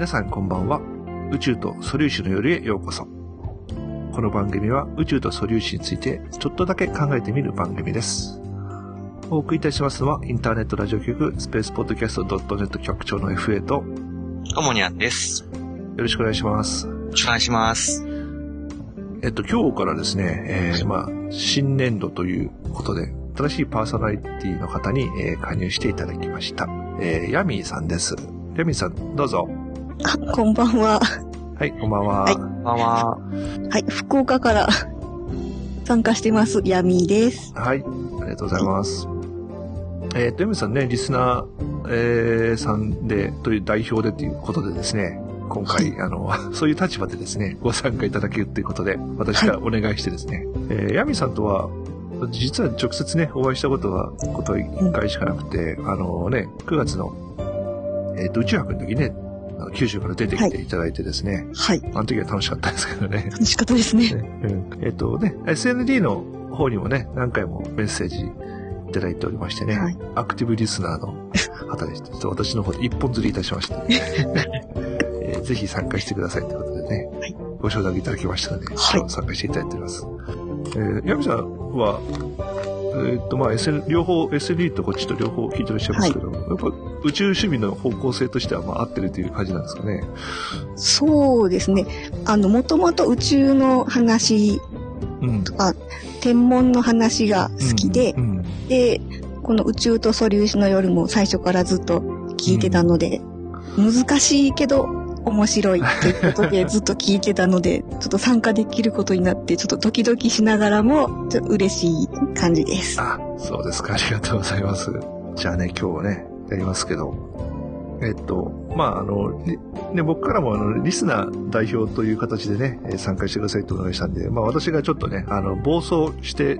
[0.00, 0.80] 皆さんこんばんは。
[1.30, 3.04] 宇宙と素粒子の夜へようこそ。
[3.04, 8.40] この番組は宇宙と素粒子についてちょっとだけ考えてみる番組です。
[9.28, 13.84] お送りいたしますのはインターネットラジオ局スペースポッドキャスト .net 局長の FA とよ
[14.54, 15.44] ともにゃんです。
[15.44, 15.50] よ
[15.98, 16.86] ろしくお願いします。
[16.86, 18.02] ろしくお願いします。
[19.22, 26.66] えっと、今日からですね、えー、まあ、新年度ということで、新しいパーソナリティの方に、えー加入していただきました。
[27.02, 28.16] えー、ヤミーさんです。
[28.56, 29.69] ヤミーさん、どうぞ。
[30.04, 31.00] あ、 こんばんは。
[31.58, 32.22] はい、こんばんは。
[32.22, 33.18] はいこんばんは。
[33.70, 34.68] はい、福岡から
[35.84, 37.52] 参加してます、ヤミーです。
[37.54, 37.84] はい、
[38.20, 39.06] ありがとうございます。
[40.14, 41.46] えっ、と、ヤミーさんね、リスナー、
[41.88, 51.68] えーさんで、という代表でということでですね、今回、あの、 そういう立場でですね、ご参加いただけるということで、私がお願いしてですね、えーヤミーさんとは、
[52.30, 57.14] 実は直接ね、お会いしたことは、こと1回しかなくて、あのね、9月の、
[58.16, 59.12] えっ、と、宇宙博の時ね、
[59.72, 63.28] 九州から出てきていただいてですね、はい、あの時は楽しかったですけどね。
[63.30, 64.14] 楽しかったですね。
[64.14, 64.14] ね。
[64.44, 64.78] うん。
[64.82, 69.96] えっ、とね、SND の方にもね、何回もメッセージいただいておりましてね、はい。
[70.14, 71.14] アクティブリスナーの
[71.68, 73.74] 方でして、ちょっと私の方で一本釣りいたしまして、
[75.22, 77.36] えーぜひ参加してくださいということでね、はい。
[77.60, 78.76] ご承諾いただきましたので、はい。
[79.10, 80.06] 参加していただいております。
[80.76, 82.00] えー、ヤミさんは、
[82.94, 86.66] えっ、と、まあ、SN、両方、SND とこっちと両方聞いてらっしゃいますけど、やっぱ
[87.04, 90.02] 宇宙趣味の方向性としては、まあ、合ってるという感じなんですかね？
[90.76, 91.86] そうですね。
[92.24, 94.60] あの、もともと宇宙の話
[95.22, 95.44] うん。
[95.44, 95.74] とか、
[96.20, 99.00] 天文の話が好きで、うんうんで、
[99.42, 102.00] この宇宙と素粒子の夜も最初からずっと
[102.36, 103.20] 聞いてたので、
[103.76, 104.86] 難しいけど
[105.24, 113.00] 面白いということでずっと聞いてたので、ちょっと参加できることになって、ちょっとドキドキしながらも、ちょっと嬉しい感じです。
[113.00, 113.94] あ、そうですか。
[113.94, 114.90] ありがとうございます。
[115.36, 117.49] じゃあね、今日はね、やりますけど。
[118.02, 119.58] えっと、まあ、あの、り
[119.94, 126.58] ね、僕からもあの、リスナー代表という形でね、えー参加してくださいとお願いしたんで、まあ、私がちょっとね、あの、暴走して、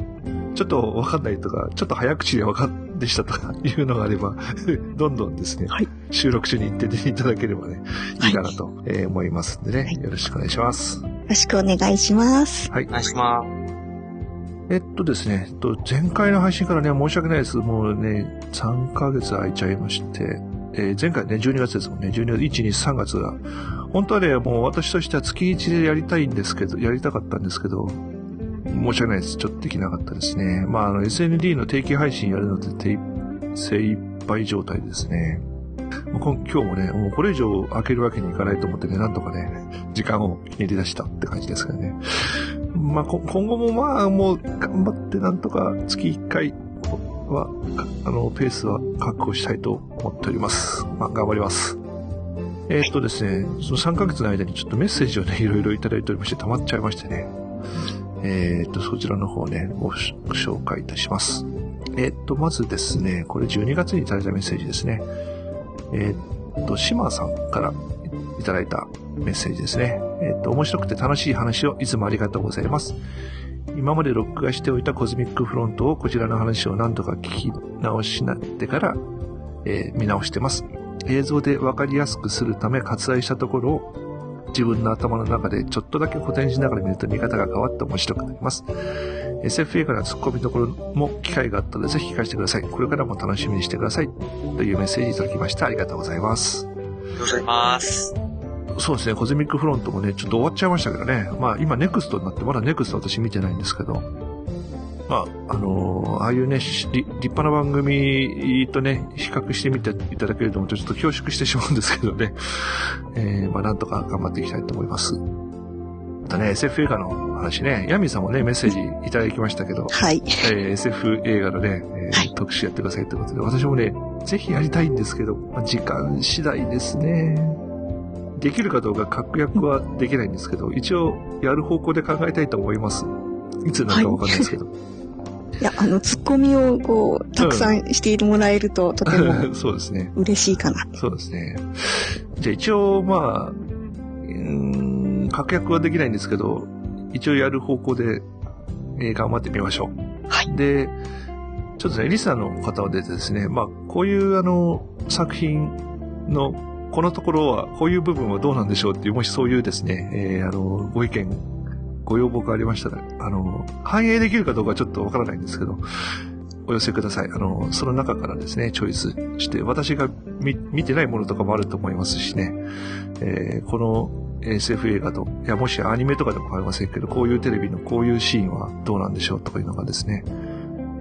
[0.55, 4.34] ちょっとわかんないとか、ちょっと早口でわかんでしたとか いうのがあれば、
[4.97, 7.81] どんどんですね、はい収録中に言っていただければね、
[8.27, 11.03] いいかなと、えー思いますんでね、はいよろしくお願いします。
[11.03, 12.71] よろしくお願いします。
[12.71, 12.91] はいお。
[12.91, 13.43] 願いしま
[14.71, 17.57] えっとですね、えっと、前回の配信からね、申し訳ないです。
[17.57, 20.41] もうね、3ヶ月空いちゃいまして、
[20.72, 23.34] えー前回ね、12月ですもんね、12月、1、2、3月が。
[23.92, 27.88] 本当はね、もう私としては月1でやりたいんですけど、やりたかったんですけど、
[28.64, 29.36] 申し訳ないです。
[29.36, 30.64] ちょっとできなかったですね。
[30.66, 32.98] まあ、あの、SND の定期配信やるので、手
[33.54, 35.41] 精一杯状態ですね。
[36.12, 41.94] 今日もね、もうこれ以上開けるわけにいかないと思ってね、なんとかね、時間をひねり出したって感じですからね。
[42.76, 46.54] まあ、今後もまあ、もう頑張ってなんとか月1回
[47.32, 47.48] は、
[48.04, 50.84] あの、ペースは確保したいと思っております。
[50.98, 51.78] まあ、頑張ります。
[52.68, 57.26] えーっとですね、その3ヶ月の間にちょっとメッセージをね、 いろいろいただいておりまして、溜まっちゃいましてね。
[58.22, 61.44] えーっと、そちらの方ね、ご紹介いたします。
[61.96, 65.02] えーっと、まずですね、これ12月にいただいたメッセージですね。
[65.92, 67.72] えーっと、島さんから
[68.38, 68.86] いただいた
[69.16, 70.00] メッセージですね。
[70.22, 72.94] えっと、面白くて楽しい話をいつもありがとうございます。
[73.80, 78.94] 今まで録画しておいたコズミックフロントをこちらの話を何度か聞き直しなってから、
[79.64, 80.66] えー見直してます。
[81.06, 88.64] 映像でわかりやすくするため割愛したところを自分の頭の中でちょっとだけ補填しながら見ると見方が変わって面白くなります。
[89.42, 92.62] SF 映画のツッコミどころも機会があったのでぜひ聞かせてください。
[92.62, 94.10] これからも楽しみにしてください。
[94.58, 95.64] というメッセージいただきました。
[95.64, 96.60] ありがとうございます。
[96.60, 96.66] す。
[96.66, 98.29] ありがとうございます。
[98.78, 101.31] そうですね、コズミックフロントもね、ちょっと終わっちゃいましたけどね。
[101.38, 104.03] まあ今ネクストになって、まだネクスト私見てないんですけど。
[105.10, 105.16] ま
[105.48, 112.32] あ、あのーああいうね、し立立派な番組とね、比較してみていただけるとちょっと恐縮してしまうんですけどね。
[113.16, 115.15] えー、まあなんとか頑張っていきたいと思います。
[115.15, 118.78] またね、SF 映画の話ね、ヤミーさんもね、メッセージ
[119.09, 120.22] いただきましたけど、はい。
[120.24, 123.92] えー SF 映画のね、えーはい特集やってくださいということで、私もね、
[124.24, 127.34] ぜひやりたいんですけど、まあ時間次第ですね。
[128.41, 133.04] できるかどうか確約はできないんですけど、一応やる方向で考えたいと思います。
[133.66, 134.66] いつになるかわかんないですけど。
[135.60, 140.10] いや、あの、ツッコミをこう、たくさんしてもらえると、 とてもそうですね。
[140.16, 140.87] 嬉しいかな。
[140.95, 141.57] そうですね。
[142.41, 146.66] じゃあ一応、まあ、うーん、確約はできないんですけど、
[147.13, 148.22] 一応やる方向で、
[148.98, 150.28] えー頑張ってみましょう。
[150.28, 150.57] はい。
[150.57, 150.89] で、
[151.78, 155.71] ちょっとね、リスナーの方でですね、まあ、こういうあの、作品
[156.28, 156.54] の、
[156.91, 161.28] このところは、こういう部分はどうなんでしょうっていう、もしそういうですね、えーあの、ご意見、
[162.04, 165.78] ご要望がありましたら、あの、反映できるかどうかちょっとわからないんですけど、
[166.66, 167.31] お寄せください。
[167.33, 170.09] あの、その中からですね、チョイスして、私が
[170.41, 172.53] 見てないものとかもあると思いますしね、
[173.21, 174.10] えー、この
[174.43, 180.25] SF 映画と、いや、もしアニメとかでも構いませんけど、こういうテレビのこういうシーンはどうなんでしょうとかいうのがですね、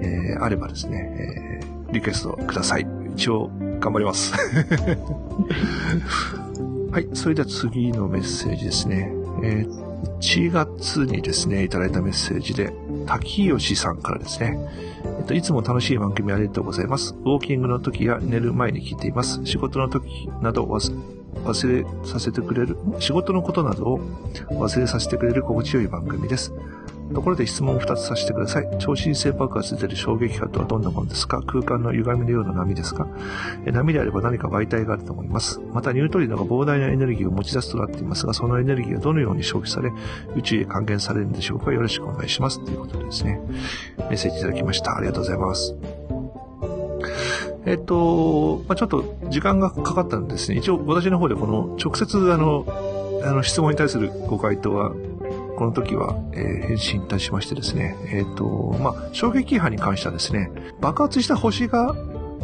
[0.02, 2.88] えー、あればですね、えー、リクエストください。
[3.16, 4.34] 一応、頑張ります。
[6.92, 9.14] はい、それでは次のメッセージですね。
[9.44, 9.90] えー
[10.22, 12.74] 1月にですね、いただいたメッセージで、
[13.06, 14.58] 滝吉さんからですね、
[15.20, 17.16] えっと、いつも楽しい番組ありがとうございます。
[17.22, 19.42] ウォーキングの時や寝る前に聞いています。
[19.46, 24.00] 仕事の時など忘れさせてくれる、仕事のことなどを
[24.52, 26.54] 忘れさせてくれる心地よい番組です。
[27.14, 28.70] ところで質問を2つさせてください。
[28.80, 31.42] 超新星爆発で出る衝撃波とはどんなものですか？
[31.42, 33.08] 空間の歪みのような波ですか？
[33.66, 35.60] 波であれば何か媒体があると思います。
[35.74, 39.92] またニュートリノが膨大なエネルギーを持ち出すとなっていますが、そのエネルギーはどのように消費され、
[40.36, 41.74] 宇宙へ還元されるんでしょうか？
[41.74, 42.64] よろしくお願いします。
[42.64, 43.40] ということでですね、
[43.98, 44.96] メッセージいただきました。
[44.96, 45.76] ありがとうございます。
[47.66, 50.58] えっと、まあ、ちょっと時間がかかったんですね。
[50.58, 52.66] 一応私の方でこの直接あの、
[53.24, 54.94] あの質問に対するご回答は
[55.60, 61.94] この時は、えー、返信いたしましてですね、えっ、ー、と、まあ、衝撃波に関してはですね、爆発した星が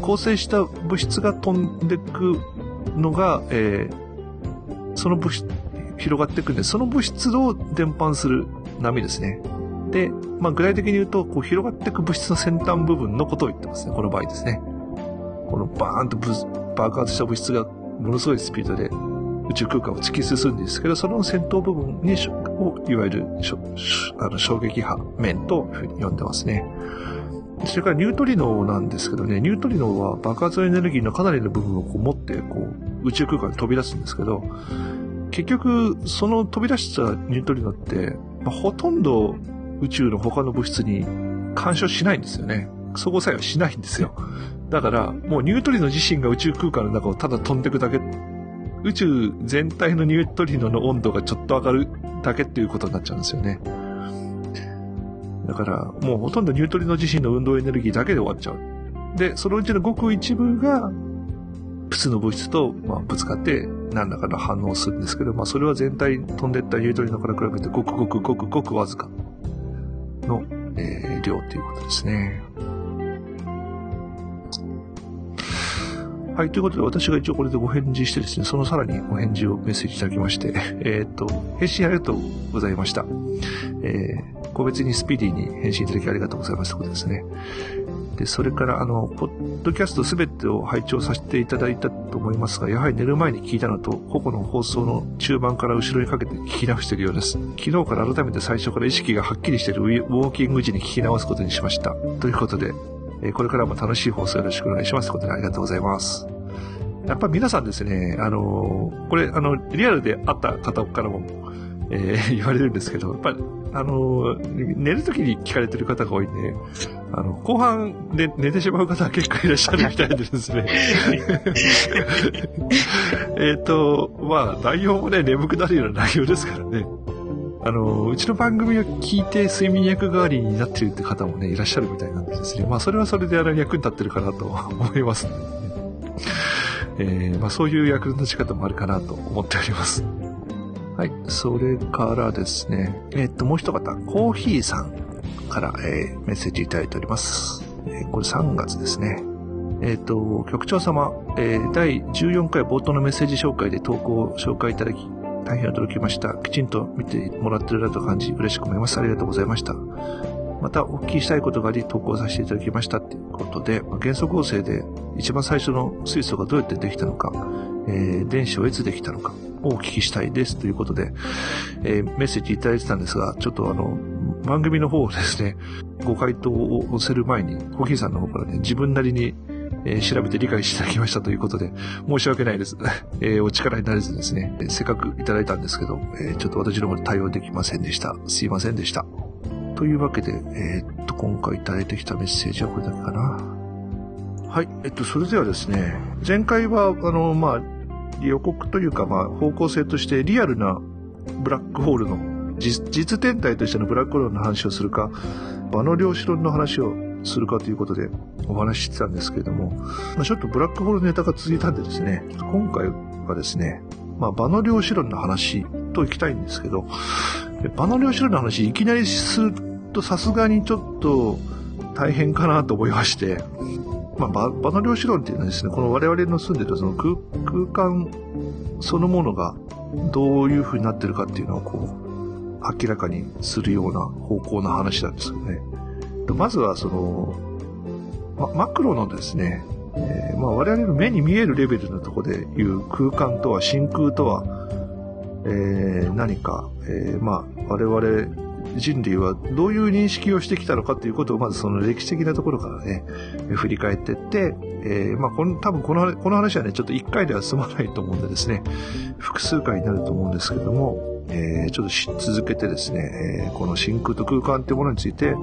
[0.02, 2.42] 構成した物質が飛んでく
[2.98, 5.48] のが、えー、その物質、
[5.98, 8.48] 広がっていくんで、その物質を伝播する
[8.82, 9.40] 波ですね。
[9.92, 10.10] で、
[10.42, 13.96] まあ、具体的に言うと、こう広がっていく物質の先端部分のことを言ってますね。
[13.96, 14.60] この場合ですね。
[15.50, 16.18] このバーンと
[16.76, 18.90] 爆発した物質がものすごいスピードで
[19.50, 22.16] 宇宙空間を突き進んでんですけど、その先頭部分に、
[22.58, 23.26] をいわゆる
[24.20, 25.70] あの衝撃波面と
[26.00, 26.66] 呼んでますね。
[27.66, 32.68] それからニュートリノなんですけどね、ニュートリノは爆発エネルギーのかなりの部分をこう持って、こ
[33.04, 34.44] う、宇宙空間に飛び出すんですけど、
[35.32, 39.36] 結局、その飛び出したニュートリノって、まあ、ほとんど
[39.82, 41.06] 宇宙の他の物質に
[41.56, 42.70] 干渉しないんですよね。
[42.96, 44.16] 相互作用しないんですよ。
[44.70, 48.00] だから、もうニュートリノ自身が宇宙空間の中をただ飛んでいくだけ
[48.86, 51.88] 宇宙全体のニュートリノの温度がちょっと上がる
[52.22, 53.60] だけっていうことになっちゃうんですよね。
[55.48, 59.18] だから、もうほとんどニュートリノ自身の運動エネルギーだけで終わっちゃう。
[59.18, 60.92] で、そのうちのごく一部が、
[61.90, 69.10] 普通の物質と、ま、ぶつかって何らかの反応をするんですけど、まあ、それは全体飛んでったニュートリノから比べてごくごくごくごくわずか
[70.24, 70.44] の、
[70.78, 72.44] えー、量ということですね。
[76.36, 80.54] はい、ということで私が一応これでご返事してですね、そのさらにお返事をメッセージいただきまして、
[80.84, 81.28] えー、っと、
[81.60, 82.18] 返信ありがとう
[82.52, 83.06] ございました。
[83.82, 87.24] えー、個別にスピーディーに返信いただきありがとうございますということですね。
[88.18, 97.34] で、それから、あの、ポッドキャストすべてを拝聴させていただいたと思いますが、やはり寝る前に聞いたのと、個々の放送の中盤から後ろにかけて聞き直しているようです。
[97.58, 101.96] 昨日から改めて最初から意識がはっきりしているウォーキング時に聞き直すことにしました。
[102.20, 102.74] ということで、
[103.22, 105.10] えこれからも楽しい放送よろしくお願いします。
[105.12, 106.28] ということでありがとうございます。
[107.08, 111.22] やっぱ皆さんですね、あの、これ、あの、リアルで会った方からも、
[111.92, 113.38] えー、 言われるんですけど、やっぱり、
[113.74, 116.56] あの、寝るときに聞かれてる方が多いんで、
[117.14, 120.66] あの、後半で寝てしまう方は結構いらっしゃるみたいでですね。
[123.38, 126.86] えっと、まあ、内容もね、眠くなるような内容ですからね。
[127.68, 132.66] あの、うちの番組を聞いて睡眠薬代わりになってるって方もね、いらっしゃるみたいなんですね。
[132.68, 135.34] まあ、それはそれであの役に立ってるかなと思います、ね、
[137.00, 140.06] えー、まあ、そういう役立ち方もあるかなと思っております。
[140.96, 141.12] はい。
[141.28, 144.92] それからですね、えー、っと、もう一方、コーヒーさん
[145.50, 147.64] から、えー、メッセージいただいております。
[147.88, 149.24] え、これ3月ですね。
[149.82, 155.10] えっ、と、局長様、えー、第14回冒頭のメッセージ紹介で投稿を紹介いただき、
[155.46, 156.34] 大変驚きました。
[156.34, 159.00] きちんと見てもらってるなと感じ、嬉しく思います。
[159.00, 159.74] ありがとうございました。
[159.74, 164.84] また、お聞きしたいことがあり、投稿させていただきましたっていうことで、元素構成で
[165.18, 167.32] 一番最初の水素がどうやってできたのか、
[167.88, 171.12] えー、電子をいつできたのかをお聞きしたいですということで、
[171.84, 173.98] えー、メッセージいただいてたんですが、ちょっとあの、
[174.44, 175.56] 番組の方をですね、
[176.04, 179.36] ご回答を載せる前に、コーヒーさんの方からね、自分なりに
[179.86, 181.72] えー、調べて理解していただきましたということで、
[182.08, 182.78] 申し訳ないです。
[183.22, 188.16] えー、お力になれずですね、せっかくいただいたんですけど、えー、ちょっと私の方で対応できませんでした。
[188.28, 189.06] すいませんでした。
[189.76, 193.40] というわけで、えー、っと、今回いただいてきたメッセージはこれだけかな。
[194.50, 194.70] はい。
[194.84, 197.62] えっと、それではですね、前回は、あの、まあ、
[198.22, 200.80] 予告というか、まあ、方向性としてリアルな
[201.44, 202.18] ブラックホールの
[202.58, 205.12] 実実天体としてのブラックホールの話をするか、
[205.72, 206.94] 場の量子論の話を
[207.26, 208.10] するかということで
[208.48, 209.72] お話ししてたんですけれども、
[210.16, 212.90] まあ、ちょっとブラックホールネタが続いたんでですね、今回
[213.28, 213.82] はですね、
[214.20, 216.88] まあ、場の量子論の話と行きたいんですけど、
[217.76, 219.54] 場の量子論の話いきなりする
[219.94, 221.40] とさすがにちょっと
[221.96, 223.44] 大変かなと思いまして、
[224.18, 227.16] まあ、場の量子論っていうのはですね、この我々の住んでるその空
[227.46, 228.12] 空間
[228.82, 229.56] そのものが
[230.12, 232.06] どういう風になってるかっていうのをこう、
[232.84, 235.60] 明らかにするような方向な話なんですよね。
[236.34, 237.40] まずはその、
[238.38, 239.64] ま、マクロのですね、
[239.96, 244.44] えーまあ、我々の目に見えるレベルのところでいう空間とは真空とは、
[245.46, 248.46] えー何か、えーまあ、我々
[248.78, 253.04] 人類はどういう認識をしてきたのかということをまずその歴史的なところからね、
[253.54, 258.64] 振り返っていって、えーまあ、この多分この話この話はね、ちょっと一回では済まないと思うんでですね、
[259.18, 265.36] 複数回になると思うんですけども、えーちょっとし続けてですね、えーこの真空と空間というものについて、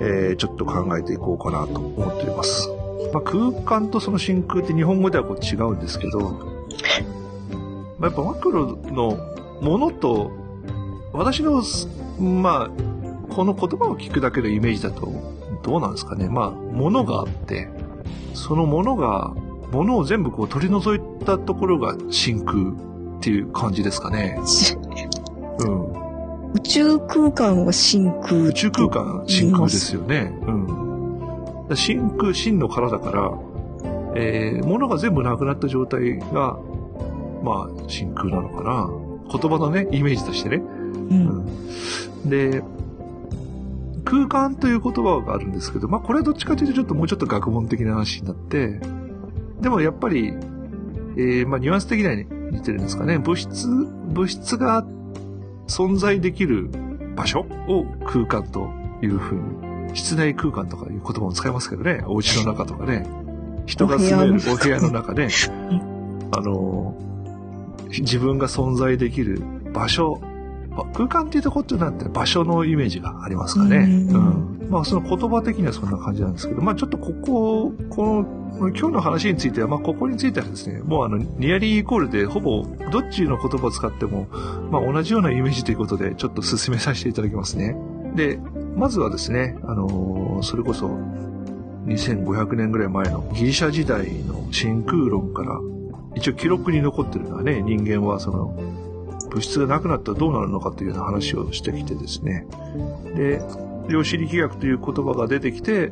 [0.00, 2.68] えーちょっと考えていこうかなと思っております。
[3.12, 6.20] まあ、空間とその真空って日本語ではこう違うんですけど、
[7.98, 9.18] まあ、やっぱマクロの
[9.60, 10.30] ものと、
[11.12, 11.62] 私の、
[12.18, 12.70] まあ、
[13.34, 15.12] この言葉を聞くだけのイメージだと、
[15.62, 16.28] どうなんですかね。
[16.28, 17.68] まあ、ものがあって、
[18.34, 19.34] そのものが、
[19.70, 22.72] ものを全部こう取り除いたところが真空
[23.22, 24.36] っていう感じですかね。
[25.60, 26.52] うん。
[26.54, 28.42] 宇宙空間は真空。
[28.48, 30.36] 宇宙空間真空ですよね。
[30.42, 31.76] うん。
[31.76, 33.32] 真空、真の殻だから、
[34.16, 36.58] えー、物が全部なくなった状態が、
[37.44, 38.90] まあ、真空なのかな。
[39.30, 40.56] 言葉のね、イメージとしてね。
[40.56, 42.28] うん。
[42.28, 42.60] で、
[44.04, 48.80] 空間という言葉があるんですけど、まあこれはどっちかというとちょっともうちょっと学問的な話になって、
[49.60, 50.34] でもやっぱり、
[51.16, 53.18] えー、まあニュアンス的には似てるんですかね。
[53.18, 54.84] 物質、物質が
[55.68, 56.70] 存在できる
[57.16, 58.70] 場所を空間と
[59.02, 62.02] いうふうに、室内空間とかいう言葉も使いますけどね。
[62.06, 63.06] お家の中とかね。
[63.66, 65.28] 人が住めるお部屋の中で、
[66.32, 66.94] あの、
[67.88, 69.42] 自分が存在できる
[69.72, 70.31] 場所、まあ
[70.92, 73.76] 空間っていうとこってなんて場所のイメージがありますかね。
[73.76, 74.68] ううんん。
[74.70, 78.26] まあその言葉的にはそんな感じなんですけど、まあちょっとここ、こ
[78.58, 84.28] の、今日の話については、まあここについてはですね、もうあの、ニアリーイコールでほぼどっちの言葉を使っても、
[84.70, 87.76] まあ同じようなイメージということで、ちょっと進めさせていただきますね。
[88.14, 88.38] で、
[88.76, 90.98] まずはですね、あのーそれこそ、
[91.86, 95.60] 2500年ぐらい前のギリシャ時代の真空論から、
[96.14, 98.56] 一応記録に残ってるのはね、人間はその、
[99.32, 102.46] 物質がなくなったらどうなるのかというような話をしてきてですね。
[103.16, 103.40] で、
[103.88, 105.90] 量子力学という言葉が出てきて、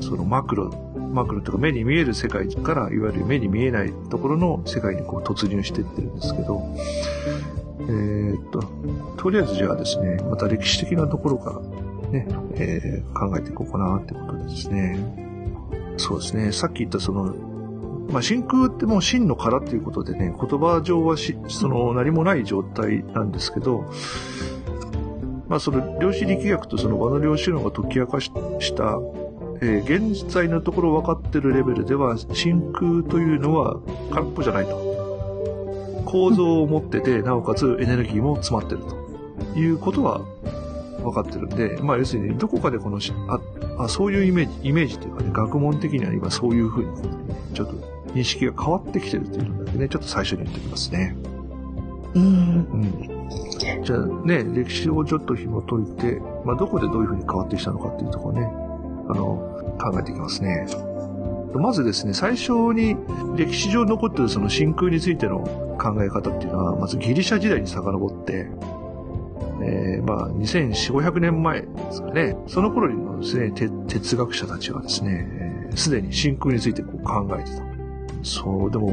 [0.00, 0.70] そのマクロ、
[1.12, 6.62] マクロというか目に見える世界から、いわゆる目に見えないところの世界にこう突入していってるんですけど、
[7.80, 8.62] えーっと、
[9.16, 11.60] とりあえずじゃあですね、また歴史的なところか
[12.04, 14.98] らね、えー考えていこうかなってことですね。
[15.96, 17.34] そうですね、さっき言ったその、
[18.08, 23.90] まあ、真空ってもう真の殻っていうことでね、言葉上はし、その何もない状態なんですけど、
[25.46, 28.98] まあその量子力学とその和の量子論が解き明かした、
[29.60, 34.88] えー現在のところ分かってるレベルでは真空というのは空っぽじゃないと。
[36.04, 38.80] 構造を持ってて、なおかつエネルギーも詰まってる
[39.52, 40.20] ということは
[41.02, 42.98] 分かってるんで、まあ要するにどこかでこの、
[43.28, 43.40] あ、
[43.84, 46.90] あそういうイメージ、イメージというかね、学問的には今そういうふうに、
[47.52, 51.16] ちょっと認識が変わってきてるっていうのだけね、ちょっと最初に言っておきますね。
[52.14, 52.22] うん。
[52.22, 53.84] うん。
[53.84, 58.46] じゃあね、歴史をちょっと紐解いて、まあどこでどういうふうに変わってきたのかっていうところね、
[59.08, 60.66] あの、考えていきますね。
[61.54, 62.96] まずですね、最初に
[63.36, 65.40] 歴史上残ってるその真空についての
[65.80, 68.50] 考え方っていうのは、まずギリシャ時代に遡って、
[69.60, 72.36] えー、まあ、2400、500年前ですかね。
[72.46, 77.67] その頃にのですね、て哲学者たちはですね、えーすでに真空についてこう考えてた。
[78.28, 78.92] そう、でも、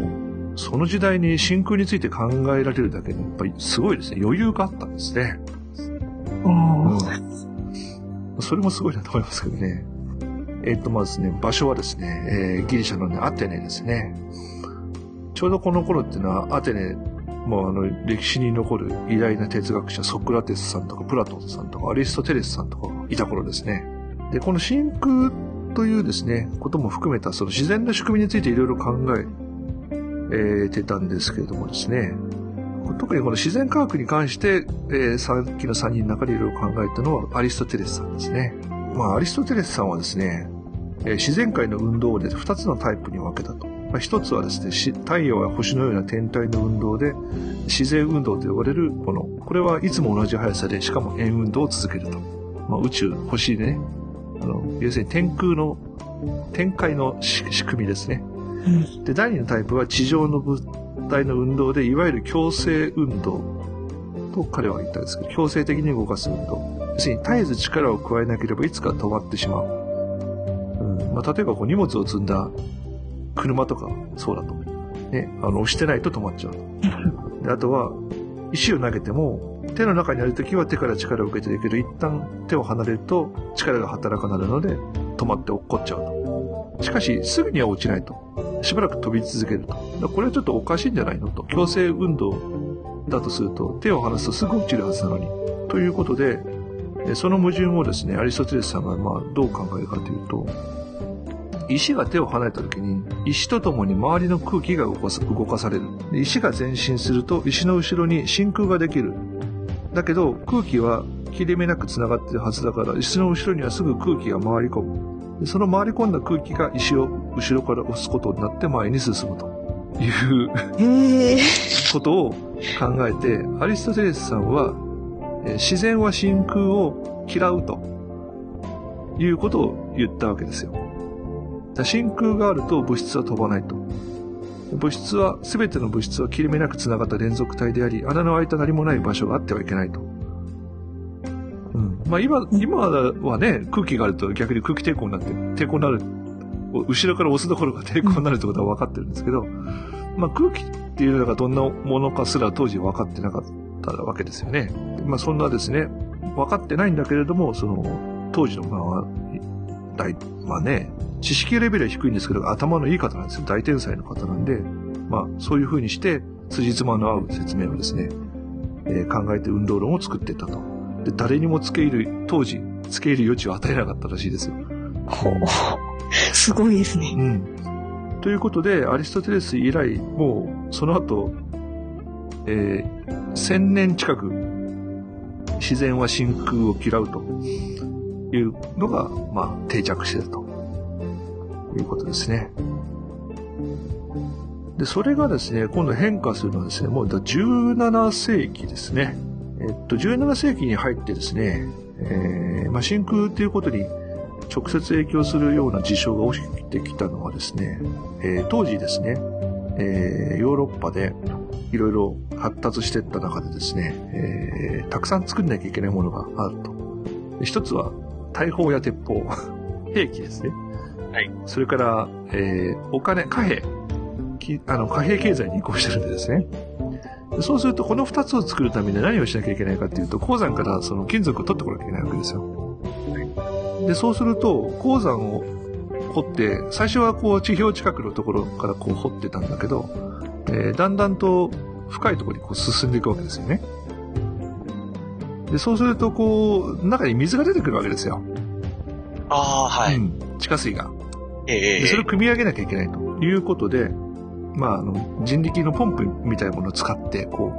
[0.55, 5.39] その時代に真空について考えられるだけで、やっぱりすごいですね、余裕があったんですね。
[6.45, 6.85] うん
[8.39, 9.85] それもすごいなと思いますけどね。
[10.63, 14.15] えっと、まずね、場所はですね、えーギリシャのね、アテネですね。
[15.33, 16.95] ちょうどこの頃っていうのは、アテネ、
[17.45, 23.85] もうあの、歴史に残る偉大な哲学者、ソクラテスさんとか、プラトンさんとか、アリストテレスさんとかがいた頃ですね。
[24.31, 25.31] で、この真空
[25.75, 29.25] というですね、ことも含めた、その自然の仕組みについていろいろ考え、
[30.69, 32.13] てたんですけれどもですね、
[32.97, 38.55] 特にこの自然科学に関して、えーさっきの3人の中でいろいろ考えたのはアリストテレスさんですね。
[38.95, 40.49] まあ、アリストテレスさんはですね、
[41.01, 43.67] えー自然界の運動を、2つのタイプに分けたと。
[43.67, 47.13] まあ、1つはですね、太陽や星のような天体の運動で、
[47.65, 49.21] 自然運動と呼ばれるもの。
[49.23, 52.19] これはいつも同じ速さで、しかも円運動を続けると。
[52.67, 53.79] まあ、宇宙、星でね、
[54.41, 55.77] あの、要するに天空の、
[56.53, 58.23] 天界のし仕組みですね。
[58.29, 58.35] うん
[59.03, 60.61] で、第二のタイプは地上の物
[61.09, 63.41] 体の運動で、いわゆる強制運動
[64.33, 66.75] と彼は言ったんですけど、強制的に動かす運動。
[66.93, 69.67] 要するに絶えず力を加えなければいつか止まってしまう。
[71.13, 72.49] まあ、例えばこう荷物を積んだ
[73.35, 74.53] 車とかそうだと。
[75.11, 76.59] ね、あの、押してないと止まっちゃうと。
[77.43, 77.91] であとは、
[78.51, 84.77] 石を投げても、手の中にあるときは手から力を受けてるけど、一旦手を離れると力が働かなるので、
[85.17, 86.77] 止まって落っこっちゃうと。
[86.81, 88.59] しかし、すぐには落ちないと。
[88.61, 90.09] しばらく飛び続けると。
[90.09, 91.43] これはちょっとおかしいんじゃないのと。
[91.43, 95.27] 強制運動だとすると、手を離すとすぐ落ちるはずなのに。
[95.69, 96.39] ということで、
[97.13, 100.47] その矛盾をですね、アリストテレスさんがまあどう考えるかというと、
[101.67, 104.93] 石が手を離れた時に、石とともに周りの空気が動
[105.45, 105.83] かされる。
[106.13, 109.13] 石が前進すると、石の後ろに真空ができる。
[109.95, 115.47] だけど、空気は切れ目なく繋がっているはずだから、石の後ろにはすぐ空気が回り込む。
[115.47, 119.47] その回り込んだ空気が石を後ろから押すことになって前に進むと
[119.99, 120.49] いう
[121.91, 124.73] ことを考えて、アリストテレスさんは、
[125.53, 127.79] 自然は真空を嫌うと
[129.19, 130.73] いうことを言ったわけですよ。
[131.83, 133.75] 真空があると物質は飛ばないと。
[134.73, 139.99] 物質は、すべての物質は切れ目なく繋がった連続体であり、穴の開いた何もない場所があってはいけないと。
[141.73, 142.01] うん。
[142.07, 145.27] まあ今、今はね、空気があると逆に空気抵抗になって、
[145.63, 146.01] 抵抗になる。
[146.73, 149.45] 後ろから押すところが抵抗になるってことは分かってるんですけど、
[150.17, 153.43] まあ空気っていうのがどんなものかすら当時分かってなかっ
[153.81, 154.71] たわけですよね。
[155.05, 155.87] まあそんなですね、
[156.35, 159.05] 分かってないんだけれども、その、当時のまあ、
[159.95, 163.45] 大、まあね、知識レベルは低いんですけど、頭のいい方なんですよ。
[163.45, 164.59] 大天才の方なんで、
[165.09, 168.09] まあ、そういう風にして、辻褄の合う説明をですね、
[168.85, 170.59] えー、考えて運動論を作っていったと。
[171.03, 174.55] で、誰にも付け入る、当時、付け入る余地を与えなかったらしいですよ。
[175.07, 175.33] ほう。
[176.33, 177.13] すごいですね。
[177.15, 177.21] う
[178.17, 178.21] ん。
[178.21, 181.33] ということで、アリストテレス以来、もう、その後、
[182.47, 184.31] えー、千年近く、
[185.59, 187.23] 自然は真空を嫌うと
[188.31, 190.45] いうのが、まあ、定着してたと。
[191.79, 192.51] いうことですね。
[194.77, 199.15] で、それがですね、今度変化するのはですね、もう17世紀ですね。
[199.59, 201.67] えっと、17世紀に入ってですね、
[201.99, 203.85] えー、まあ、真空っていうことに
[204.53, 207.79] 直接影響するような事象が起きてきたのはですね、
[208.21, 209.17] えー、当時ですね、
[209.77, 211.13] えー、ヨーロッパで
[211.71, 216.75] いろいろ発達していった中でですね、えー、たくさん作んなきゃいけないものがあると。
[217.41, 217.91] 一つは
[218.35, 219.23] 大砲や鉄砲、
[219.93, 220.49] 兵器ですね。
[221.13, 221.31] はい。
[221.45, 223.63] それから、えー、お金、貨幣。
[224.67, 226.45] あの、貨幣経済に移行してるんでですね。
[227.39, 232.77] そうすると、この二つを作るために何をしなきゃいけないかっていうと、鉱山からその金属を取ってこなきゃいけないわけですよ。
[233.87, 235.43] で、そうすると、鉱山を
[236.11, 239.89] 掘って、最初はこう地表近くのところからこう掘ってたんだけど、
[240.47, 241.51] えー、だんだんと
[241.89, 243.61] 深いところにこう進んでいくわけですよね。
[245.51, 248.21] で、そうするとこう、中に水が出てくるわけですよ。
[249.29, 250.37] ああ、はい、うん。
[250.39, 250.89] 地下水が。
[251.47, 253.89] ええで、それを組み上げなきゃいけないということで、
[254.55, 257.51] まあ、あの、人力のポンプみたいなものを使って、こ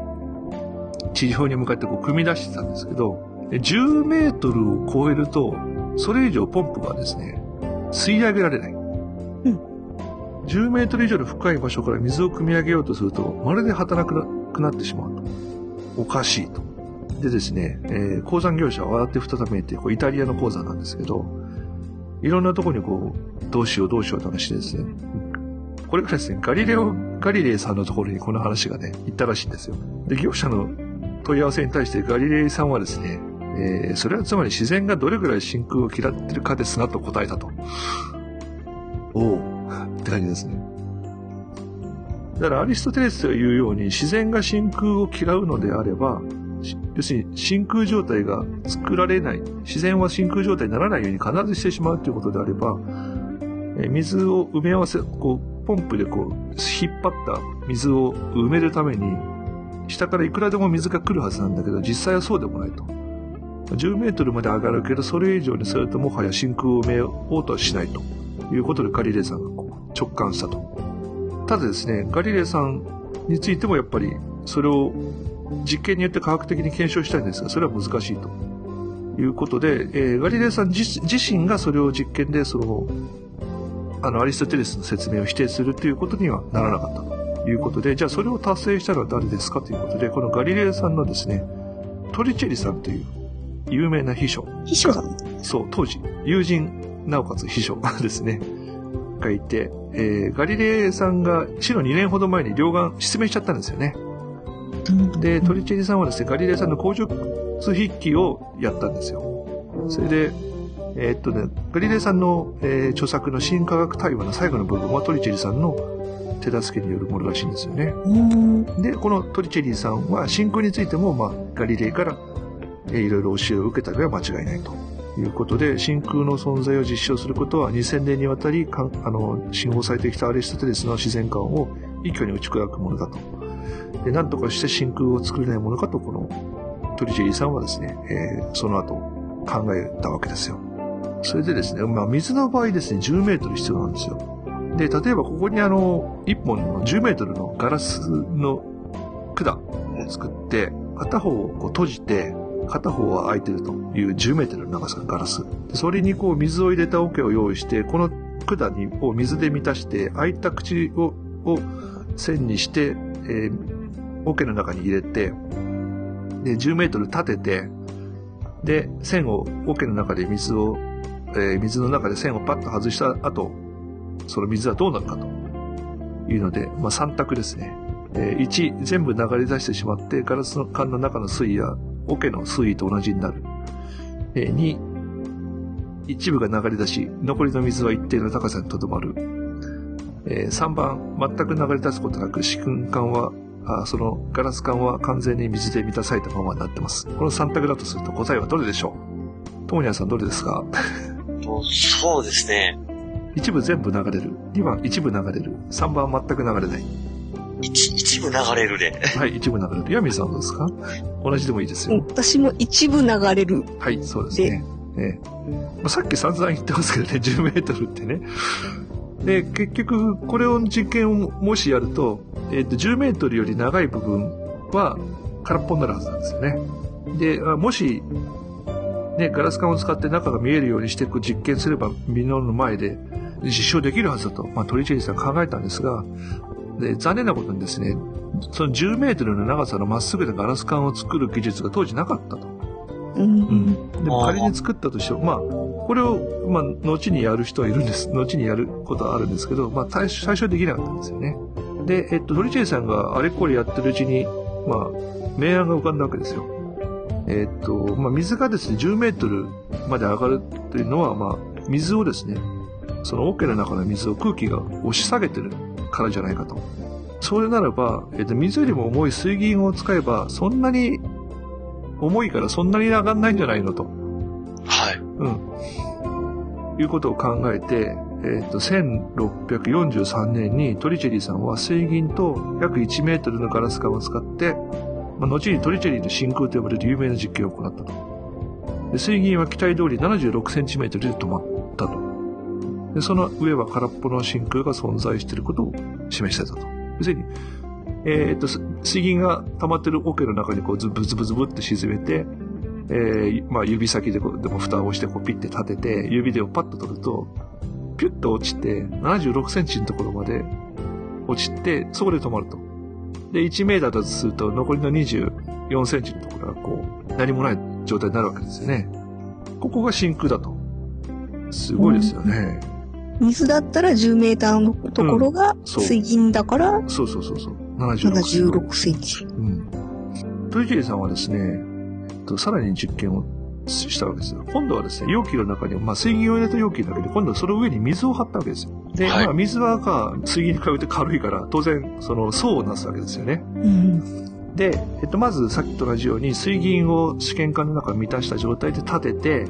[1.04, 5.54] う、地上に向かってこう組み出してたんですけど、10メートルを超えると、
[5.96, 7.42] それ以上ポンプがですね、
[7.92, 8.72] 吸い上げられない。
[8.72, 9.58] うん。
[10.46, 15.22] 10メートル以上の深い場所から水を汲み上げようとすると、まるで働かなくなってしまうと。
[15.96, 16.65] おかしいと。
[17.20, 21.24] でですね、えー、鉱山業者は笑って再めて、こうイタリアの鉱山なんですけど、
[22.22, 24.84] いろんなとこにこう、どうしようどうしようって話でですね。
[25.88, 29.76] これからですね、ガリレオ、ガリレイさんのところにこの話がね、行ったらしいんですよ。
[30.06, 30.68] で、業者の
[31.24, 33.20] 問い合わせに対してガリレイさんはですね、
[33.58, 37.50] えー、それはつまり自然がどれぐらい真空を嫌ってるかですなと答えたと。
[39.14, 39.36] おお
[40.00, 40.60] って感じですね。
[42.38, 46.20] だからアリストテレスが言うように自然が真空を嫌うのであれば、
[46.96, 52.76] 要するに真空状態が作られない、自然は真空状態にならないように必ずしてしまうということであれば、
[53.90, 59.14] 水を埋め合わせ、こう、ポンプでこう、引っ張った水を埋めるために、
[59.88, 62.82] 下からいくらでも水が来るはずなんだけど、実際はそうでもないと。
[63.74, 68.00] 10メートルまで上がるけど、それ以上にするともはや真空を埋めようとはしないと
[68.54, 69.62] いうことでガリレイさんが
[69.94, 71.44] 直感したと。
[71.46, 72.82] ただですね、ガリレイさん
[73.28, 74.12] についてもやっぱり
[74.46, 74.92] それを
[75.64, 78.30] 実験によって科学的に検証したいんですが、それは難しいと
[79.20, 82.86] いうことで、えー、ガリレイさん自身がそれを実験で、その、
[84.02, 87.02] あの、アリストテレスの説明を否定するということにはならなかった
[87.42, 91.44] ということで、じゃあそれを達成したのは誰ですかということで、このガリレイさんのですね、
[92.12, 93.04] トリチェリさんという
[93.68, 94.46] 有名な秘書。
[94.64, 95.02] 秘書だ
[95.42, 98.40] そう、当時、友人、なおかつ秘書ですね。
[99.20, 103.94] がいて、えー、ガリレイさんが死の2年ほど前に両眼失明しちゃったんですよね。
[105.20, 109.46] で、トリチェリさんはですね、ガリレイさんの工場筆記をやったんですよ。
[109.88, 110.30] それで、
[110.96, 115.76] えーっとね、ガリレイさんの、えー著作の新科学対話の最後の部分はトリチェリさんの
[116.40, 117.92] 手助けによるものらしいんですよね。
[118.04, 118.82] うん。
[118.82, 122.16] で、このトリチェリさんは真空についても、まあ、ガリレイから、
[122.88, 124.72] えーいろいろ教えを受けたのは間違いないと
[125.18, 131.68] いうことで、真空の存在を実証することは2000年にわたりかんあの信奉されてきたアリストテレスの自然観を
[132.04, 133.45] 一挙に打ち砕くものだと。
[134.06, 138.94] で、なんとかして真空を作れないものかと、このトリチェリーさんはですね、えーその後
[139.46, 140.60] 考えたわけですよ。
[141.22, 144.44] それでですね、まあ、水の場合ですね、10メートル必要なんですよ。
[144.76, 148.64] で、例えばここにあの、1本の10メートルのガラスの
[149.34, 152.32] 管を作って、片方をこう閉じて、
[152.68, 155.44] 片方は開いてるという10メートルの長さのガラス。
[155.74, 158.08] それにこう水を入れた桶を用意して、この
[158.46, 161.14] 管を水で満たして、開いた口を
[161.44, 161.58] を
[162.16, 163.75] 線にして、えー
[164.26, 165.32] 桶の中に入れて、
[166.44, 167.68] で、10メートル立てて、
[168.64, 170.76] で、線を、桶の中で水を、
[171.28, 173.50] えー水の中で線をパッと外した後、
[174.26, 175.26] その水はどうなるかと
[176.28, 177.72] いうので、まあ、3択ですね。
[178.14, 181.76] え1、全部流れ出してしまって、ガラスの管の中の水位や
[182.08, 183.42] 桶の水位と同じになる。
[184.34, 184.78] えー2、
[186.08, 189.14] 一部が流れ出し、残りの水は一定の高さにとどまる。
[190.26, 193.32] え3番、全く流れ出すことなく、試訓管は、
[193.66, 197.06] あそのガラス管は完全に水で満たされたままになってます。
[197.06, 198.94] この3択だとすると答えはどれでしょ
[199.64, 199.68] う？
[199.68, 200.64] トモニャンさんどれですか？
[201.42, 202.78] とそうですね。
[203.34, 204.30] 一部全部流れる。
[204.54, 205.52] 2番、一部流れる。
[205.70, 206.84] 3番、全く流れない。
[207.60, 209.00] 一一部流れるで。
[209.16, 209.92] はい、一部流れる。
[209.92, 210.68] ヤミーさんはどうですか？
[211.24, 212.04] 同じでもいいですよ。
[212.08, 213.64] 私も一部流れる。
[213.78, 214.64] はい、そうですね。
[214.98, 215.20] ええ
[215.82, 218.20] まあ、さっき散々言ってますけどね、10メートルってね。
[219.26, 222.20] で、結局、これを実験をもしやると、
[222.52, 224.30] えっ、と、10メートルより長い部分
[224.70, 224.96] は
[225.42, 226.58] 空っぽになるはずなんですよね。
[227.18, 228.02] で、あもし、
[229.18, 232.96] ね、ガラス管を使って中が見えるようにしてこう実験すれば、みんなの前で
[233.42, 236.04] 実証できるはずだと、まあ、トリチェリさん考えたんですが、
[236.78, 237.96] で残念なことにですね、
[238.52, 242.46] その10メートルの長さのまっすぐなガラス管を作る技術が当時なかったと。
[243.16, 243.90] うん。
[243.92, 245.40] でも仮に作ったとしても、まあ、
[245.86, 248.10] これを、まあ、後にやる人はいるんです。
[248.10, 251.36] 後にやることはあるんですけど、まあ、最初最初はできなかったんですよね。
[251.86, 254.90] で、えっと、ドリチェイさんがあれこれやってるうちに、まあ、
[255.38, 256.44] 明暗が浮かんだわけですよ。
[257.28, 259.46] えっと、まあ、水がですね、10メートル
[259.88, 262.36] まで上がるというのは、まあ、水をですね、
[263.04, 265.52] その桶の中の水を空気が押し下げてる
[265.92, 266.58] からじゃないかと。
[267.20, 271.00] それならば、えっと、水よりも重い水銀を使えば、そんなに、
[272.00, 273.84] 重いからそんなに上がんないんじゃないのと。
[273.84, 275.05] はい。
[275.18, 276.76] うん。
[276.78, 284.54] いうことを考えて、えっ、と、1643年にトリチェリーさんは水銀と約1メートルのガラス管を使って、
[285.18, 288.16] まあ、後にトリチェリーの真空と呼ばれる有名な実験を行ったと。
[288.92, 291.42] で水銀は期待通り76センチメートルで止まっ
[291.76, 292.94] たと。
[292.94, 295.72] でその上は空っぽの真空が存在していることを
[296.10, 296.66] 示してたと。
[296.98, 297.24] 要するに、
[298.06, 298.46] えっ、と、
[298.82, 302.24] 水銀が溜まってる桶の中にこうズブズブズブって沈めて、
[302.88, 307.26] えーまあ指先ででも蓋をしてこうピッて立てて、指でをパッと取ると、
[307.96, 310.44] ピュッと落ちて、76センチのところまで
[311.26, 312.58] 落ちて、そこで止まると。
[313.32, 318.88] で、1メーターだとすると、残りの24センチのところがこう、何もない状態になるわけですよね。
[319.60, 320.56] ここが真空だと。
[321.50, 322.60] すごいですよね。
[323.20, 327.54] 水だったら10メーターのところが水銀だからそうそうそうそう。
[327.78, 329.24] 76 76センチ。
[329.24, 329.68] うん。
[330.50, 331.62] トリチェリさんはですね、
[332.26, 333.24] と、さらに実験を
[333.66, 334.44] したわけですよ。
[334.52, 338.70] 今度はですね、容器の中に、まあ、水銀を入れた容器だけど、今度はその上に水を張ったわけですよ。
[338.94, 343.44] で、はいまあ、水はが水銀に比べて軽いから、当然、その層をなすわけですよね。
[343.56, 344.54] うん。
[344.56, 349.46] で、えっと、まずさっきと同じように、水銀を試験管の中に満たした状態で立てて、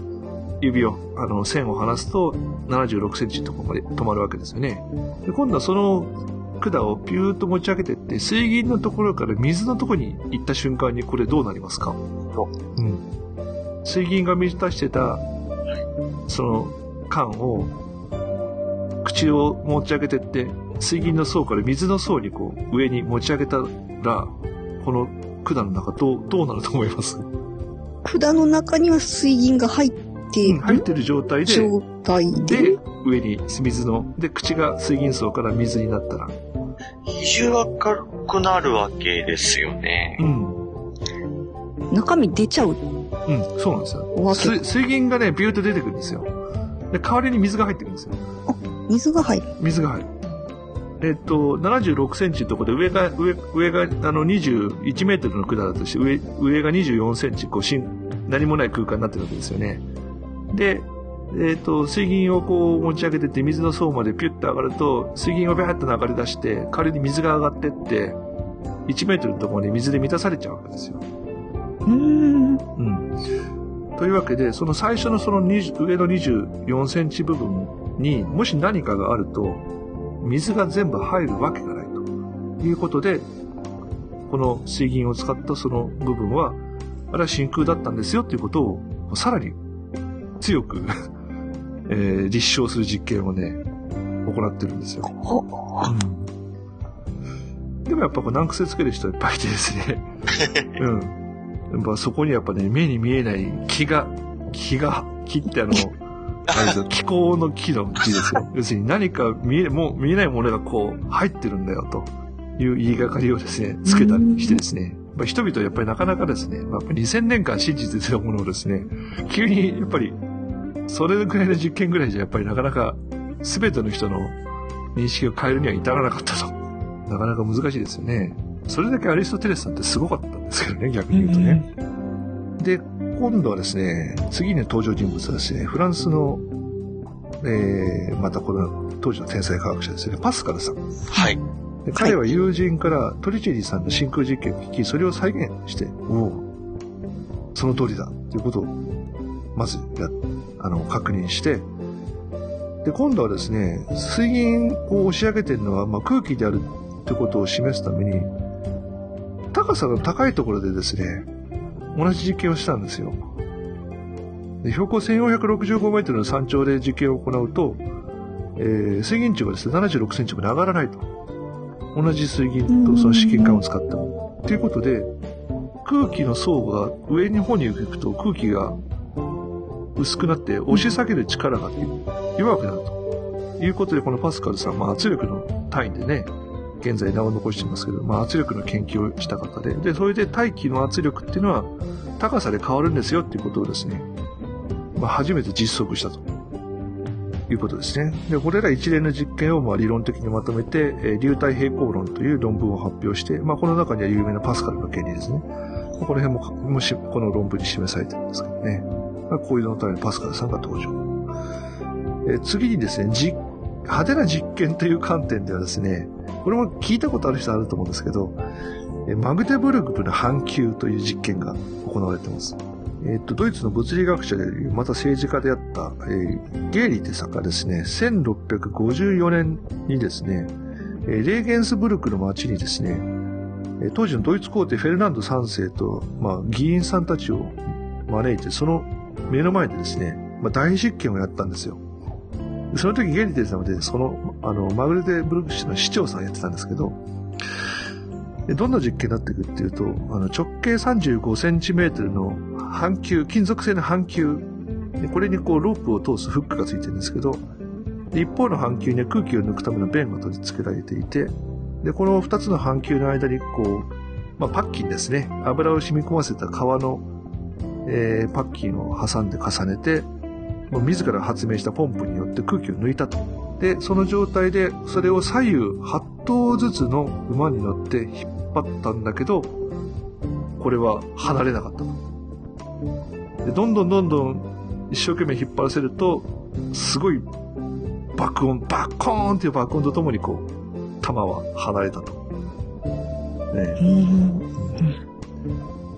[0.61, 2.35] 指を、あの、線を離すと、
[2.69, 4.83] 76センチのところまで止まるわけですよね。
[5.25, 6.07] で、今度はその
[6.61, 11.95] 管をピューッと持ち上げてって、水銀のところから水のところに行った瞬間にこれどうなりますか？
[12.77, 12.83] う。
[12.83, 12.99] ん。
[13.85, 15.19] 水銀が満たしてた、
[16.29, 16.73] その
[17.09, 17.65] 缶を、
[19.05, 20.49] 口を持ち上げてって、
[20.81, 23.65] 水銀の層から水の層にこう、上に持ち上げたら、
[24.85, 25.09] この
[25.45, 27.19] 管の中どう、どうなると思います、
[28.03, 29.91] 管の中には水銀が入っ
[30.33, 32.63] ている入ってる状態で、状態で。
[32.73, 36.29] で、上に水の、で、口が水銀層から水になったら、
[37.07, 40.25] 比重が軽くなるわけですよねう。
[40.25, 41.93] ん。
[41.93, 44.35] 中身出ちゃううん、そうなんですよ。
[44.35, 46.25] 水水銀がね、ビューッと出てくるんですよ。
[46.93, 48.15] で、代わりに水が入ってくるんですよ。
[48.89, 49.47] 水が入る。
[49.61, 50.07] 水が入る。
[51.03, 59.81] えっと、76センチのところで上が、上、上が、あの、21メートルの管だとして、上、上が24センチ、こう、しん、何もない空間になってるわけですよね。
[60.55, 60.81] で、
[61.35, 68.15] えっ、と、水銀をこう持ち上げてって水の層までピュッと上がると、水銀がビャーッと流れ出して、代わりに水が上がってって、
[68.87, 71.01] 1メートルのところまで水で満たされちゃうわけですよ。
[71.81, 72.57] うーん。
[72.57, 73.97] うん。
[73.99, 77.67] というわけで、その最初のその20上の24センチ部分
[77.99, 79.57] にもし何かがあると、
[80.23, 83.21] 水が全部入るわけがないということで、
[84.31, 86.53] この水銀を使ったその部分は、
[87.13, 88.81] あれは真空だったんですよっていうことを、
[89.15, 89.53] さらに
[90.41, 90.85] 強く、
[91.91, 93.53] えー立証する実験をね、
[94.27, 95.03] 行ってるんですよ。
[95.03, 95.45] ほ、
[97.85, 100.03] でもやっぱこう難癖つける人いっぱいいてですね。
[100.81, 101.01] うん。
[101.73, 104.07] やっぱそこにやっぱね、目に見えない気が、
[104.53, 105.73] 気が、気ってあの、
[106.49, 108.49] あれですよ、気候の気の気ですよ。
[108.55, 112.05] 要するに何か見え、もう見えないものがこう入ってるんだよと
[112.63, 114.97] いう言いがかりをですね、つけたりしてですね。
[115.17, 118.87] まあ、人々はやっぱりなかなかですね、まあ、2000年間信じてたものをですね、
[119.31, 120.13] 急にやっぱり、
[120.87, 122.97] それぐらいの実験ぐらいじゃやっぱりなかなか
[123.43, 124.21] 全ての人の
[124.97, 126.47] 認識を変えるには至らなかったと。
[127.09, 128.35] なかなか難しいですよね。
[128.67, 131.75] それだけアリストテレスさんってすごかったんですけどね、逆に言うとね。
[132.63, 132.79] で、
[133.19, 136.41] 今度はですね、次に登場人物はですね、フランスの、
[137.45, 140.77] えー、またこの当時の天才科学者ですね、パスカルさん。
[140.77, 141.39] はい。
[141.85, 146.43] で彼は友人からトリチェリーさんの真空実験を聞き、それを再現して、おお、
[147.55, 148.65] その通りだ、ということを、
[149.55, 150.09] まずや、
[150.67, 151.61] あの、確認して、
[152.85, 156.61] で、今度はですね、水銀を押し上げてるのは、まあ、空気である
[157.03, 158.21] ってことを示すために、
[159.53, 161.25] 高さが高いところでですね、
[161.97, 163.13] 同じ実験をしたんですよ。
[164.63, 167.77] で標高1465メートルの山頂で実験を行うと、
[168.59, 170.99] えー水銀柱がですね、76センチまで上がらないと。
[171.97, 174.43] 同じ水銀とその試験管を使っても。
[174.47, 175.03] ということで、
[175.87, 178.75] 空気の層が上の方に行くと空気が
[179.97, 181.71] 薄くなって押し下げる力が
[182.39, 186.25] 弱くなるということで、このパスカルさん、まあ、圧力の単位でね、
[186.81, 191.65] 現在名を残してますけど、まあ、圧力の研究をした方で、で、それで大気の圧力っていうのは
[192.19, 194.01] 高さで変わるんですよっていうことをですね、
[194.99, 196.21] まあ、初めて実測したと。
[197.49, 198.13] いうことですね。
[198.29, 205.41] で、これら一連の実験をまあ理論的にまとめて、えー流体平行論という論文を発表して、まあ、この中には有名なパスカルの原理ですね。
[205.41, 209.06] この辺ももしこの論文に示されてるんですけどね。
[209.31, 211.07] まあ、こういうのためにパスカルさんが登場。
[212.29, 213.33] え次にですね、じ
[213.83, 216.09] 派手な実験という観点ではですね、
[216.45, 218.33] これも聞いたことある人あると思うんですけど、
[219.09, 221.55] えマグデブルクの半球という実験が
[221.87, 222.57] 行われています。
[223.05, 230.47] えっと、ドイツの物理学者で、また政治家であった、えーゲーリーって作家ですね、1654年にですね、
[231.07, 233.01] えーレーゲンスブルクの町にですね、
[233.95, 237.53] 当時のドイツ皇帝フェルナンド3世と、まあ、議員さんたちを
[238.09, 238.85] 招いて、その
[239.31, 241.79] 目の前でですね、まあ、大実験をやったんですよ。
[242.77, 246.93] その時ゲーリーさんはで、その、あの、マグレデブルク市の市長さんやってたんですけど、
[248.55, 252.37] どんな実験になっていくっていうと、あの直径35センチメートルの
[252.71, 254.39] 半球、金属製の半球、
[255.13, 257.37] これにこうロープを通すフックがついてるんですけど、
[258.15, 261.27] 一方の半球には空気を抜くための弁が取り付けられていて、
[261.83, 263.85] で、この二つの半球の間にこう、
[264.39, 265.29] まあ、パッキンですね。
[265.45, 267.01] 油を染み込ませた革の、
[267.89, 270.03] えーパッキンを挟んで重ねて、
[270.71, 273.19] もう自ら発明したポンプによって空気を抜いたと。
[273.61, 279.43] で、その状態で、それを左右8頭ずつの馬に乗って引っ張ったんだけど、
[280.61, 281.85] これは離れなかったと。
[283.47, 286.23] で、どんどんどんどん一生懸命引っ張らせると、
[286.73, 287.21] すごい
[288.17, 290.41] 爆音、バッコーンっていう爆音とともにこ
[291.01, 292.13] う、弾は離れたと。
[293.55, 294.39] ねうん。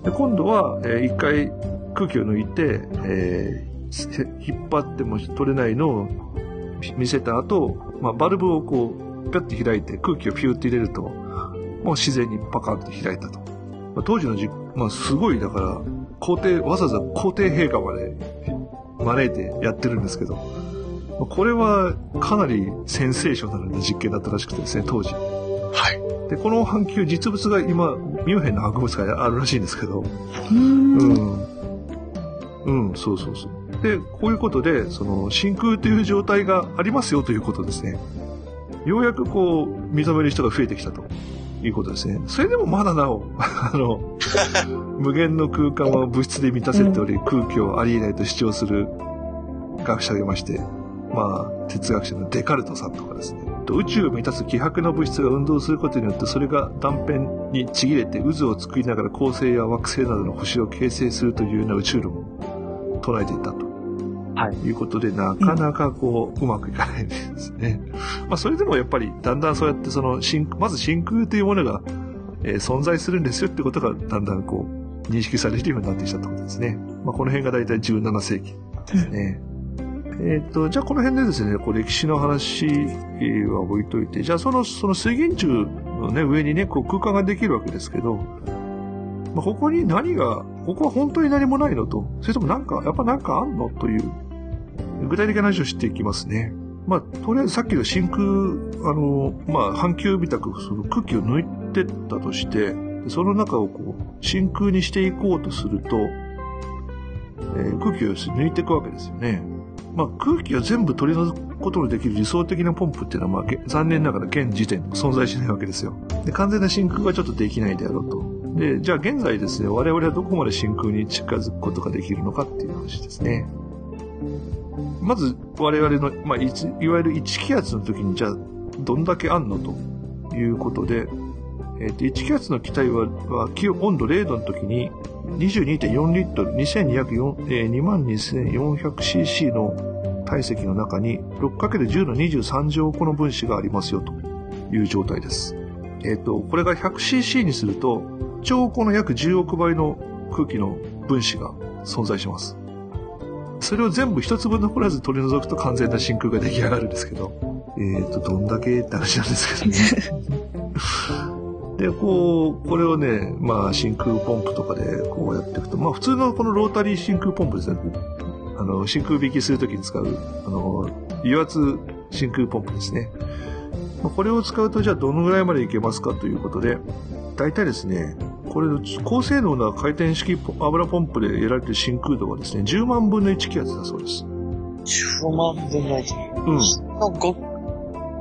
[0.03, 1.51] で、今度は、えー一回
[1.99, 6.07] 空気を抜いて、えーせ引っ張っても取れないのを
[6.95, 13.39] 見せた後、まあ、バルブをこう、ピャッて開いて空気をピューって入れると、もう自然にパカンと開いたと。
[13.95, 15.81] まあ、当時のじ、まあ、すごい、だから、
[16.19, 18.15] 皇帝、わざわざ皇帝陛下まで
[18.99, 20.41] 招いてやってるんですけど、ま
[21.21, 25.13] あこれはかなりセンセーショナルな実験だったらしくてですね、当時。
[25.13, 25.91] は
[26.27, 26.29] い。
[26.29, 30.03] で、この半球、実物が今、ミュンヘンの博物館にあるらしいんですけど、
[30.51, 31.48] うん。
[32.65, 32.89] うん。
[32.89, 33.83] うん、そうそうそう。
[33.83, 37.99] で、こういうことで、その、真空という状態がありますよということですね。
[38.85, 41.03] ようやくこう、認める人が増えてきたと
[41.63, 42.19] いうことですね。
[42.27, 44.17] それでもまだなお、 あの、
[44.99, 48.87] 無限の空間は物質で満たせており、空気をありえないと主張する
[49.83, 50.59] 学者がいまして、
[51.13, 53.39] まあ、哲学者のデカルトさんとかですね。
[53.69, 57.19] と宇宙を満たす希薄な物質が運動することによって、それが断片
[57.51, 63.69] にちぎれて渦を作りながら恒星や惑星などの星を形成するというような宇宙論を唱えていたと。
[64.33, 64.55] はい。
[64.67, 67.79] いうことで、なかなかこう、うまくいかないんですね。
[68.27, 71.81] まあ、それでもやっぱり、だんだんそうやって、その、真まず真空というものが、
[72.43, 74.65] えー存在するんですよってことが、だんだんこ
[75.07, 76.77] う、認識されるようになってきたところですね。
[77.03, 78.55] まあ、この辺が大体17世紀
[78.87, 79.41] ですね。
[80.21, 82.65] えっ、と、じゃあこの辺でですね、こう歴史の話
[83.47, 85.65] は置いといて、じゃあその、その水源柱
[86.01, 94.03] のね、上にね、こう空間ができるわけですけど、まあ、ここに何が、ここは本当に何もないのと、それともなんか、やっぱなんかあんのという、
[95.07, 96.53] 具体的な話をしていきますね。
[96.85, 98.21] まあ、とりあえずさっきの真空、
[98.89, 102.75] あの、まあ、半球みたくその空気を抜いてったとして、
[103.07, 109.41] その中をこう、真空にしていこうとすると、えー空気を抜いていくわけですよね。
[109.99, 115.93] まあ、空気を全部取り除くことのできる理想的なポンプっていうのは、まあ、残念ながら現時点存在しないわけですよ。
[116.23, 118.23] で、完全な真空はちょっとできないであろうと。
[118.57, 123.45] で、じゃあ現在ですね、我々はどこまで真空に近づくことができるのかっていう話ですね。
[125.01, 128.37] まず、我々の、まあ、いついわゆる1気圧の時に、じゃあ、
[128.79, 131.09] どんだけあんのということで、
[131.81, 134.91] えっ、と、1気圧の気体は、は気温度0度の時に、
[135.37, 139.88] 22.4リットル、2204えー 22,400cc の
[140.29, 144.13] 体積の中に 6×10 の23乗個の分子がありますよと
[144.71, 145.55] いう状態です。
[146.03, 148.03] えっ、と、これが 100cc にすると、
[148.43, 149.97] 超個の約10億倍の
[150.31, 151.51] 空気の分子が
[151.83, 152.55] 存在します。
[153.59, 160.29] それを全部一粒残らず取り除くと完全な真空が出来上がるんですけど、えっ、と、どんだけって話なんですけどね。
[161.77, 167.77] で、こう、これをね、まあ、真空ポンプとかでこうやっていくと、まあ、普通のこのロータリー真空ポンプですね。
[168.59, 170.05] あの、真空引きするときに使う、
[170.45, 170.89] あの、
[171.23, 171.79] 油圧
[172.11, 173.09] 真空ポンプですね。
[174.03, 176.77] まあこれを使うと、じゃあどのぐらいまでいけますかということで、
[177.37, 178.17] 大体ですね、
[178.49, 178.69] これ、
[179.03, 184.25] 高性能な回転式ポ油ポンプで得られている真空度はですね、10万分の1気圧だそうです。
[185.23, 186.43] 10万分の1。
[186.45, 186.99] うん。
[186.99, 187.31] のご、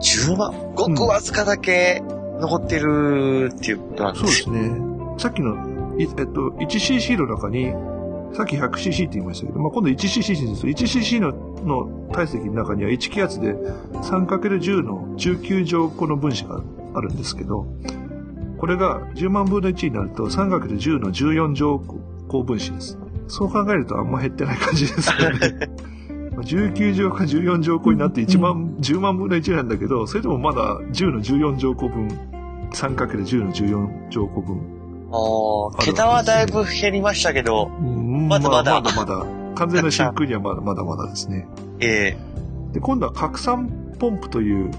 [0.01, 2.01] 10万、ごくわずかだけ
[2.41, 4.71] 残ってるっていうことなんそうでですすね。
[5.19, 5.55] さっきの、
[5.99, 7.73] いえっと、1cc の中に、
[8.33, 16.63] さっき 100cc って言いましたけど、まあ、今度 1cc にすると、1cc のの体積の中には1気圧で 3×10 の19乗個の分子が
[16.95, 17.67] あるんですけど、
[18.59, 21.81] これが10万分の1になると 3×10 の14乗
[22.29, 22.99] 個分子です。
[23.27, 25.71] そう考えるとあんま減ってない感じですよね。
[26.33, 32.09] まあ19乗か14乗個になって1万、10万分の1なんだけど、それでもまだ10の14乗個分、
[32.73, 34.78] 3×10 の14乗個分。
[35.11, 39.27] ああ、桁はだいぶ減りましたけど、うんまだまだまだまだ。
[39.55, 41.49] 完全な真空にはまだまだまだですね。
[41.81, 42.17] え
[42.73, 43.69] で、今度は拡散
[43.99, 44.71] ポンプという、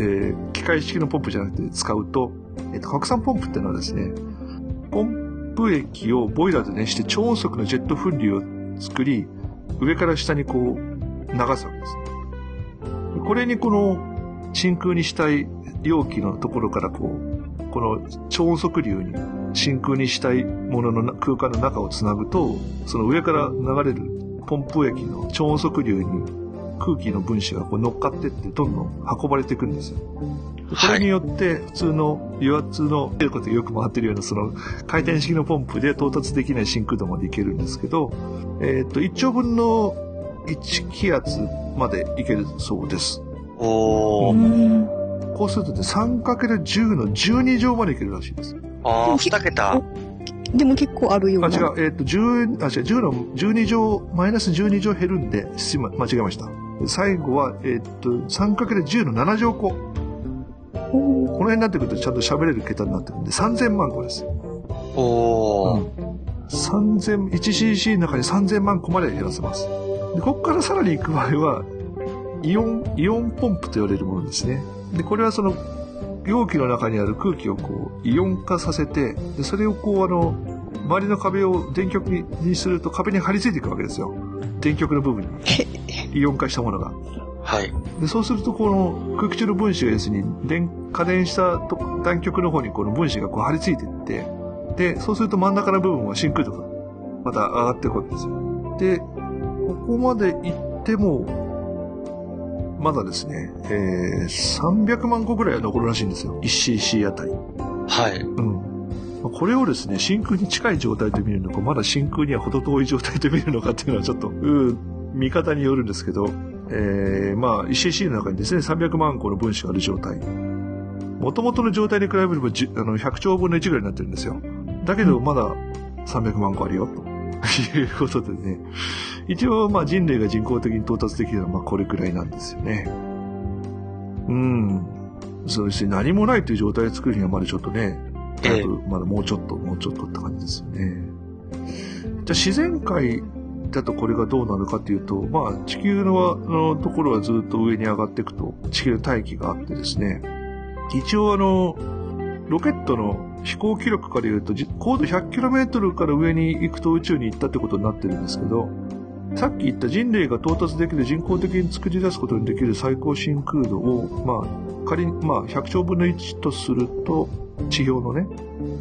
[0.00, 2.32] えー機械式のポンプじゃなくて使うと、
[2.74, 4.10] えっと、拡散ポンプっていうのはですね、
[4.90, 8.42] ポンプ液をボイラーで熱して超音速のジェット噴流を
[8.80, 9.26] 作り、
[9.80, 11.96] 上から下にこう流すわけです。
[13.14, 13.98] でこれにこの
[14.52, 15.46] 真空にしたい
[15.82, 17.27] 容器のところからこう、
[17.70, 19.14] この超音速流に
[19.54, 24.02] 真空にしたいもののな空間の中をつなぐと、その上から流れる
[24.46, 26.38] ポンプ液の超音速流に
[26.78, 29.98] 空気の分子がこう乗っかってってどんどん運ばれていくんですよ。
[30.70, 34.52] でこれによって普通の油圧の出ることよく回ってるようなその
[34.86, 38.12] 回転式のポンプで到達できない真空度までいけるんですけど、
[38.60, 39.94] えっ、と、1兆分の
[40.46, 41.40] 1気圧
[41.76, 43.22] までいけるそうです。
[43.60, 44.97] えおうー。
[45.32, 48.56] んこうするとね、3×10 の12乗までいけるらしいです。
[48.84, 49.80] ああ、2桁。
[50.54, 51.56] でも結構あるようあ、な。
[51.56, 51.74] 違う。
[51.76, 56.48] えっ、と、10、あ、違う、10の12乗、マイナス12乗減るんで、すいま、間違えました。
[56.86, 59.70] 最後は、えっ、と、3×10 の7乗個。
[59.70, 59.76] こ
[60.92, 64.24] おーの辺になってくるとちゃんと喋れる桁になってくるんで、3000万個です。
[64.96, 66.18] おー。
[66.48, 69.68] 3000、1cc の中に3000万個まで減らせます。
[70.14, 71.64] で、ここからさらに行く場合は、
[72.42, 74.62] イオン、イオンポンプと言われるものですね。
[74.92, 75.54] で、これはその、
[76.24, 80.34] 容器の中にある空気をこう、イオン化させて、で、それをこう、あの、
[80.86, 84.14] 周りの壁を電極ににすると壁に張り付いていくわけですよ。
[84.60, 85.28] 電極の部分に。
[86.18, 86.92] イオン化したものが。
[87.42, 87.72] はい。
[88.00, 94.26] で、そうすると、この空気中の分子が要するに、電、加電したと弾極の方にこの分子がこう張り付いていって、
[94.76, 96.64] で、そうすると真ん中の部分は真空度が
[97.24, 98.76] また上がっていくわけですよ。
[98.78, 101.47] で、ここまで行っても、
[102.78, 106.40] まだですね、えー、300万個ぐらいは残るらしいんですよ。
[106.42, 107.30] 1cc あたり。
[107.30, 108.20] はい。
[108.20, 108.54] うん。
[109.22, 114.78] まあこれをですね、真空に近い状態で見るのか、まだ真空には程遠い状態で見るのかっていうのはちょっと、うん、
[115.14, 116.28] 見方によるんですけど、
[116.70, 120.18] えー、まあ、1cc の中にですね、300万個の分子がある状態。
[121.18, 124.40] 元々の状態に比べれば10あの100兆分の1ぐらいになってるんですよ。
[124.84, 125.54] だけど、まだ
[126.06, 127.07] 300万個あるよ、と
[127.78, 128.58] いうことでね。
[129.28, 132.86] 一応、まあ人類が人工的に到達できるのは、まあこれくらいなんですよね。
[134.28, 134.86] うん。
[135.46, 137.98] そして何もないという状態を作るにはまだちょっとね、
[138.42, 141.02] だいぶまだもうちょっと、もうちょっとって感じですよね。
[141.52, 143.22] じゃあ自然界
[143.70, 150.22] だとこれがどうなるかっていうと、まあ地球ののところはずっと上に上がっていくと、地球大気があってですね、
[150.94, 151.76] 一応あの、
[152.48, 158.68] ロケットの飛行記録から言うと、高度 100km から上に行くと宇宙に行ったってことになってるんですけど、
[159.36, 167.28] さっき言った人類が到達できる人工的に作り出すことにできる最高真空度を、まあ、仮に、まあ、100兆分の1とすると、
[167.68, 168.26] 地表のね、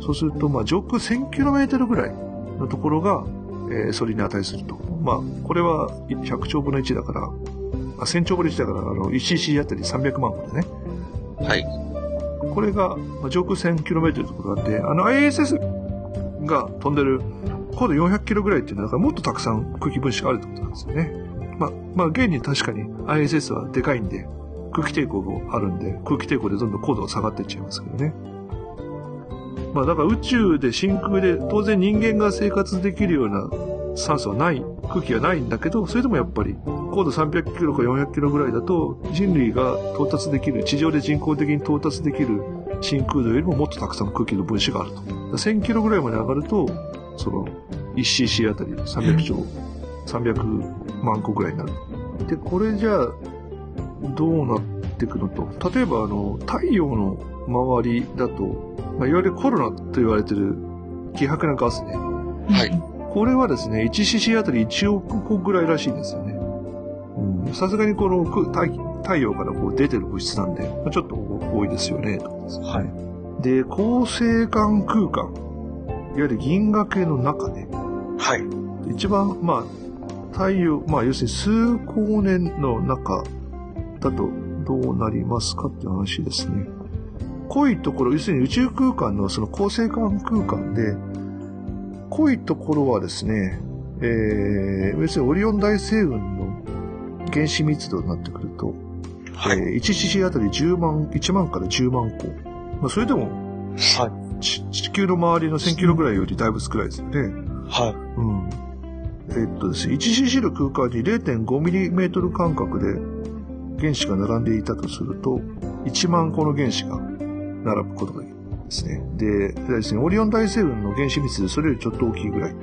[0.02, 2.14] そうすると、まあ、上空 1000km ぐらい
[2.60, 3.26] のところが、
[3.70, 4.76] えーそれに値すると。
[5.04, 10.68] まあ、これは100兆分の1だから、あ1000兆分の1だから、あの、1cc あたり300万個でね。
[11.40, 11.97] はい。
[12.54, 15.60] これが、ま、上空 1000km のところがあって、あの ISS
[16.46, 17.22] が飛んでる
[17.76, 21.12] 高度 400km ぐらいっていうのは、だからもっとたくさん空気分子があるってことなんですよね。
[21.60, 24.28] まあ、まあ、現に確かに ISS はでかいんで、
[24.72, 28.14] 空気抵抗があるんで、空気抵抗でどんどん高度が下がっていっちゃいますけどね。
[29.74, 33.50] まあ、だから宇宙で真空で、当然人間が生活できるような
[33.96, 42.42] 酸素はない、空気はないんだけど、それでもやっぱり、高度300キロか400キロぐらいだと、人類が到達できる、地上で人工的に到達できる
[42.82, 45.02] 真空度よりももっとたくさんの空気の分子があると。
[45.38, 46.68] 1000キロぐらいまで上がると、
[47.18, 47.48] その、
[47.96, 49.46] 1cc あたり300兆、
[50.06, 51.72] 300万個ぐらいになる。
[52.28, 53.08] で、これじゃあ、
[54.16, 54.62] どうなっ
[54.98, 55.70] ていくのと。
[55.70, 57.18] 例えば、あの、太陽の
[57.48, 60.56] 周りだと、まあ、いわゆるコロナと言われてる
[61.16, 61.94] 希薄なガスね。
[61.96, 62.97] はい。
[63.14, 66.34] これはですね、1cc あたり1億個ぐらいらしいんですよね。
[66.34, 68.66] うんさすがにこのく太
[69.04, 72.18] 太陽からこう出てる物質なんで、まあちょっと多いですよね。
[72.18, 72.84] は
[73.40, 73.44] い。
[73.44, 75.32] で、恒星間空間。
[76.18, 77.68] いわゆる銀河系の中ね。
[78.18, 78.92] はい。
[78.92, 83.24] 一番、まあ、太陽、まあ、要するに数光年の中
[84.00, 84.30] だと
[84.66, 86.68] どうなりますかっていう話ですね。
[87.50, 90.96] 濃いところ、要するに宇宙空間のその恒星間空間で、
[92.10, 93.60] 濃いところはですね、
[94.02, 98.74] えー、要するにオリオン大星雲の原子密度になってくると、
[99.36, 99.60] はい。
[99.60, 102.28] えー 1cc あたり10万、1万から10万個。
[102.82, 103.30] まあ、それでも
[103.78, 104.42] はい。
[104.42, 107.20] ち地球の周りの1000キロぐらいよりだいぶ少ないですよね。
[107.70, 107.94] はい。
[108.20, 108.50] うん。
[109.30, 113.00] えっとですね、1cc の空間に 0.5mm 間隔で
[113.80, 115.40] 原子が並んでいたとすると、
[115.86, 118.37] 1万個の原子が並ぶことができるん
[118.68, 119.02] ですね。
[119.16, 122.56] で、ですね、オリオン大星雲の原子密度それよりちょっと大きいぐらい。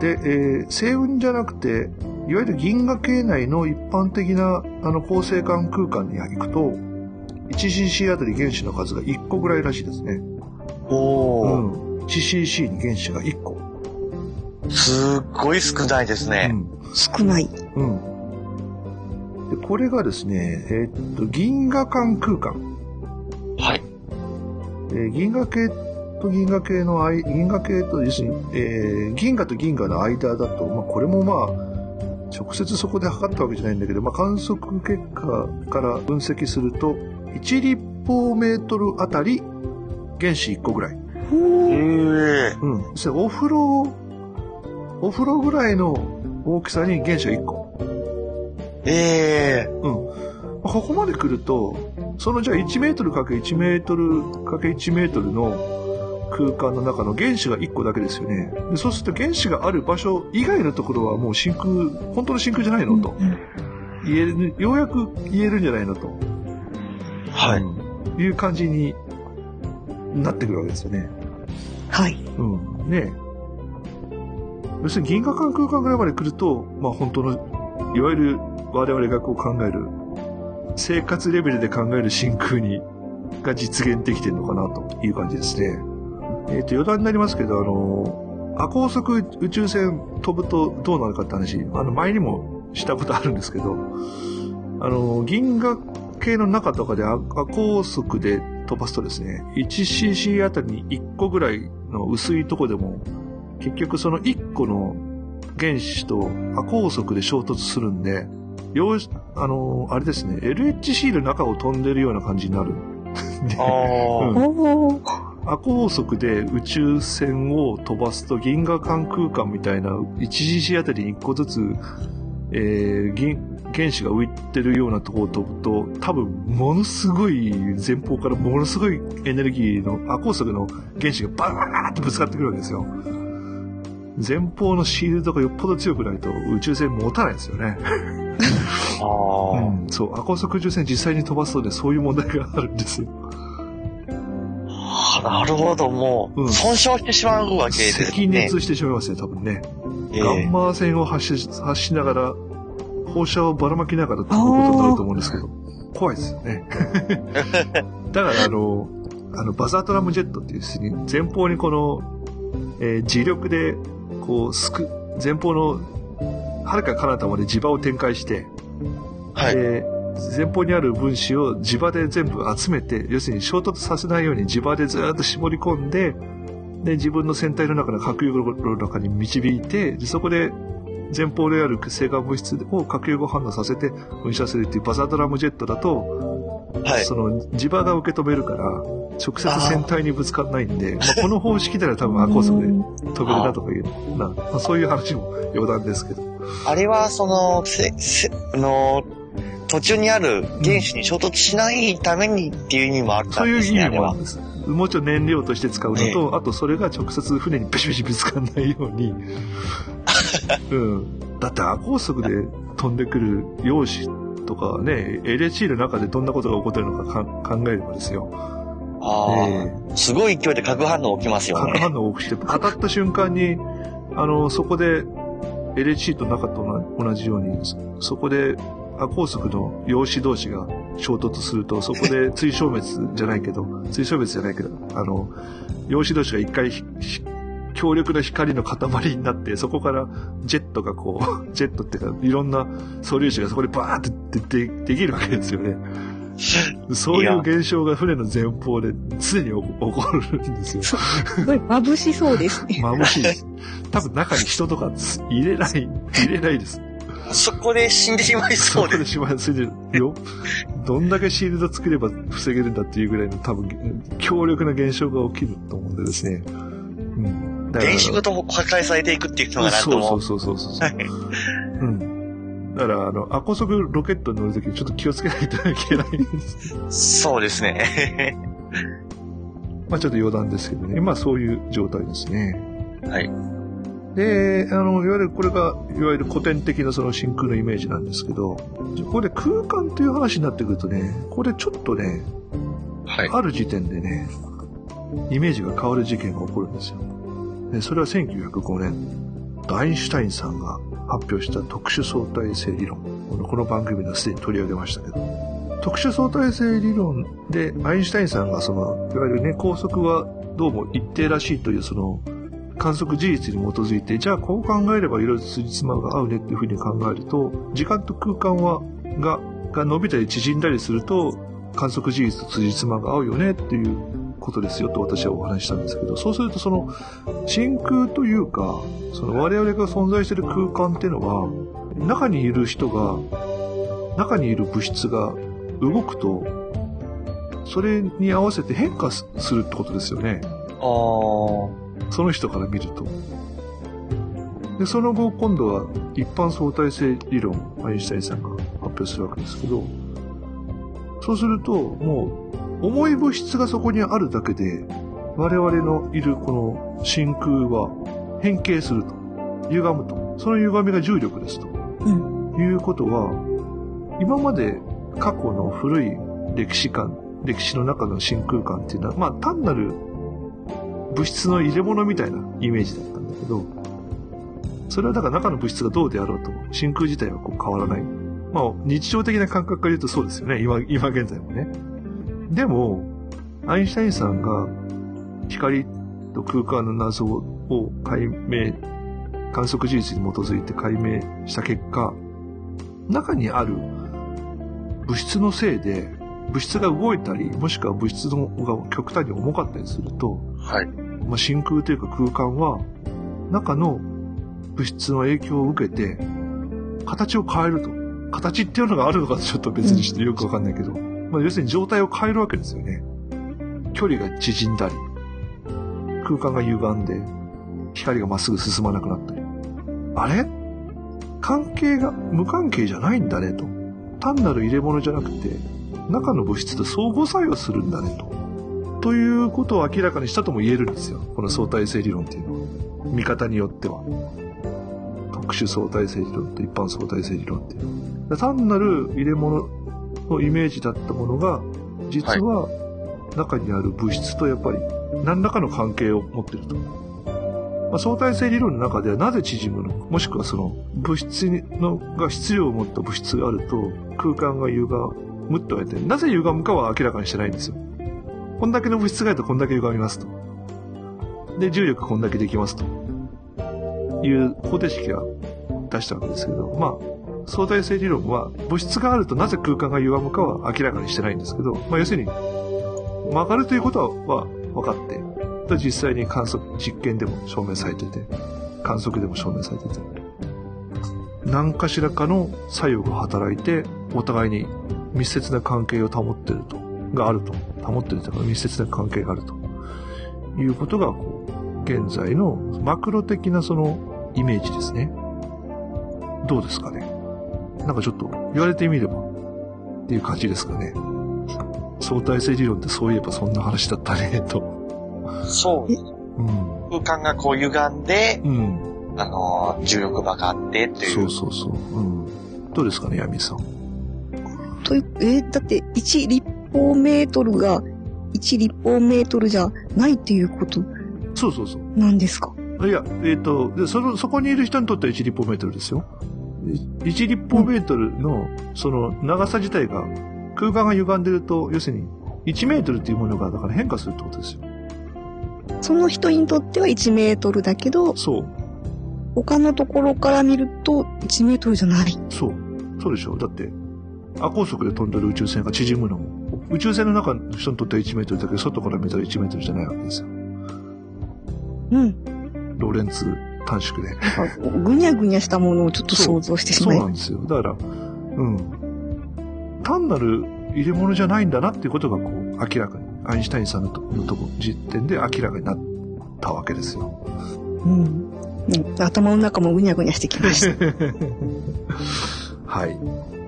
[0.00, 1.90] で、えー星雲じゃなくて、
[2.28, 6.72] いわゆる銀河系内の一般的なあの恒星間空間に行くと、
[7.50, 10.20] 1cc あたり原子の数が1個ぐらいらしいですね。
[10.88, 12.02] おー。
[12.02, 12.04] うん。
[12.06, 13.58] 1cc に原子が1個。
[14.70, 16.50] すっごい少ないですね。
[16.52, 16.66] うん。
[16.94, 17.48] 少ない。
[17.76, 19.50] うん。
[19.50, 22.77] で、これがですね、えーっと、銀河間空間。
[24.90, 24.98] はい。
[24.98, 25.68] えー銀河系
[26.20, 31.68] と銀河系の間、銀河系と、要するに、えー銀河と銀河の間だと、まあ、これもまあ、
[32.36, 36.94] 直接そこで測ったわけじゃないんだけど、まあ、観測結果から分析すると、
[37.34, 39.42] 1立方メートルあたり
[40.20, 40.98] 原子1個ぐらい。
[41.70, 42.96] ええうん。
[42.96, 43.92] そお風呂、
[45.00, 45.94] お風呂ぐらいの
[46.44, 47.78] 大きさに原子が1個。
[48.84, 49.94] ええうん。
[50.62, 51.76] ここまで来ると、
[52.18, 55.76] そのじゃあ1メートルかけ1メートルかけ1メートルの
[56.30, 58.52] 空間の中の原子が1個だけですよね。
[58.70, 61.66] でそうすると原子がある場所以外のところはもう真空、
[62.14, 63.14] 本当の真空じゃないのと
[64.04, 66.12] 言える、ようやく言えるんじゃないのと。
[67.30, 67.62] はい。
[67.62, 67.88] うん
[68.18, 68.94] いう感じに
[70.14, 71.08] なってくるわけですよね。
[71.88, 72.14] はい。
[72.36, 72.90] うん。
[72.90, 73.12] ね
[74.82, 78.38] 要するに銀河間空間ぐらいまで来ると、まあ本当の、いわゆる
[78.72, 79.86] 我々がこう考える、
[80.76, 82.80] 生活レベルで考える真空に、
[83.42, 85.78] が実現できてるのかなという感じですね。
[86.50, 93.76] えっ、と、余談になりますけど、あの、亜高速宇宙船飛ぶとどうなるかって話、あの、前にもしたことあるんですけど、
[94.80, 95.78] あの、銀河
[96.20, 97.18] 系の中とかで亜
[97.52, 103.00] 高速で飛ばすとですね、1cc あたりに1個ぐらいの薄いとこでも、
[103.60, 104.96] 結局その1個の
[105.58, 108.26] 原子と亜高速で衝突するんで、
[108.74, 112.72] よし、あの、あれですね、LHC の中を飛んでるような感じになる。
[113.48, 115.02] でああ、うん。
[115.46, 121.60] 亜高速で宇宙船を飛ばすと銀河間空間みたいな 1cc あたりに1個ずつ、
[122.52, 130.66] えー、銀原子が浮いてるようなところを飛ぶと多分ものすごい前方からものすごいエネルギーの亜高速の
[131.00, 132.86] 原子がバーッとぶつかってくるわけですよ。
[134.26, 137.78] 前方のシールドがよっぽど強くないと宇宙船持たないですよね。
[139.04, 143.08] うん、そう、アコ速宇宙船実際に飛ばすとね、そういう問題があるんですよ。
[144.88, 148.08] あなるほど、もう、うん損傷してしまうわけですね。
[148.08, 149.62] 赤熱してしまいますね、多分ね。
[150.12, 152.34] ええガンマ線を発し発しながら、
[153.12, 155.48] 放射をばらまきながら飛ぶことになると思うんですけど、
[155.94, 156.68] 怖いですよね。
[158.12, 158.88] だから、あの、
[159.34, 162.02] あの、バザートラムジェットっていうですね、前方にこの、
[162.80, 163.74] えー磁力で、
[164.26, 164.88] こう、すく、
[165.22, 165.80] 前方の、
[166.64, 168.46] はるか彼方まで磁場を展開して、
[169.38, 169.54] はい。
[169.54, 169.84] で
[170.36, 176.14] 前方にある分子を磁場で全部集めて、要するに衝突させないように磁場でずーっと絞り込んで、
[176.82, 180.50] で、自分の船体の中の核融合の中に導いて、でそこで
[181.16, 183.90] 前方である成果物質を核融合反応させて
[184.24, 186.18] 噴射するっていうバザードラムジェットだと、
[186.84, 187.04] はい。
[187.04, 196.22] その磁場が受け止めるから、直接船体にぶつからないんで、まあ、この方式では多分アコースで飛べるなとかいうな、まあ、そういう話も余談ですけど。
[196.66, 199.02] あれは、その、せ、せ、あの、
[199.68, 204.20] 途中にある原子に衝突しないためにっていう意味もあったそうんいう意ですね、あれは味もあるん。
[204.22, 204.40] です。
[204.68, 209.14] もうちょっと燃料として使うのと、あとそれが直接船にペシペシぶつかんないように。
[210.70, 211.38] うん。
[211.40, 214.06] だってアコー速で飛んでくる陽子
[214.46, 218.30] とかね、LHC の中でどんなことが起こってるのかか考えればですよ。
[219.00, 221.72] ああ、えすごい勢いで核反応起きますよね。
[221.72, 223.56] 核反応を起きて、当たった瞬間に、
[224.16, 225.04] あの、そこで
[225.76, 228.56] LHC と中と同じように、そそこで
[229.00, 235.28] アコー速の陽子同士が衝突すると、そこで 追消滅じゃないけど、追消滅じゃないけど、あの、
[235.88, 236.70] 陽子同士が一回
[237.74, 240.08] 強力な光の塊になって、そこから
[240.44, 242.66] ジェットがこう、 ジェットっていうか、いろんな
[243.02, 245.76] 素粒子がそこでバーってででできるわけですよね。
[246.92, 250.82] そういう現象が船の前方で常に起こ起こるんですよ。
[250.82, 250.96] す
[251.44, 252.80] ごい眩しそうですね。
[252.82, 253.46] 眩しいです。
[253.90, 254.92] 多分中に人とか
[255.30, 256.80] 入れない、入れないです。
[257.32, 258.92] そこで死んでしまいそそうで。
[258.92, 260.14] こですしまいするよ。
[260.86, 266.42] どんだけシールド作れば防げるんだっていうぐらいの多分、強力な現象が起きると思うんでですね。
[266.46, 266.50] う
[267.28, 267.72] ん。
[267.72, 270.08] 電子ごと破壊されていくっていうのがなんとも。
[270.08, 270.90] そうそうそうそうそう。
[271.80, 272.74] うん。
[272.74, 276.40] だから、あの、アコ速ロケットに乗るときちょっと気をつけないといけないんで
[276.90, 277.20] す。
[277.20, 278.36] そうですね。
[279.88, 281.00] まあちょっと余談ですけどね。
[281.00, 282.60] まあそういう状態ですね。
[283.04, 283.57] はい。
[284.18, 292.24] で、あの、いわゆるこれが、いわゆる古典的なその真空のイメージなんですけど、ここで空間という話になってくるとね、これちょっとね、
[293.06, 293.28] はい。
[293.32, 294.28] ある時点でね、
[295.30, 296.98] イメージが変わる事件が起こるんですよ。
[297.72, 298.94] でそれは1905年、
[299.68, 302.98] アインシュタインさんが発表した特殊相対性理論。
[303.30, 312.20] このこの番組ではすでに取り上げましたけど、特殊相対性理論でアインシュタインさんがその、いわゆるね、高速はどうも一定らしいというその、
[312.78, 318.80] 観測事実に基づいて、じゃあこう考えればいろいろ辻褄が合うねっていうふうに考えると、時間と空間は、
[319.20, 319.40] が、
[319.72, 321.36] が伸びたり縮んだりすると、
[321.74, 323.96] 観測事実と辻褄が合うよねっていう
[324.40, 326.88] ことですよと私はお話ししたんですけど、そうするとその
[327.46, 328.80] 真空というか、
[329.12, 331.48] その我々が存在している空間っていうのは、
[331.96, 333.18] 中にいる人が、
[334.16, 335.34] 中にいる物質が
[335.80, 336.46] 動くと、
[337.64, 339.24] それに合わせて変化す
[339.54, 340.40] るってことですよね。
[340.80, 343.06] あーその人から見ると。
[344.78, 349.82] で、その後、今度は一般相対性理論、アインシュタインさんが発表するわけですけど、
[351.20, 352.50] そうすると、も
[352.80, 354.84] う、重い物質がそこにあるだけで、
[355.36, 356.52] 我々のいるこ
[356.98, 357.90] の真空は
[358.40, 359.14] 変形すると。
[359.68, 360.36] 歪むと。
[360.38, 361.66] その歪みが重力ですと。
[362.00, 362.60] うん。
[362.60, 363.30] いうことは、
[364.20, 364.80] 今まで
[365.18, 366.16] 過去の古い
[366.54, 369.92] 歴史観、歴史の中の真空間っていうのは、まあ単なる
[371.18, 373.66] 物質の入れ物みたいなイメージだったんだけど、
[374.88, 378.02] それはだから中の物質がどうであろうと、真空自体はこう変わらない。
[378.52, 380.62] まあ日常的な感覚から言うとそうですよね。
[380.62, 381.66] 今、今現在もね。
[382.52, 383.02] でも、
[383.66, 384.68] アインシュタインさんが
[385.48, 385.84] 光
[386.34, 388.72] と空間の謎を解明、
[389.52, 392.14] 観測事実に基づいて解明した結果、
[393.08, 393.74] 中にある
[395.06, 396.16] 物質のせいで、
[396.50, 401.07] 物質が動いたり、もしくは物質のが極端に重かったりすると、はい。
[401.28, 402.80] まあ、真空というか空間は、
[403.52, 404.00] 中の
[404.74, 406.18] 物質の影響を受けて、
[407.04, 407.90] 形を変えると。
[408.30, 413.02] 形っていうのがあるのかちょっと別にしてよくわかんないけど、まあ、要するに状態を変えるわけですよね。
[413.94, 414.94] 距離が縮んだり、
[416.24, 417.20] 空間が歪んで、
[417.94, 419.40] 光がまっすぐ進まなくなったり。
[420.14, 420.46] あれ？
[421.40, 423.64] 関係が無関係じゃないんだねと。
[424.20, 425.56] 単なる入れ物じゃなくて、
[426.10, 428.30] 中の物質と相互作用するんだねと。
[429.00, 431.20] ということを明らかにしたとも言えるんですよ。
[431.34, 432.66] この相対性理論っていうのは。
[433.06, 434.02] 見方によっては。
[435.32, 438.36] 特殊相対性理論と一般相対性理論っていう。
[438.36, 439.68] 単なる入れ物
[440.28, 441.60] のイメージだったものが、
[442.10, 442.68] 実は
[443.36, 444.78] 中にある物質とやっぱり
[445.24, 446.76] 何らかの関係を持ってると。
[446.76, 451.44] まあ、相対性理論の中ではなぜ縮むのか、もしくはその物質
[451.80, 454.86] のが質量を持った物質があると空間が歪
[455.48, 457.76] むと言われて、なぜ歪むかは明らかにしてないんですよ。
[458.58, 460.26] こんだけの物質があるとこんだけ歪みますと。
[461.58, 462.84] で、重力こんだけできますと。
[464.22, 465.22] いう方程式が
[465.90, 474.44] 出したわけですけど、まあ、相対性理論は物質があるとなぜ空間が歪むかは明らかにしてないんですけど、まあ要するに曲がるということは
[474.74, 475.20] 分かって、
[475.76, 478.20] 実際に観測、実験でも証明されてて、
[478.82, 480.00] 観測でも証明されてて、
[481.44, 483.84] 何かしらかの作用が働いて、
[484.14, 484.66] お互いに
[485.12, 487.52] 密接な関係を保ってると、があると、
[487.82, 489.54] 保ってるというか密接な関係があると
[490.60, 495.10] いうことが、こう、現在のマクロ的なそのイメージですね。
[496.46, 497.00] どうですかね。
[497.86, 499.14] なんかちょっと言われてみれば
[500.04, 500.92] っていう感じですかね。
[502.00, 505.44] 相対性理論ってそういえばそんな話だったね、と。
[505.44, 506.42] そう。
[506.42, 507.02] うん。
[507.02, 509.14] 空間がこう歪んで、うん。
[509.16, 511.14] あのー重力場があってっていう。
[511.14, 511.98] そうそうそう。
[511.98, 512.72] うん。
[512.72, 513.58] どうですかね、ヤミさん。
[514.84, 517.82] という、えーだって1立方メートルが
[518.34, 520.82] 1立方メートルじゃないっていうこと
[521.34, 521.98] そうそうそう。
[521.98, 522.52] なんですか？
[522.80, 526.04] いや、えっ、と、で、その、そこにいる人にとっては1立方メートルですよ。
[526.64, 530.04] 1立方メートルの、その、長さ自体が、
[530.54, 532.04] 空間が歪んでると、要するに、
[532.46, 534.60] 1メートルっていうものが、だから変化するってことですよ。
[535.80, 538.46] その人にとっては1メートルだけど、そう。
[539.34, 542.18] 他のところから見ると1メートルじゃない。
[542.30, 542.54] そう。
[543.00, 543.36] そうでしょ。
[543.36, 543.70] だって、
[544.40, 546.37] 亜高速で飛んでる宇宙船が縮むのも、
[546.70, 550.28] 宇宙船の中の人にとっては1メートルだけど、外から見たら1メートルじゃないわけですよ。
[551.90, 552.78] うん。
[552.78, 553.26] ローレンツ
[553.66, 554.14] 短縮で。
[554.84, 557.38] ぐにゃぐにゃしたものをちょっと想像してしそうまいなんですよ。
[557.40, 559.80] だから、うん。
[559.82, 560.44] 単なる
[560.74, 565.78] 入れ物じゃないんだなっていうことが、こう、明らかに、アインシュタインさんのとのとこ、時点で明らかになっ
[566.40, 567.26] たわけですよ。
[567.84, 568.02] うん。
[568.02, 568.28] うん
[568.98, 570.68] 頭の中もぐにゃぐにゃしてきました。
[572.66, 572.98] はい。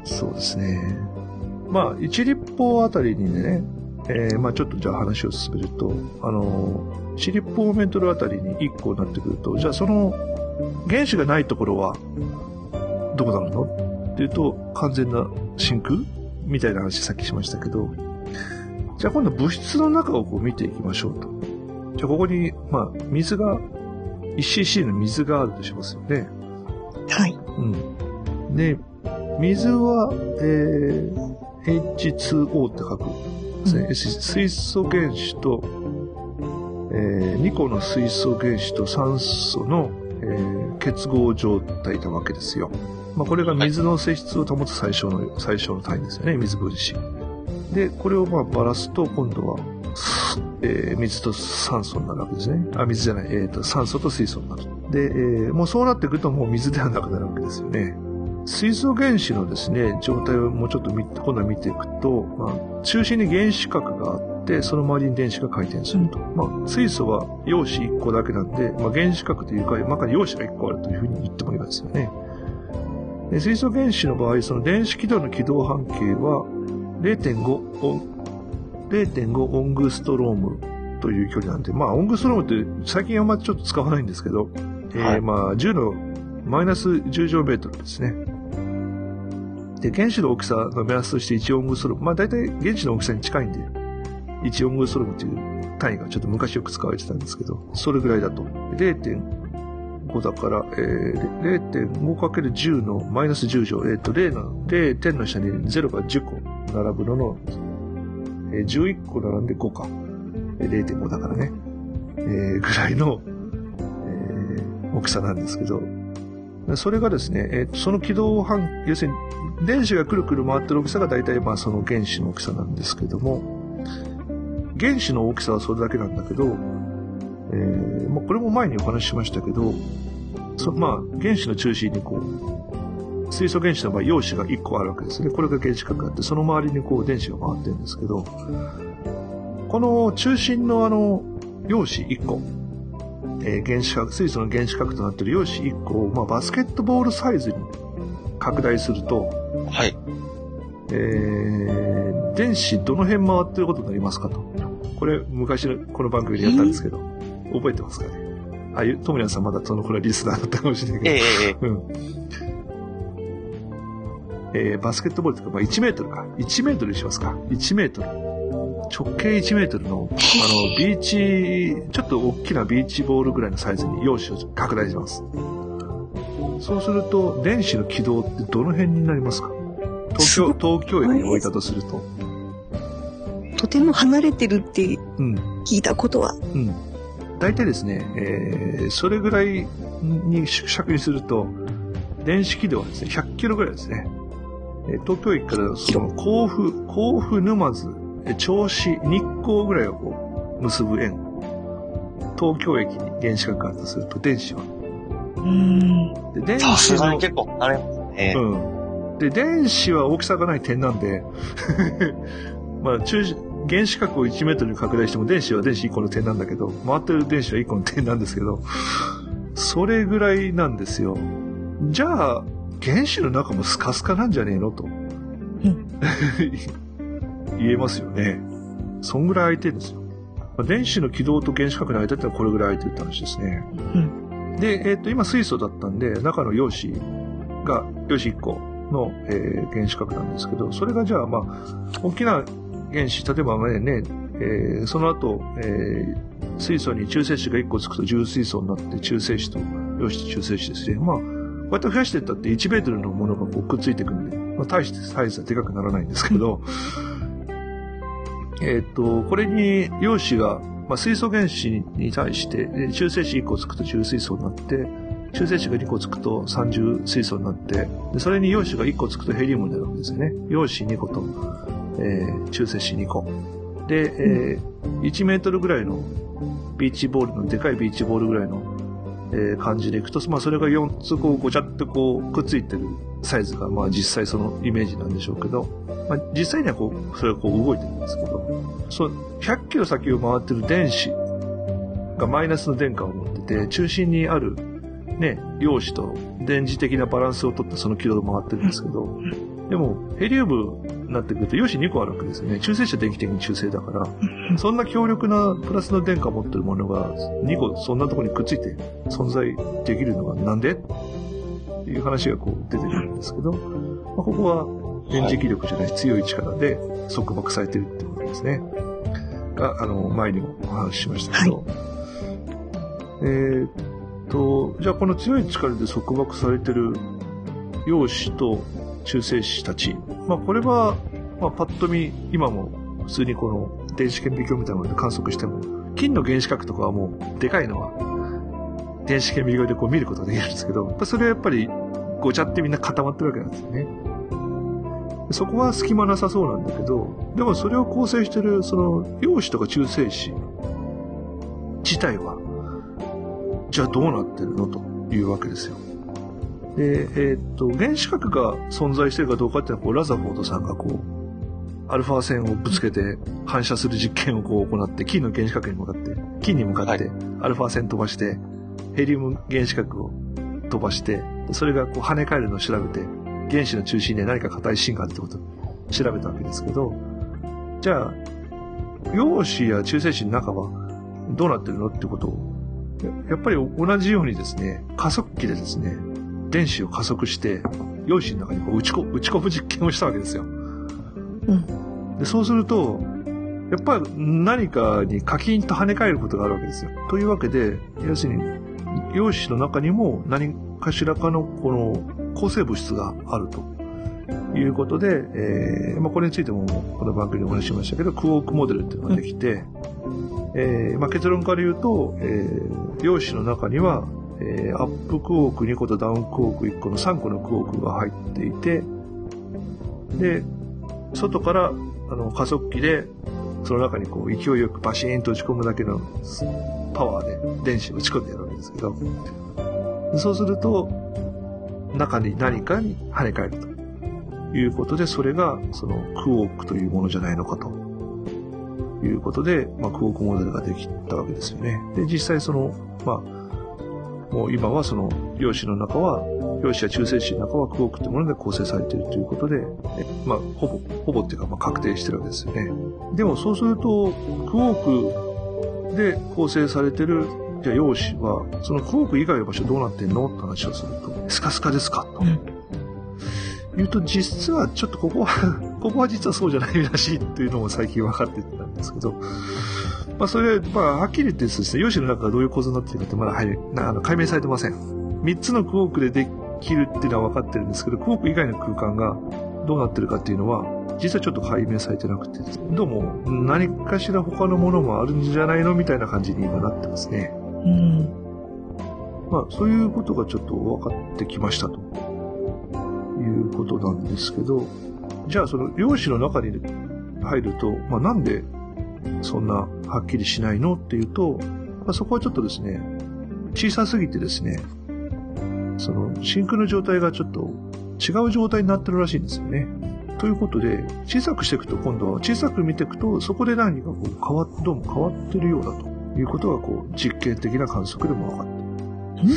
[0.05, 0.97] そうですね。
[1.71, 3.63] まあ、1立方あたりにね、
[4.09, 5.93] えーまあちょっとじゃあ話を進めると、
[6.23, 10.13] あの、1立方メートルあたりに1個になってくると、じゃあその
[10.89, 11.95] 原子がないところは
[13.17, 13.63] どこなるの？
[14.13, 16.01] っていうと、完全な真空
[16.45, 17.89] みたいな話さっきしましたけど、
[18.99, 21.29] じゃあ今度物質の中をこう見ていきましょうと。
[21.97, 23.59] じゃあここに、まあ水が、
[24.37, 26.29] 1cc の水があるとしますよね。
[27.09, 27.33] はい。
[27.33, 28.57] うん。
[28.57, 28.77] で、
[29.39, 30.13] 水は、
[30.43, 34.21] えー、H2O って書くんですね。
[34.21, 35.63] 水素原子と、
[36.93, 39.91] えー、2個の水素原子と酸素の、
[40.23, 42.71] えー結合状態なわけですよ。
[43.15, 46.95] まあ、これが水の性質を保つ最小の、最小の単位ですよね、水分子。
[47.73, 49.59] で、これをまあばらすと、今度は、
[50.63, 52.67] えー水と酸素になるわけですね。
[52.77, 54.63] あ、水じゃない、えっ、と、酸素と水素になる。
[54.91, 57.95] で、えーもうそうなってくるともう水ではなくなるわけですよね。
[58.47, 66.19] 水素原子のですね、状態をもうちょっと見今度は見ていくと、まあ、中心に原子核があって、その周りに電子が回転すると。
[66.19, 72.11] まあ、水素は陽子1個だけなんで、まあ、原子核というか、中に陽子が1個あるというふうに言ってもいいですよね。
[73.31, 76.45] で水素原子の場合、その電子軌道の軌道半径は
[77.01, 80.59] 0.5オン、0.5オングストローム
[81.01, 86.10] という距離なんで、まあ、オングストロームって最近あんまりちょっと使わないんですけど、えーはいまあ、10の
[86.45, 88.15] マイナス10乗メートルですね。
[89.81, 92.03] で、原子の大きさの目安として1オングストロム。
[92.03, 93.59] まあ大体原子の大きさに近いんで、
[94.49, 98.43] 1オングストロムという単位がちょっと昔よく使われてたんですけど、それぐらいだと。
[98.43, 106.33] 0.5だから、えー、0.5×10 のマイナス10乗、えっ、と、0の、0点の下に0が10個
[106.73, 107.39] 並ぶのの、
[108.53, 109.85] えー11個並んで5か。
[110.59, 111.51] 0.5だからね。
[112.17, 114.61] えーぐらいの、えー
[114.93, 115.81] 大きさなんですけど、
[116.77, 119.13] それがですね、えーその軌道半、要する
[119.61, 123.43] に、電子がくるくる回ってる大きさが大体まあその原子の大きさなんですけども、
[124.79, 126.57] 原子の大きさはそれだけなんだけど、
[127.53, 129.75] えーまあ、これも前にお話ししましたけど、
[130.57, 135.31] そまあ、原子の中心にこう、水素原子の場合、陽子が1個あるわけですね。
[135.31, 138.25] これが原子核があって、その周りにこう電子が回ってるんですけど、
[139.69, 141.23] この中心のあの、
[141.69, 142.41] 陽子1個、
[143.43, 147.57] えー原子核、水素の原子核となっている陽子1個を、まあ、バスケットボールサイズに
[148.39, 149.31] 拡大すると、
[149.71, 149.97] はい。
[150.93, 154.41] えー、電子どの辺回ってることになりますかと。
[154.99, 156.99] これ、昔のこの番組でやったんですけど、
[157.53, 158.13] 覚えてますかね？
[158.77, 161.15] あ、ゆともやさんまだその頃はリスナーだったかもしれないけど。
[161.15, 161.83] ええええうん。
[164.53, 166.27] えーバスケットボールとか、まあ、1メートルか。
[166.39, 167.37] 1メートルにしますか。
[167.51, 168.09] 1メートル。
[168.93, 170.19] 直径1メートルの、あの、
[170.79, 175.23] ビーチ、ちょっと大きなビーチボールぐらいのサイズに用紙を拡大します。
[176.61, 179.51] そうすると、電子の軌道ってどの辺になりますか？
[180.19, 182.03] 東京、東京駅に置いたとすると。
[183.57, 184.85] とても離れてるって
[185.19, 185.35] うん。
[185.67, 186.33] 聞いたことは。
[186.55, 186.75] うん。
[187.39, 189.67] 大体ですね、えーそれぐらい
[190.03, 191.47] に縮尺にすると、
[192.25, 194.07] 電子軌道はですね、100キロぐらいですね。
[194.89, 201.19] えー東京駅からその甲府、甲府沼津、えー銚子、日光ぐらいをこう結ぶ円。
[202.39, 204.63] 東京駅に原子核があるとすると、電子は。
[205.37, 206.15] うん。
[206.35, 208.35] で電子のがに結構離れますね。
[208.37, 209.19] うん。
[209.19, 211.23] で、電子は大きさがない点なんで、
[212.83, 213.23] まあ、中、
[213.69, 218.61] 原子核を1メートルに拡大しても電子は電子1個の点なんだけど、回ってる電子は1個の点なんですけど、
[219.55, 221.19] それぐらいなんですよ。
[221.91, 222.45] じゃあ、
[222.83, 224.89] 原子の中もスカスカなんじゃねえのと。
[227.61, 228.41] 言えますよね。
[229.03, 230.01] そんぐらい空いてるんですよ。
[230.01, 233.65] まあ電子の軌道と原子核の間ってのはこれぐらい空いてるって話ですね。
[234.59, 236.93] で、えっ、と、今水素だったんで、中の陽子
[237.65, 238.53] が、陽子1個
[238.93, 242.45] の、えー原子核なんですけど、それがじゃあ、まあ、大きな
[242.93, 244.03] 原子、例えばね、
[244.35, 249.59] えーその後、えー水素に中性子が1個つくと重水素になって、中性子と
[249.99, 250.97] 陽子と中性子ですね。
[250.97, 256.61] まあ、こうやって増やしていったって1メートルのものがこうくっついてくるんで、まあ、大してサイズはでかくならないんですけど、
[258.61, 264.87] えっと、これに陽子が、まあ、水素原子に対して、中性子1個つくと重水素になって、
[265.33, 267.89] 中性子が2個つくと三重水素になって、
[268.19, 270.33] それに陽子が1個つくとヘリウムになるわけですよね。
[270.49, 271.23] 陽子2個と、
[272.01, 273.25] えー中性子2個。
[273.87, 274.71] で、えー
[275.03, 276.03] 1メートルぐらいの
[276.77, 278.63] ビーチボールの、でかいビーチボールぐらいの、
[279.33, 282.87] え感じでいくと、まあそれが4つこうごちゃってこうくっついてる
[283.23, 285.69] サイズが、まあ実際そのイメージなんでしょうけど、
[286.09, 291.11] まあ実際にはこう、それがこう動いてるんですけど、そう、100キロ先を回ってる電子
[292.19, 294.57] がマイナスの電荷を持ってて、中心にある
[295.19, 299.21] ね、陽子と電磁的なバランスをとってその軌道で回ってるんですけど、
[299.69, 300.81] でもヘリウム
[301.11, 302.61] なってくると陽子2個あるわけですよね。
[302.61, 309.55] 中性子は電気的に中性だから、そんな強力なプラスの電荷を持ってるものが2個そんなところにくっついて存在
[309.85, 310.75] できるのがなんでっ
[311.85, 314.81] ていう話がこう出てくるんですけど、まあ、ここは
[315.11, 316.79] 電磁気力じゃない強い力で
[317.13, 318.61] 束縛されてるってことですね。
[319.57, 321.65] が、あの、前にもお話ししましたけど、
[323.23, 323.71] えーっ
[324.29, 326.95] と、じゃあこの強い力で束縛されてる
[327.87, 328.63] 陽子と
[329.05, 329.97] 中性子たち、
[330.27, 330.97] まあこれは、
[331.41, 332.71] まあパッと見、今も
[333.05, 335.61] 普通にこの電子顕微鏡みたいなもので観測しても、
[335.97, 341.69] 金の原子核とかはもうでかいのは電子顕微鏡でこう見ることができるんですけど、それはやっぱり
[342.21, 343.87] ごちゃってみんな固まってるわけなんですよね。
[345.33, 350.33] そこは隙間なさそうなんだけど、でもそれを構成してるその陽子とか中性子
[351.85, 352.37] 自体は、
[353.71, 354.81] じゃあどうなってるのと
[355.13, 355.77] いうわけですよ。
[356.81, 367.11] で、えーっと、原子核が存在してるかどうかっていうのは、こう、ラザフォードさんがこう、アルファ線をぶつけて反射する実験をこう行って、金の原子核に向かって、金に向かって
[367.43, 368.39] アルファ線飛ばして、
[368.95, 370.11] ヘリウム原子核を
[370.71, 371.23] 飛ばして、
[371.53, 373.05] それがこう跳ね返るのを調べて、
[373.51, 375.41] 原子の中心に何か硬い芯があるってことを
[375.91, 376.95] 調べたわけですけど、
[377.83, 378.15] じゃあ、
[379.15, 380.71] 陽子や中性子の中は
[381.37, 382.55] どうなってるのってことを、
[383.03, 386.10] ややっぱり同じようにですね、加速器でですね、
[386.51, 387.63] 電子を加速して、
[388.07, 390.43] 陽子の中にこう打ちこ打ち込む実験をしたわけですよ。
[390.43, 392.19] うん。
[392.19, 393.01] でそうすると、
[393.71, 396.91] やっぱり何かにカキンと跳ね返ることがあるわけですよ。
[397.09, 398.43] というわけで、要するに、
[399.15, 406.67] 陽子の中にも何かしらかのこの抗生物質があるということで、えーまあ、これについても
[406.99, 409.65] この番組でお話ししましたけど、クォークモデルっていうのができて、
[410.57, 414.05] えーまあ、結論から言うと、えー、陽子の中には、
[414.41, 418.83] えーアップクォーク2個とダウンクォーク1個の3個のクォークが入っていて、
[420.19, 420.43] で、
[421.15, 421.73] 外からあ
[422.15, 423.05] の加速器で
[423.65, 426.01] その中にこう勢いよくバシーンと打ち込むだけの
[426.95, 428.97] パワーで電子を打ち込んでやるわけですけど、
[430.19, 430.89] そうすると
[431.95, 433.59] 中に何かに跳ね返る
[434.53, 437.71] ということで、それがそのクォークというものじゃないのかと
[439.05, 441.81] いうことで、まあ、クォークモデルができたわけですよね。
[441.97, 442.75] で、実際その、
[443.05, 443.40] まあ、
[444.31, 445.09] もう今はその
[445.39, 446.23] 陽子の中は、
[446.63, 449.57] 陽子や中性子の中はクォークというもので構成されているということで、
[449.99, 452.71] えまあ、ほぼ、ほぼっていうか、まあ、確定してるわけですよね。
[453.17, 457.27] でもそうすると、クォークで構成されてる
[457.63, 462.21] じゃあ陽子は、そのクォーク以外の場所どうなってんのって話をすると、スカスカですかと。
[462.21, 462.61] うん
[463.77, 469.15] 言うと、実はちょっとここは、ここは実はそうじゃないらしいっていうのも最近分かってきたんですけど、
[470.21, 474.75] まあそれは、まあはっきり言ってですね、陽子の中がどういう構造になっているかってまだはいなあの解明されてません。
[475.23, 476.29] 3つのクォークでで
[476.61, 479.17] きるっていうのは分かってるんですけど、クォーク以外の空間が
[479.67, 480.67] どうなってるかっていうのは、
[480.99, 482.41] 実はちょっと解明されてなくて、
[482.73, 487.33] どうも何かしら他のものもあるんじゃないのみたいな感じに今なってますね。
[487.35, 488.09] うん。
[489.31, 491.79] まあそういうことがちょっと分かってきましたと
[493.21, 494.67] いうことなんですけど、
[495.29, 496.61] じゃあその量子の中に
[497.23, 498.45] 入ると、まあなんで
[499.23, 501.39] そんなはっきりしないのっていうと、
[501.85, 502.81] まあ、そこはちょっとですね、
[503.55, 504.61] 小さすぎてですね、
[505.79, 507.51] その真空の状態がちょっと
[508.01, 509.67] 違う状態になってるらしいんですよね。
[510.19, 515.89] ということで、小さくしていくと今度は小さく見ていくと、そこで何かこう変わっ、どうも変わってるようだと
[516.19, 518.47] いうことがこう実験的な観測でも分かっ
[519.17, 519.33] てる。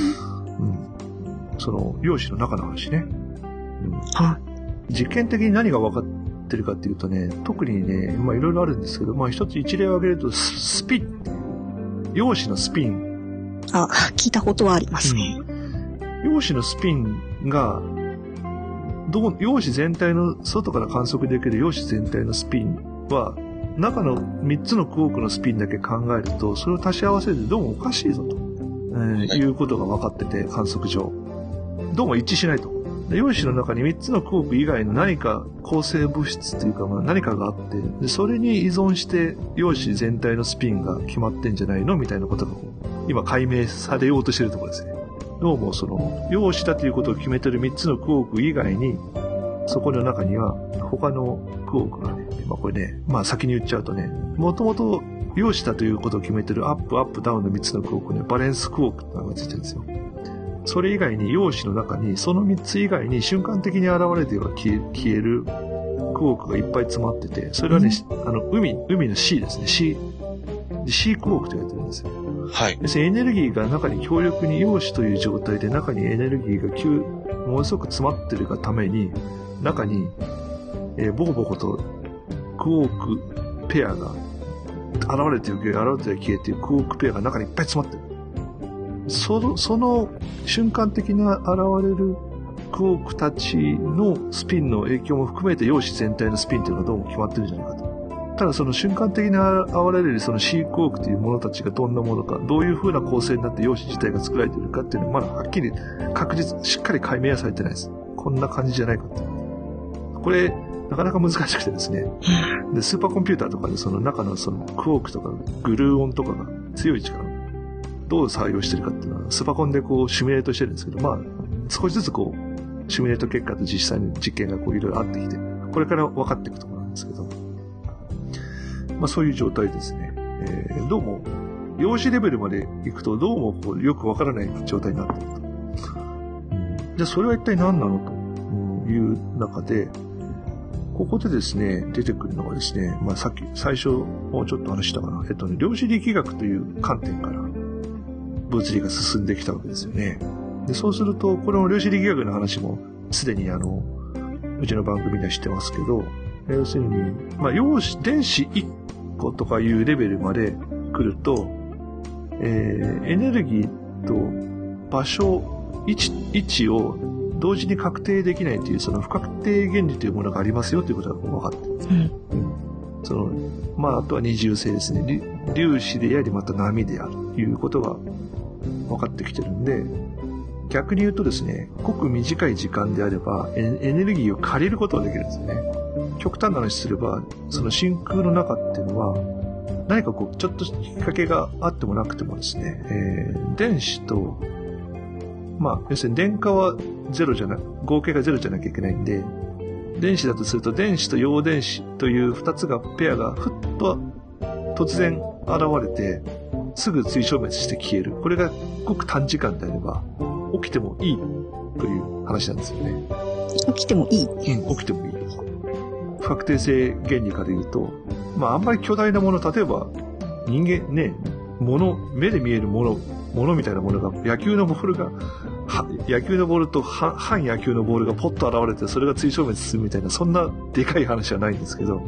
[0.60, 1.60] うん。
[1.60, 2.98] その量子の中の話ね。
[2.98, 3.92] うん。
[3.92, 4.40] は
[4.90, 12.12] 実験的に何が分かってるかっていうとね、特にね、まあいろいろあるんですけど、まあ一つ一例を挙げると、ススピン。
[12.14, 13.62] 陽子のスピン。
[13.72, 15.38] あ、聞いたことはありますね。
[16.26, 17.82] 陽子のスピンが、
[19.10, 22.76] どう、陽子全体の、外から観測できる陽子全体のスピン
[23.10, 23.36] は、
[23.78, 31.12] 中の3つのクォークのスピンだけ考えると、それを足し合わせるとどうもおかしいぞと、えーいうことが分かってて、観測上。
[31.96, 32.83] どうも一致しないと。
[33.10, 41.98] で陽子の中に3つのクォーク以外の何か構成物質というか、まあ、何かがあってで、それに依存して陽子全体のスピンが決まってんじゃないの？
[41.98, 42.52] みたいなことが
[43.08, 44.94] 今解明されようとしてるところですね。
[45.42, 48.98] どうもその、陽子だということを決めてる3つのクォーク以外に、
[49.68, 50.54] そこの中には
[50.90, 55.04] 他のクォークがね、まあこれね、まあ先に言っちゃうとね、もともと
[55.36, 59.84] 陽子だということを決めてるアップアップダウンの3つのクォークね、バレンスクォークって名前がついてるんですよ。
[60.66, 67.92] それ以外に陽子の中に、その3つ以外に瞬間的に現れては消え消えるクォークがいっぱい詰まってて、それはね、
[68.26, 69.68] あの、海、海の C ですね。
[69.68, 69.98] C、
[70.88, 72.10] C クォークと言われてるんですよ。
[72.52, 72.78] はい。
[72.82, 79.12] 要するにエネルギーが中に強力に陽子という状態で中にエネルギーが急、ものすごく詰まってるがために、
[79.62, 80.08] 中に、
[80.98, 81.78] えーボコボコと
[82.58, 84.12] クォークペアが
[84.94, 88.13] 現れてる現れて消えてるクォークペアが中にいっぱい詰まってる。
[89.08, 90.10] その、その
[90.46, 91.48] 瞬間的な現
[91.84, 92.16] れる
[92.72, 97.94] クォークたちのスピンの影響も含めて陽子全体のスピンっていうのがどうも決まってるんじゃないかと。
[98.36, 105.72] ただその瞬間的に現れるその C クォークというものたちがどんなものか、どういう風な構成になって陽子自体が作られているかっていうのはまだはっきり
[106.16, 107.92] 確実、しっかり解明はされてないです。
[108.18, 109.22] こんな感じじゃないかって。
[110.24, 110.50] これ、
[110.90, 112.06] なかなか難しくてですね。
[112.74, 115.30] で、スーパーコンピューターとかでその中のそのクォークとか
[115.64, 117.24] グルーオンとかが強い力、
[118.14, 121.20] どう作用してるかっていうのは、スパコンでこうシミュレートしてるんですけど、まあ、
[121.68, 125.36] 少しずつこう、シミュレート結果と実際の実験がこういろいろあってきて、
[125.72, 127.24] これから分かっていくところなんですけど、
[129.00, 130.14] まあそういう状態ですね。
[130.16, 131.24] えーどうも、
[131.80, 135.42] 用紙レベルまで行くとどうもこうよくわからない状態になっていると。
[136.98, 137.98] じゃあそれは一体何なの
[138.86, 139.88] という中で、
[140.94, 145.26] ここでですね、出てくるのがですね、まあさっき最初もうちょっと話したかな。
[145.28, 147.42] えっとね、量子力学という観点から
[148.54, 150.20] 物理が進んできたわけですよね。
[150.68, 152.78] で、そうすると、この量子力学の話も
[153.12, 153.84] すでにあの、
[154.62, 156.04] うちの番組では知ってますけど、
[156.48, 160.56] 要するに、まあ、陽子、電子1個とかいうレベルまで
[160.94, 161.50] 来ると、
[162.40, 166.98] えーエネルギーと場所、位置、位置を
[167.40, 173.04] 同時に確定できないという、その不確定原理というものがありますよということが分かってるうん。
[173.04, 173.32] その、
[173.78, 175.22] まあ、あとは二重性ですね。
[175.48, 177.98] 粒粒子であり、また波であるということが
[178.88, 179.84] 分かってきてるんで、
[180.70, 185.56] 逆に言うとですね、ごく短い時間であれば、エエネルギーを借りることができるんですよね。
[186.20, 189.16] 極端な話すれば、その真空の中っていうのは、
[189.88, 194.40] 何かこう、ちょっときっかけがあってもなくてもですね、えー電子と、
[195.60, 196.76] まあ、要するに電荷は
[197.12, 199.24] ゼロじゃな、合計がゼロじゃなきゃいけないんで、
[200.00, 204.00] 電子だとすると電子と陽電子という二つが、ペアがふっと
[204.76, 206.22] 突然現れて、
[206.76, 208.12] すぐ追消滅して消える。
[208.12, 208.52] これが
[208.86, 210.04] ごく短時間であれば、
[210.54, 211.18] 起きてもいい
[211.80, 213.04] という話なんですよね。
[213.68, 214.26] 起きてもいい。
[214.26, 215.14] うん、起きてもいい。
[216.20, 217.92] 不確定性原理から言うと、
[218.38, 219.88] まああんまり巨大なもの、例えば
[220.48, 221.14] 人間ね、
[221.60, 222.98] もの、目で見えるもの、
[223.34, 225.06] ものみたいなものが、野球のボールが、
[225.68, 232.02] は野球のボールとは反野球のボールがポッと現れて、それが追消滅するみたいな、そんなでかい話はないんですけど、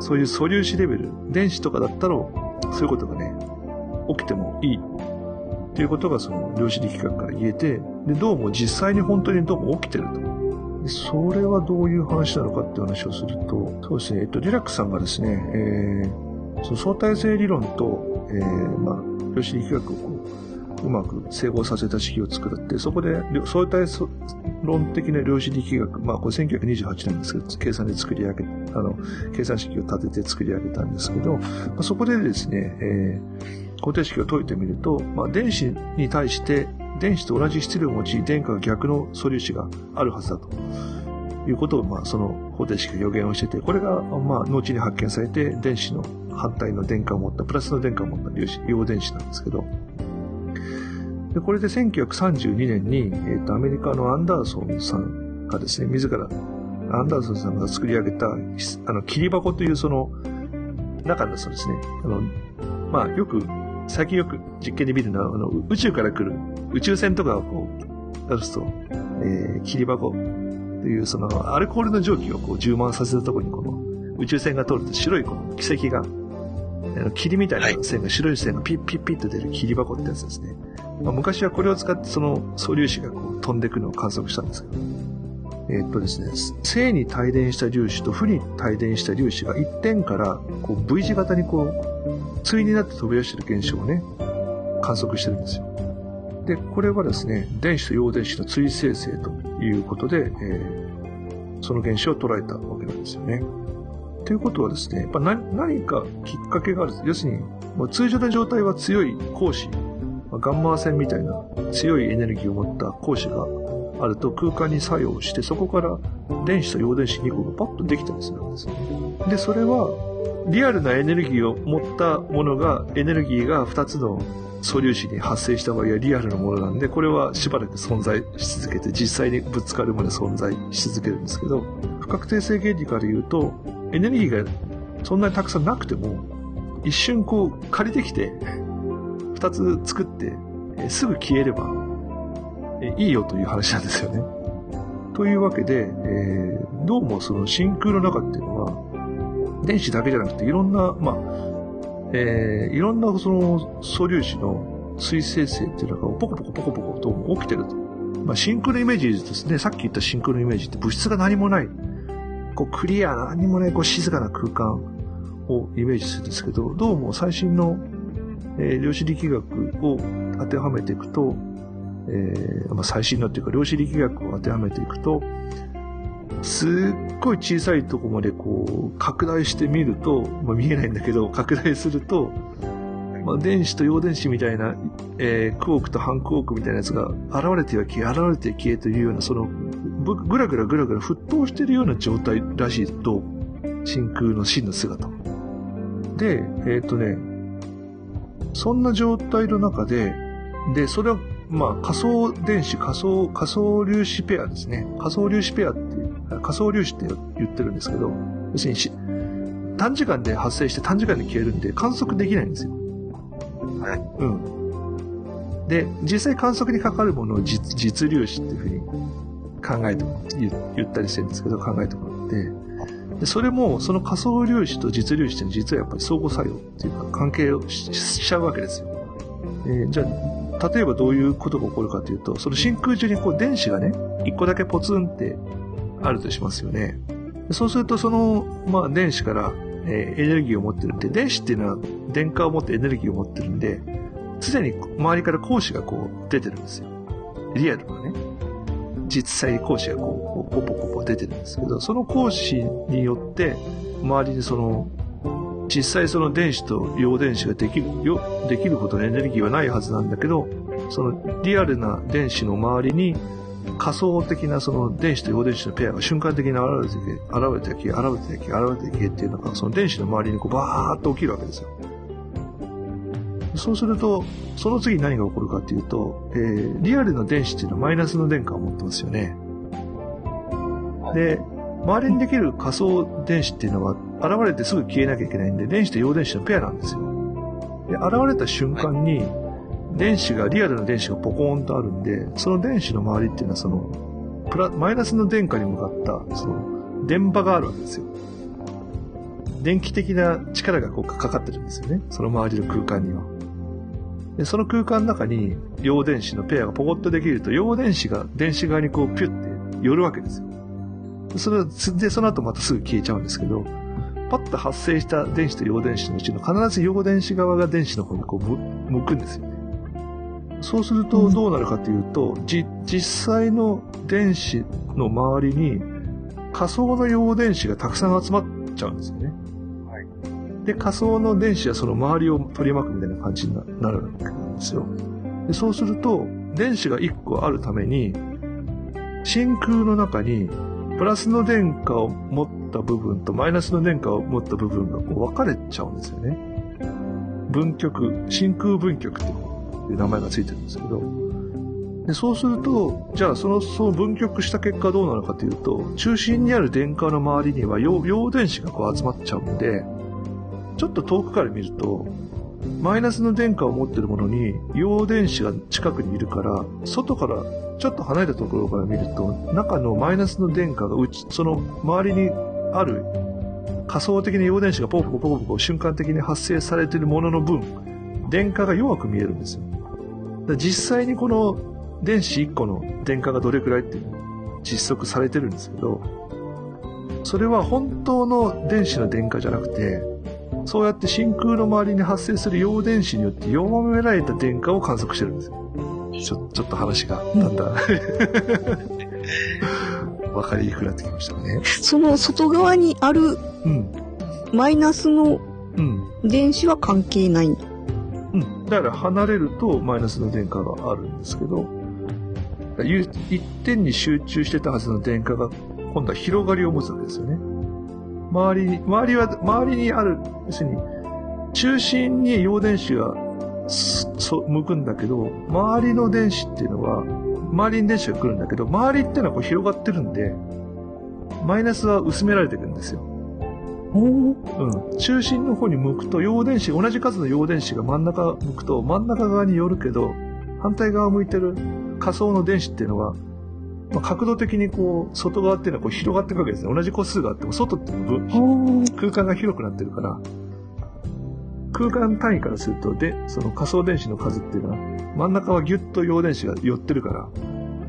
[0.00, 3.34] そういう素粒子レベル、電子とかだったら、そういうことがね、
[4.08, 10.28] 起きてもいいっていうことがその量子力学から言えて、で、どうも実際に本当にどうも起きてると。
[10.88, 20.08] それはどういう話なのかって話をすると、そうですね、えっと、リラックスさんがですね、えー、その相対性理論と、えー、まあ、量子力学をこ
[20.82, 23.86] う、うまく整合させた式を作って、そこで相対
[24.62, 28.48] 論的な量子力学、まあ、これ1928年ですけど、計算で作り上げ、あ
[28.82, 28.96] の、
[29.34, 31.40] 計算式を立てて作り上げたんですけど、ま
[31.78, 36.68] あ、そこでですね、えー、方程式を解いてみると、まあ、電子に対して
[37.00, 40.48] 電子と同じ質量を持ち、電荷が逆の素粒子があるはずだと。
[41.48, 46.04] いうことを、まあ、その方程式が予言をしてて、これが、まあ、後に発見されて、電子の
[46.36, 49.64] 反対の電荷を持った、プラスの電荷を持った粒子、陽電子なんですけど、
[51.32, 56.28] でこれで1932年に、えっ、ー、と、アメリカのアンダーソンさんがですね、自ら、
[56.90, 58.36] アンダーソンさんが作り上げた、あ
[58.92, 60.10] の、切り箱というその、
[61.04, 62.20] 中のそうですね、あの、
[62.92, 63.42] まあ、よく、
[63.88, 66.36] 最近よく実験で見るのは、あの、宇宙から来る、
[66.72, 67.68] 宇宙船とかをこ
[68.28, 68.66] う、やると、
[69.22, 73.82] えー、切り箱という、その、アルコールの蒸気をこう充満させたところに、この、
[74.18, 80.54] 宇宙船が通ると白いこの軌跡が、あの霧みたいな線が、はい、白い線がピッピッピッと出る切り箱ってやつですね。
[81.02, 84.74] まあ、昔はこれを使ってその素粒子がこう飛んでくのを観測したんですけど、
[85.70, 86.30] えー、っとですね、
[86.62, 91.97] 正に帯電した粒子と負に帯電した粒子が一点からこう V 字型にこう、
[92.50, 94.02] 対になって飛び出してる現象をね、
[94.82, 95.64] 観測してるんですよ。
[96.46, 99.30] で、これはですね、電子と陽電子の対生成と
[99.62, 103.42] いうことで、えー、その現象を捉えたわけなんですよね。
[104.24, 106.92] ということはですね、やっぱ何何かきっかけがある。
[107.04, 107.38] 要するに、
[107.76, 109.68] もう通常の状態は強い光子
[110.30, 111.34] まガンマ線みたいな
[111.72, 115.98] 強いエネルギーを持った光子があると空間に作用して、そこから
[116.44, 118.72] 電子と陽電子2個がパッとできたりするんですね。
[119.28, 120.07] で、それは
[120.48, 124.22] リアルなエネルギーを持ったものが、エネルギーが2つの
[124.62, 131.60] 素粒子に発生した場合はリアルなものなんで、これはしばらく存在し続けて、実際にぶつかるまで存在し続けるんですけど、
[132.00, 133.52] 不確定性原理から言うと、
[133.92, 134.50] エネルギーが
[135.04, 136.24] そんなにたくさんなくても、
[136.84, 138.32] 一瞬こう借りてきて、
[139.34, 140.32] 二つ作って、
[140.88, 141.66] すぐ消えれば、
[142.96, 144.22] いいよという話なんですよね。
[145.14, 148.87] というわけで、えー、どうもその真空の中っていうのは、
[149.64, 151.16] 電子だけじゃなくていろんな、まあ、
[152.12, 157.74] えー、いろんなその素粒子の水生成っていうのがポコポコポコポコと起きてると。
[158.24, 159.58] まあ、真空のイメージですね。
[159.58, 161.68] さっき言った真空のイメージって物質が何もない。
[162.54, 164.74] こうクリアな何もないこう静かな空間
[165.48, 167.78] をイメージするんですけど、どうも最新の
[168.58, 169.98] えー、量子力学を
[170.38, 171.36] 当てはめていくと、
[172.08, 175.22] えー、まあ、最新のっていうか量子力学を当てはめていくと、
[176.42, 176.70] すっ
[177.20, 182.30] ごい小さいとこまでこう拡大してみると、まあ、見えないんだけど、拡大すると、
[183.24, 184.74] まあ、電子と陽電子みたいな、
[185.18, 193.22] えー、クォークと反クォークみたいなやつが現れては消え、現れて消えというような、その、ぐらぐらぐらぐら沸騰してるような状態らしいと、
[193.84, 195.08] 真空の真の姿。
[196.16, 197.18] で、えっ、ー、とね、
[198.54, 200.14] そんな状態の中で、
[200.74, 201.18] で、それは、
[201.48, 204.86] まあ、仮想電子、仮想、仮想粒子ペアですね。
[204.98, 205.87] 仮想粒子ペアって、
[206.42, 207.06] 仮想粒子って
[207.36, 208.12] 言ってるんですけど、
[208.52, 212.72] 要するに短時間で発生して短時間で消えるんで観測できないんですよ。
[213.80, 214.22] はい。
[214.22, 214.24] う
[215.64, 215.68] ん。
[215.68, 218.80] で、実際観測にかかるものを実実粒子っていうふうに
[219.60, 220.04] 考えて
[220.76, 222.50] 言ったりしてるんですけど、考えてもらって、
[223.20, 228.88] でそれも、その仮想粒子と実粒子って実はやっぱり相互作用っていうか関係をしちゃうわけですよ。
[229.66, 233.92] えー、じゃあ、例えばどういうことが起こるかというと、その真空中にこう電子がね、
[234.24, 235.36] 一個だけポツンって
[236.02, 236.98] あるとしますよね。
[237.50, 239.52] そうするとその、まあ電子から、
[239.86, 241.78] えー、エネルギーを持ってるんで、電子っていうのは
[242.10, 243.80] 電荷を持ってエネルギーを持ってるんで、
[244.40, 246.86] 常に周りから光子がこう出てるんですよ。
[247.54, 248.12] リアルなね。
[249.08, 252.54] 実際に光子がこう、ポポポポ出てるんですけど、その光子
[252.90, 253.56] によって、
[254.02, 254.88] 周りにその、
[255.68, 260.48] 実際その電子と陽電子ができる、よ、できるほどのエネルギーはないはずなんだけど、
[260.90, 263.16] そのリアルな電子の周りに
[263.76, 267.98] 仮想的なその電子と陽電子のペアが瞬間的に現れてき、現れてき、現
[268.30, 271.68] れてき、現れてきっていうのが、その電子の周りにこうバーッと起きるわけですよ。
[273.54, 274.24] そうすると、
[274.56, 279.36] その次何が起こるかっていうと、えー、リアルの電子っていうのはマイナスの電荷を持ってますよね。
[281.14, 281.40] で、
[281.84, 287.86] 周りにできる仮想電子っていうのは、現れてすぐ消えなきゃいけないんで、電子と陽電子のペアなんですよ。
[287.88, 289.22] で、現れた瞬間に、
[289.98, 298.04] 電子が、リアルな電子がポコーンとあるんで、その電子の周りっていうのは、その、プラ、マイナスの電荷に向かった、その、電場があるわけですよ。
[299.62, 302.00] 電気的な力がこうかかってるんですよね。
[302.10, 303.22] その周りの空間には。
[304.36, 310.46] で、その空間の中に陽電子のペアがポコッとできると、陽電子が電子側にこうピュッて寄るわけですよ。
[311.36, 313.64] それで、その後またすぐ消えちゃうんですけど、
[314.30, 319.57] パッと発生した電子と陽電子のうちの必ず陽電子側が電子の方にこう向くんですよね。
[320.60, 324.64] そうするとどうなるかというと、じ、実際の電子
[324.96, 325.80] の周りに
[326.52, 328.44] 仮想の陽電子がたくさん集まっ
[328.74, 329.32] ちゃうんですよね。
[329.88, 330.66] はい。
[330.66, 334.86] で、仮想の電子はその周りを取り巻くみたいな感じになるわけなんですよ。
[335.46, 338.12] でそうすると、電子が1個あるために、
[339.24, 340.48] 真空の中に
[340.98, 346.36] プラスの電荷を持った部分とマイナスの電荷を持った部分がこう分かれちゃうんですよね。
[347.50, 349.47] 分極、真空分極って
[349.88, 351.02] ていう名前がついてるんですけど、
[352.06, 359.84] でそうすると、じゃあその、その分極した結果どうなるかというと、中心にある電荷の周りには陽電子がこう集まっちゃうんで、
[360.76, 362.06] ちょっと遠くから見ると、
[362.80, 367.42] マイナスの電荷を持ってるものに陽電子が近くにいるから、外から
[367.78, 372.30] ちょっと離れたところから見ると、中のマイナスの電荷がうち、その周りに
[372.72, 373.04] ある
[373.86, 377.62] 仮想的な陽電子がポコポコポコポコ瞬間的に発生されているものの分、
[378.30, 379.62] 電荷が弱く見えるんですよ。
[380.56, 384.04] 実際にこの電子1個の電荷がどれくらいっていう
[384.62, 386.00] 実測されてるんですけど、
[387.24, 390.02] それは本当の電子の電荷じゃなくて、
[390.64, 395.58] そうやって真空の周りに発生する陽電子によって弱められた電荷を観測してるんですよ。
[396.12, 397.68] ちょ、ちょっと話がだんだん、
[400.34, 401.60] わかりにくくなってきましたね。
[401.64, 403.90] その外側にあるうん。
[404.52, 405.40] マイナスの
[405.76, 406.04] うん。
[406.24, 407.46] 電子は関係ない。
[407.46, 407.54] うん。
[407.56, 407.67] だ
[408.68, 411.66] だから離れるとマイナスの電荷があるんですけど、
[412.84, 413.00] ゆ
[413.30, 415.50] 一点に集中してたはずの電荷が
[415.94, 417.38] 今度は広がりを持つわけですよね。
[418.30, 420.76] 周りに、周りは、周りにある、要するに、
[421.54, 423.14] 中心に陽電子が
[424.48, 427.02] 向くんだけど、周りの電子っていうのは、
[427.50, 430.34] 周りに電子が来るんだけど、周りっていうのはこう広がってるんで、
[431.44, 433.00] マイナスは薄められていくんですよ。
[433.94, 434.98] うん。
[434.98, 440.14] 中心の方に向くと、陽電子、同じ数の陽電子が真ん中向くと、真ん中側に寄るけど、
[440.60, 441.54] 反対側向いてる
[441.98, 443.14] 仮想の電子っていうのは、
[443.92, 446.74] まあ、角度的にこう、外側っていうのはこう広がっていくわけですね。
[446.74, 450.20] 同じ個数があっても、外っていうのは分空間が広くなってるから、
[451.72, 454.76] 空間単位からすると、で、その仮想電子の数っていうのは、
[455.16, 457.28] 真ん中はギュッと陽電子が寄ってるから、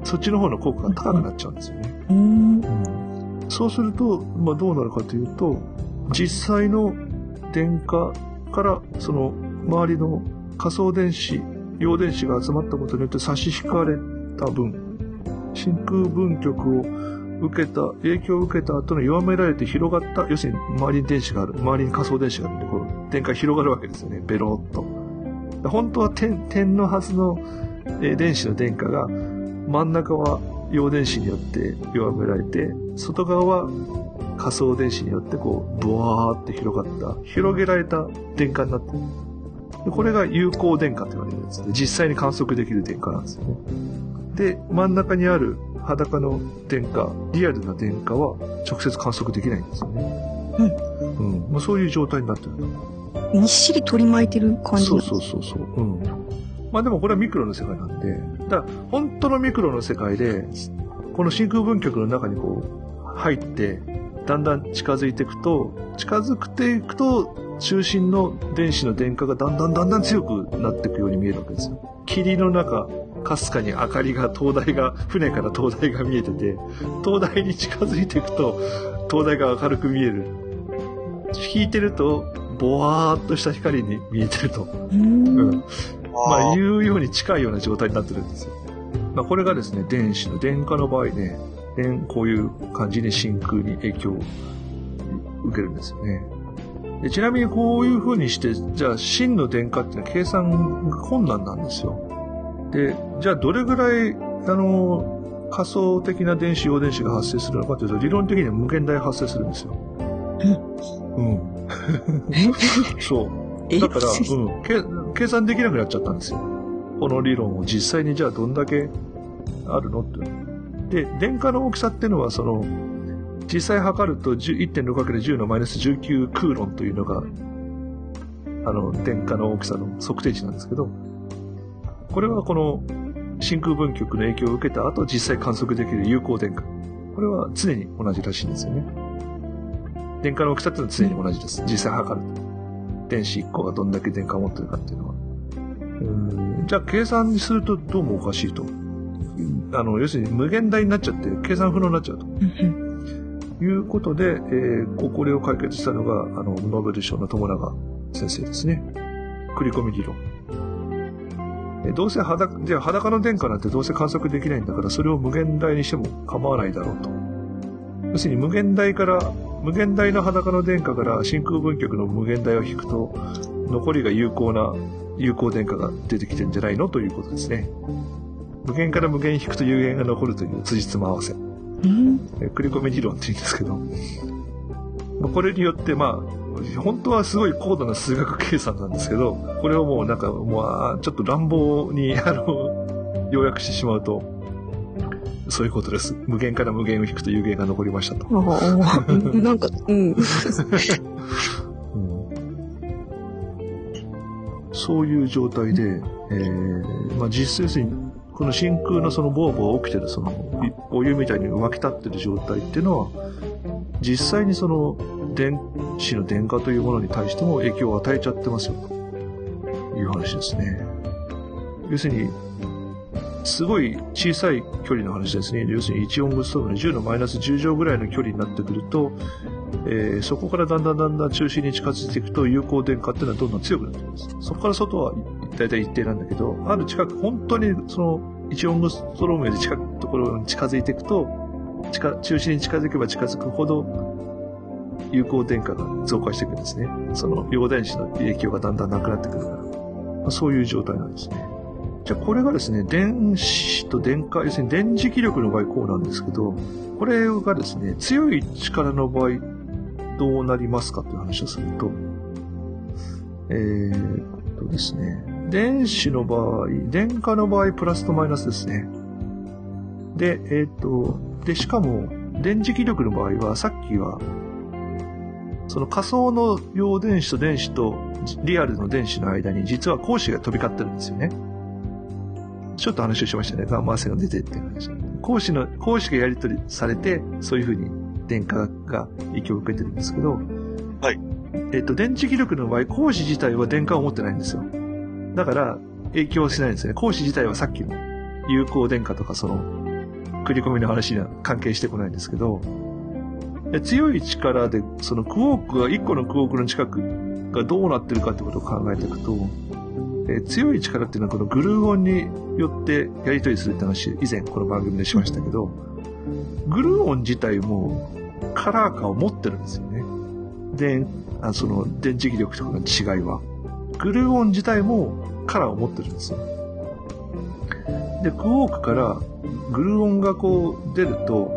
[0.04, 2.06] そっちの方の効果が高くなっちゃうんですよね。
[2.10, 2.62] うん。
[3.50, 5.58] そうすると、まあ、どうなるかというと、
[6.12, 6.94] 実際の
[7.54, 8.14] 電荷
[8.52, 9.34] から、その
[9.68, 10.22] 周りの
[10.58, 11.42] 仮想電子、
[11.80, 13.96] 陽電子が集まったことによって差し引かれ
[14.38, 14.74] た分、
[15.54, 25.70] 真空分極を受けた、影響を受けた後の弱められて広がった、要するに周りに電子がある、周りに仮想電子があるんで、こう、電荷が広がるわけですよね、ベローっと。
[25.70, 27.40] 本当は点、点のはずの、
[28.00, 30.40] 電子の電荷が、真ん中は
[30.72, 33.70] 陽電子によって弱められて、外側は
[34.40, 39.00] 仮想電子によってこう、ブワーって広がった、広げられた電荷になってる。
[39.86, 43.56] でこれが有効電荷と言われるやつで、実際に観測できる電荷なんですよね。
[44.36, 46.90] で、真ん中にある裸の電荷、
[47.34, 48.36] リアルな電荷は
[48.70, 50.56] 直接観測できないんですよね。
[50.58, 51.34] うん。
[51.34, 51.52] うん。
[51.52, 53.32] まあ、そういう状態になってると。
[53.34, 54.86] みっしり取り巻いてる感じ。
[54.86, 55.62] そうそうそうそう。
[55.78, 56.02] うん。
[56.72, 60.46] まあでもこれはミクロの世界なんで、だから本当のミクロの世界で、
[61.14, 62.64] この真空分極の中にこ
[63.16, 72.04] う入って、だんだん近づいていくと、近づくていくと、中心の電子の電荷がだんだんだんだん強くなっていくように見えるわけですよ。
[72.06, 72.88] 霧の中、
[73.24, 76.58] かすかに明かりが、灯台が、船から灯台が見えてて、
[77.04, 78.60] 灯台に近づいていくと、
[79.10, 80.28] 灯台が明るく見える。
[81.54, 82.26] 引いてると、
[82.58, 84.68] ぼわーっとした光に見えてると。
[84.92, 85.28] うん。
[85.28, 85.64] うん。
[86.12, 88.54] まあ、あいうように近いような状態になってるんですよ。
[89.16, 91.38] まあ、これがですね、電子の電荷の場合ね、
[91.82, 94.20] 電こういう感じに真空に影響を
[95.46, 96.22] 受けるんですよね。
[97.02, 101.98] でちなみにこういう風にして、じゃあ真の電荷っていうのは計算が困難なんですよ。
[102.72, 104.16] で、じゃあどれぐらい、
[104.48, 109.74] あの、仮想的な電子、陽電子が発生するのかというと、理論的には無限大発生するんですよ。
[111.18, 111.40] うん。
[113.00, 113.30] そう。
[113.70, 113.80] え？
[113.80, 114.84] だから、 うん、け
[115.14, 116.40] 計算できなくなっちゃったんですよ。
[117.00, 118.90] この理論を実際にじゃあどんだけ
[119.68, 120.49] あるのって。
[120.90, 122.66] で、電荷の大きさっていうのは、その、
[123.52, 127.24] 実際測ると 1.6×10 のマイナス19クーロンというのが、
[128.66, 130.90] あの、電荷の大きさの測定値なんですけど、
[132.12, 132.84] これはこの
[133.40, 136.58] 真空分極の影響を受けた後、実際観測できる有効電荷。
[137.16, 138.84] これは常に同じらしいんですよね。
[140.22, 141.64] 電荷の大きさっていうのは常に同じです。
[141.66, 143.08] 実際測ると。
[143.10, 145.14] 電子1個がどんだけ電荷を持ってるかっていうのは。
[146.02, 148.64] うんじゃあ計算にするとどうもおかしいと。
[149.74, 152.26] あの、要するに無限大になっちゃって計算不能になっちゃうと。
[153.62, 157.76] いうことで、えー、ここれを解決したのが、あの、ノーベル賞の友永
[158.14, 158.82] 先生ですね。
[159.58, 160.16] 繰り込み理論。
[161.86, 167.10] えどうせ裸、じゃあ裸の殿下なんてどうせ観測できないんだから、それを無限大にしても構わないだろうと。
[168.12, 169.20] 要するに無限大から、
[169.64, 173.14] 無限大の裸の殿下から真空分極の無限大を引くと、
[173.70, 174.74] 残りが有効な、
[175.18, 176.88] 有効殿下が出てきてんじゃないの？
[176.88, 177.70] ということですね。
[178.66, 181.34] 無限から無限引くと有限が残るという辻褄合わせ。
[181.34, 183.76] 繰り込み理論って言うんですけど、
[185.22, 194.24] まあこれによって、まあ、本当はすごい高度な数学計算なんですけど、これをもうなんか、もうちょっと乱暴に、 あの、要約してしまうと、
[195.48, 196.16] そういうことです。
[196.28, 198.28] 無限から無限を引くと有限が残りましたと。
[199.34, 200.16] なんか、うん。
[204.72, 207.92] そういう状態で、えーまあ、実際要するに、
[208.40, 210.32] この真空のそのボーボー起きてるその
[210.92, 213.10] お湯みたいに湧き立ってる状態っていうのは、
[214.00, 214.96] 実際にその
[215.36, 215.60] 電
[215.98, 220.80] 子の電荷というものに対しても影響を与えちゃってますよという話ですね。
[221.90, 222.30] 要するに、
[223.44, 225.66] すごい小さい距離の話ですね。
[225.68, 229.12] 要するに1オングストーブの10のマイナス10乗ぐらいの距離になってくると、
[229.86, 234.30] えーそこからだんだんだんだん中心に近づいていくと有効電荷っていうのはどんどん強くなってきます。
[234.42, 235.14] そこから外は
[235.58, 238.20] 大体一定なんだけど、ある近く、本当にその
[238.50, 241.28] 1オングストロームより近くところに近づいていくと、
[241.92, 243.86] 近中心に近づけば近づくほど
[245.12, 246.88] 有効電荷が増加していくんですね。
[247.14, 249.56] その陽電子の影響がだんだんなくなってくるから。
[249.58, 251.46] まあそういう状態なんですね。
[252.06, 256.56] じゃあこれがですね、電子と電荷、要するに電磁気力の場合こうなんですけど、
[256.98, 259.59] これがですね、強い力の場合
[260.20, 261.92] どうなりますかという話をすると、
[263.50, 268.88] えーっとですね、電子の場合、電荷の場合プラスとマイナスですね。
[270.18, 272.08] で、えーっと、で、しかも、
[272.42, 274.20] 電磁気力の場合は、さっきは、
[275.70, 277.96] その仮想の陽電子と電子と
[278.44, 281.30] リアルの電子の間に実は光子が飛び交ってるんですよね。
[282.76, 283.66] ちょっと話をしましたね。
[283.66, 284.90] ガンマ線が出てっていう話。
[285.22, 288.48] 光子の、光子がやり取りされて、そういうふうに電荷
[288.86, 290.40] が影響を受けてるんですけど、
[291.02, 291.20] はい。
[291.74, 294.64] えっと、電磁気力の場合、光子自体は電荷を持ってないんですよ。
[295.36, 295.78] だから、
[296.12, 296.94] 影響しないんですね。
[296.94, 297.96] 光子自体はさっきの
[298.48, 299.60] 有効電荷とかその、
[300.46, 302.62] 繰り込みの話には関係してこないんですけど、
[303.72, 309.50] で強い力で、そのクォークが、1個のクォークの近くがどうなってるかってことを考えていくと、
[310.28, 315.72] えー強い力っていうのはこのグルーオンによってやり取りするって話、以前この番組でしましたけど、
[316.68, 318.12] グルーオン自体も
[318.60, 320.04] カラー化を持ってるんですよね。
[320.76, 321.06] で、
[321.42, 323.40] あその電磁気力とかの違いは。
[323.98, 326.38] グルーオン自体もカラーを持ってるんですよ。
[328.22, 329.18] で、クォークから
[329.72, 331.52] グルーオンがこう出ると、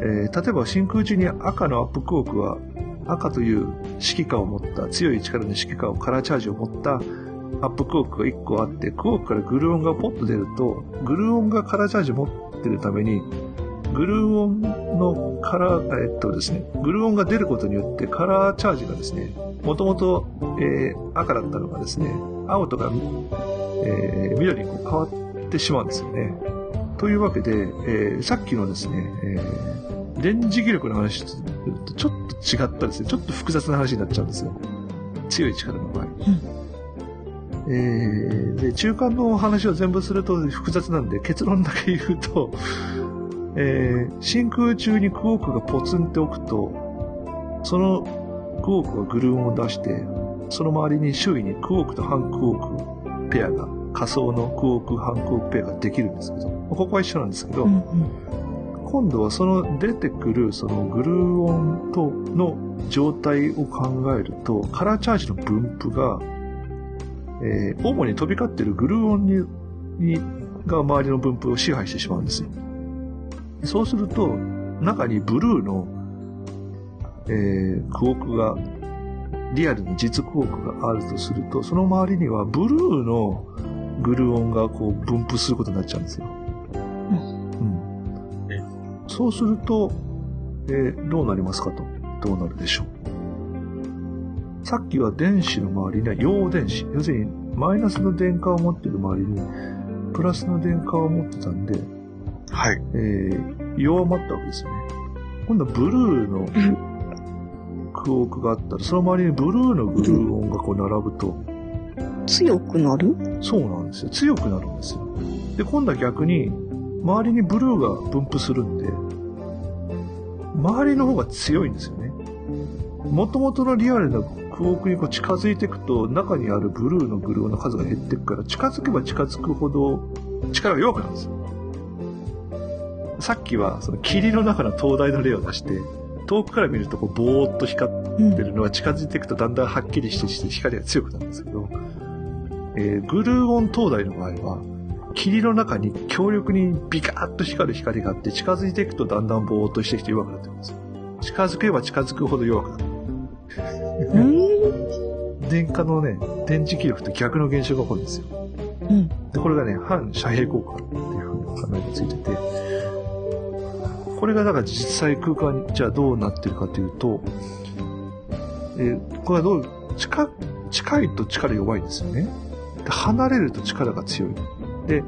[0.00, 2.58] えー例えば真空中に赤のアップクォークは
[3.06, 3.60] 赤という
[4.00, 6.94] 指揮下を持った強い力の指揮下をカラーチャージを持った
[7.64, 13.22] アップクォークが1個あって、クォークからグルーオンがポッと出ると、グルーオンがカラーチャージを持ってるために、
[13.96, 19.32] グルーオンのカラー、えっとですね、グルーオンが出ることによってカラーチャージがですね、
[19.62, 20.26] もともと、
[20.60, 22.12] えー赤だったのがですね、
[22.46, 22.92] 青とか、
[23.84, 25.04] えー緑にこう変わ
[25.46, 26.34] ってしまうんですよね。
[26.98, 34.52] というわけで、えーさっきのですね、えー電磁気力の話とちょっと違ったですね、ちょっと複雑な話になっちゃうんですよ。
[35.30, 36.06] 強い力の場合。
[37.68, 42.50] えーで、中間の話を全部すると複雑なんで、結論だけ言うと、
[43.56, 48.02] えー真空中にクォークがポツンって置くと、その
[48.62, 50.04] クォークはグルーンを出して、
[50.48, 57.82] その周りに周囲にクォークと反クォークペアが、仮想のクォーク反クォークペアができるんですけど、ここは一緒なんですけど、うん
[58.88, 62.56] 今度はその出てくるそのグルーオンとの
[62.88, 66.20] 状態を考えると、カラーチャージの分布が、
[67.42, 70.20] えー主に飛び交っているグルーオンにに
[70.66, 72.48] が周りの分布を支配してしまうんですよ。
[73.66, 74.28] そうすると、
[74.80, 75.86] 中にブルーの、
[77.28, 78.56] えークォークが、
[79.54, 83.44] リアルの実クォークがあるとすると、その周りにはブルーの
[84.02, 86.26] グルーオンがこう分布することになっちゃうんですよ。
[86.26, 89.90] うんそうすると、
[90.68, 91.82] えーどうなりますかと。
[92.22, 94.66] どうなるでしょう。
[94.66, 96.86] さっきは電子の周りには陽電子。
[96.92, 99.40] 要するに、マイナスの電荷を持っている周りに、
[100.12, 101.78] プラスの電荷を持ってたんで、
[102.50, 102.82] はい。
[102.94, 104.76] えー弱まったわけですよね。
[105.46, 106.46] 今度はブルーの
[107.92, 111.36] クォークがあったら、その周りにブルーのグルーオンがこう並ぶと、
[112.26, 113.16] 強くなる？
[113.40, 114.10] そうなんですよ。
[114.10, 115.06] 強くなるんですよ。
[115.56, 116.50] で、今度は逆に、
[117.02, 118.88] 周りにブルーが分布するんで、
[120.56, 122.10] 周りの方が強いんですよね。
[123.10, 130.02] 元々のリアルなクォークにこう近づいていくと、中にあるブルーのグルーの数が減っていくから、近づけば近づくほど
[130.52, 131.32] 力が弱くなるんですよ。
[133.18, 135.80] さっきは、その霧の中の灯台の例を出して、
[136.26, 137.94] 遠くから見るとこうぼーっと光っ
[138.36, 141.68] てるのが近づいていくとだんだんはっきりしてして光が強くなるんですけど、
[142.76, 144.58] えーグルーオン灯台の場合は、
[145.14, 150.76] 霧の中に強力にビカーッと光る光があって、近づいていくとだんだんぼーっとしてきて弱くなってくるんですよ。
[151.22, 152.84] 近づけば近づくほど弱くなる。
[154.12, 155.48] うん。
[155.48, 158.26] 電荷のね、電磁気力と逆の現象が起こるんですよ。
[158.90, 159.08] うん。
[159.08, 162.65] で、これがね、反遮蔽効果っていうふうに考えがついてて、
[164.18, 167.20] これがだから実際空間にじゃあどうなってるかというと、
[168.78, 169.64] えーこれはどう、
[169.96, 170.28] 近、
[170.70, 172.28] 近いと力弱いんですよね。
[172.84, 174.34] で、離れると力が強い。
[174.86, 175.02] で、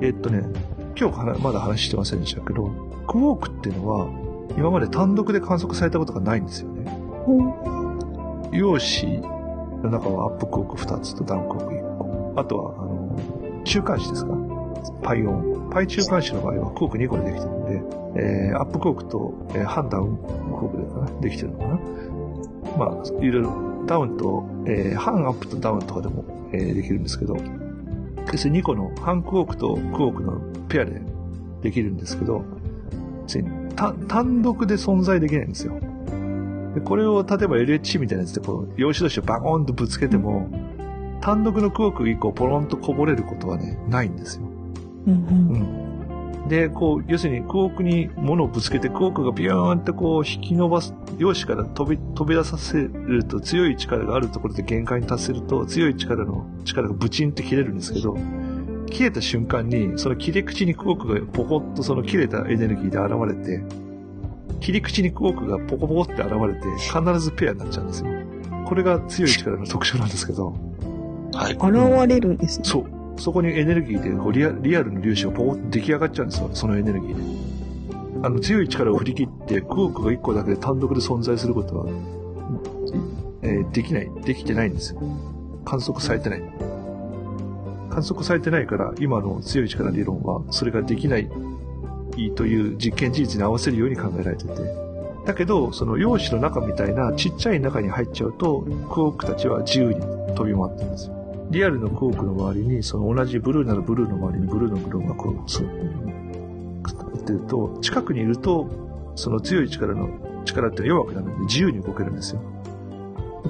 [0.00, 0.42] えーっとね、
[0.98, 2.70] 今日はまだ話してませんでしたけど、
[3.06, 4.08] クォークっていうのは、
[4.56, 6.98] 今まで単独で観測されたことがないんですよね。
[8.52, 9.06] 陽子
[9.82, 12.34] の中はアップクォーク2つとダウンクォーク1個。
[12.36, 14.32] あとは、あの、中間子ですか？
[15.02, 15.57] パイオン。
[15.70, 17.64] パイ中間子の場合はクォーク2個でできてるん
[18.14, 21.78] で、えー、アップクォークと、えー、半ダウンクォークでかなできてるのかな
[22.76, 27.36] まあ、いろいろ、ダウンと、えー、半アップとダウンとかでも、えーできるんですけど、
[28.30, 31.00] 要するに2個の半クォークとクォークのペアで
[31.62, 32.44] できるんですけど、
[33.22, 35.78] 要するに単独で存在できないんですよ。
[36.74, 40.48] でこれを例えば LHC みたいなやつでこう、用紙同士をバコーンとぶつけても、
[41.20, 44.47] 単独のクォーク1個ポロンとこぼれることはね、ないんですよ。
[45.06, 45.16] うんう
[46.46, 46.48] ん。
[46.48, 58.16] で、こう、要するにクォークに物をぶつけて、クォークがビヨーンってこう引き伸ばす、用紙から飛び、飛び出させると強い力があるところで限界に達すると、強い力の力がブチンって切れるんですけど、
[58.90, 63.62] 切れた瞬間に、その切れ口にクォークがポコッとその切れたエネルギーで現れて、
[64.60, 68.10] 切り口にクォークがポコポコって現れて、必ずペアになっちゃうんですよ。
[68.66, 70.54] これが強い力の特徴なんですけど、
[71.32, 71.52] はい。
[71.54, 72.64] 現れるんですね。
[72.64, 72.97] そう。
[73.18, 77.58] そこにエネルギーでこうリアリアルの粒子がポコッと出来上がっちゃうんですよ、そのエネルギーで。
[78.22, 81.86] あの、強い力を振り切って、クォークが1個だけで単独で存在することは、
[83.42, 85.00] えーできない、できてないんですよ。
[85.64, 86.42] 観測されてない。
[87.90, 91.28] 観測されてないから、今の強い力理論は、それができない
[92.34, 94.52] という実験事実に合わせるように考えられてて。
[95.24, 100.00] だけど、その陽子の中みたいなちっちゃい中に入っちゃうと、クォークたちは自由に
[100.34, 101.17] 飛び回ってるんですよ。
[101.50, 105.68] リアルのクォークの周りに、その同じブルーならブルーの周りにブルーのグローがこう、そう、
[107.18, 110.08] ってると、近くにいると、その強い力の
[110.44, 112.40] 力って弱くなるので自由に動けるんですよ。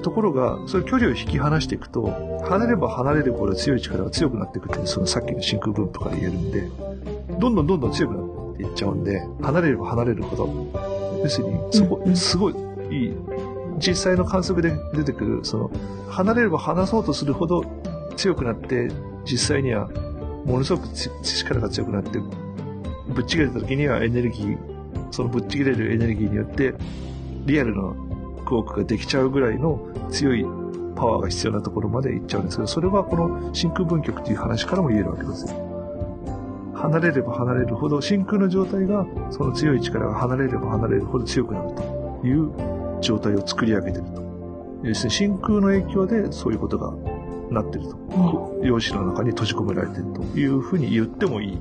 [0.03, 6.69] ところが、それ距離を引き離していくと、離れば離れるほど強い力が強くなっていくっていう、そのさっきの真空分布から言えるんで、
[7.39, 12.55] どんどんどんどん強くなっていっちゃうんで、離れれば離れるほど、要するに、そこすごい
[12.91, 13.13] いい、
[13.77, 15.71] 実際の観測で出てくる、その、
[16.07, 17.63] 離れれば離そうとするほど
[18.19, 18.91] 強くなって、
[19.23, 19.87] 実際には、
[20.45, 20.87] ものすごく
[21.23, 22.19] 力が強くなって、
[23.07, 24.57] ぶっちぎれた時にはエネルギー、
[25.11, 26.73] そのぶっちぎれるエネルギーによって、
[27.45, 27.95] リアルの
[28.45, 29.79] クォークができちゃうぐらいの
[30.11, 30.43] 強い
[30.95, 35.53] パワーが必要なところまで行っちゃうんですけど、それはこの真空分極っていう話からも言えるわけですよ。
[36.75, 42.51] 離れれば離れるほど、真空の状態が、その強い力が離れれば離れるほど強くなるという
[42.99, 44.21] 状態を作り上げてると。
[44.83, 46.93] 要するに真空の影響でそういうことが
[47.51, 48.59] なってると。
[48.63, 51.57] 陽子の中に閉じ込められてるというふうに言ってもいい。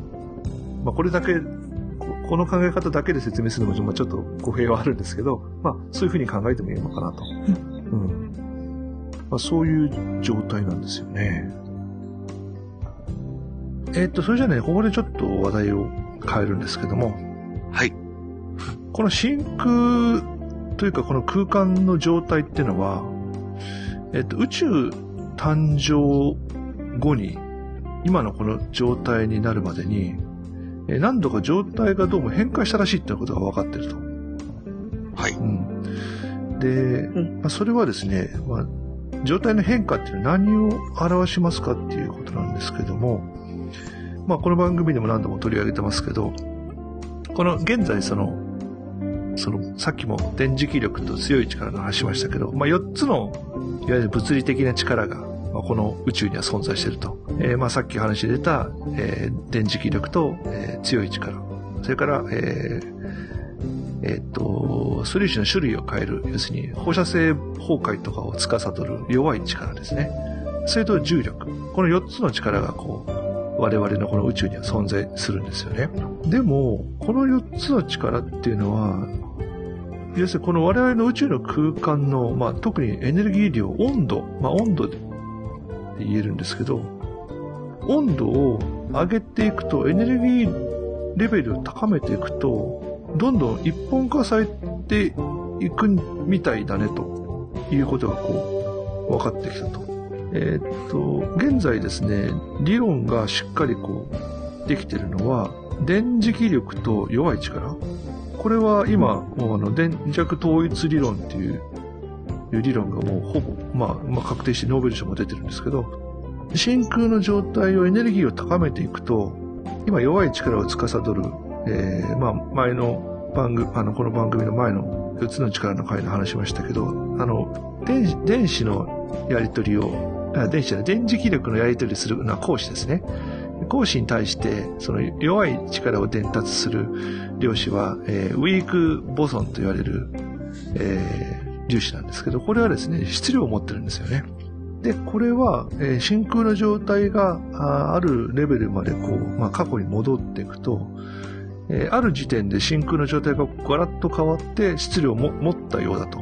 [0.84, 7.22] まあこれだけ、ここの考え方だけで説明するのもまあちょっと語弊はあるんですけど、まあそういうふうに考えてもいいのかなと。
[7.24, 8.32] うん。
[9.30, 11.52] まあそういう状態なんですよね。
[13.94, 15.88] えっと、それじゃあね、ここでちょっと話題を
[16.26, 17.16] 変えるんですけども、
[17.72, 17.92] はい。
[18.92, 20.22] この真空
[20.76, 23.02] というかこの空間の状態っていうのは、
[24.12, 24.90] えっと、宇宙
[25.38, 26.36] 誕生
[26.98, 27.38] 後に、
[28.04, 30.16] 今のこの状態になるまでに、
[30.88, 33.96] えー何度か状態がどうも変化したらしいっていうことが分かってると。
[35.14, 35.32] はい。
[35.32, 36.58] うん。
[36.58, 38.66] で、んまあ、それはですね、まあ、
[39.24, 43.20] 状態の変化っていうのは何を表しますかっていうことなんですけども、
[44.26, 46.32] まあ、この番組でも何度も取り上げてますけど、
[47.34, 48.47] この現在その、
[49.38, 53.32] その、さっきも電磁気力と強い力の話しましたけど、まあ、4つの、
[53.86, 57.18] いわゆる物理的な力が、まあ、この宇宙には存在していると。
[57.40, 61.38] えーまあ、さっき話に出た、えー電磁気力と、えー強い力。
[61.82, 62.98] それから、えー
[64.02, 70.10] えっ、と、素粒子の種類を変える、要するに放射性崩壊とかを司る弱い力ですね。
[70.66, 71.46] それと重力。
[71.72, 75.88] この4つの力がこう、我々のこの宇宙には存在するんですよね。
[76.26, 79.06] でも、この4つの力っていうのは、
[80.16, 84.98] 要するにこの我々の宇宙の空間の、まあ、特にエネルギー量、温度、まあ、温度で
[85.98, 86.80] 言えるんですけど、
[87.86, 88.58] 温度を
[88.90, 94.46] 上げていくと、エネルギーレベルを高めていくと、どんどん一本化され
[94.86, 95.14] て
[95.60, 99.86] いくみたいだね、ということがこう、分かってきたと。
[100.32, 102.30] えー、っと、現在ですね、
[102.60, 104.10] 理論がしっかりこ
[104.64, 105.50] う、できてるのは、
[105.86, 107.76] 電磁気力と弱い力。
[108.38, 111.60] これは今、もうあの、電弱統一理論っていう
[112.52, 119.36] いう理論がもうほぼ、まあ、まあ、確定してノーベル賞も出てるんですけど、真空の状態をエネルギーを高めていくと、
[119.86, 121.22] 今弱い力を司る、
[121.66, 126.90] えー、まあ、前の番組、あの、この番組の前の4つの力の回で話しましたけど、あ
[127.26, 133.02] の、電子、電子のやり取りを、電子じゃない、電磁気力のやり取りするのは光子ですね。
[133.68, 136.86] 光子に対して、その弱い力を伝達する
[137.38, 140.10] 量子は、えー、ウィークボソンと言われる、
[140.74, 144.24] えー、粒子なんですけど、これはですね、質量を持ってるんですよね。
[144.82, 150.86] で、これは、えー、真空の状態がああるレベルまでこう、まあ、過去に戻っていくと、
[151.68, 156.20] えー、ある時点で真空の状態がガラッと変わって質量を持ったようだと。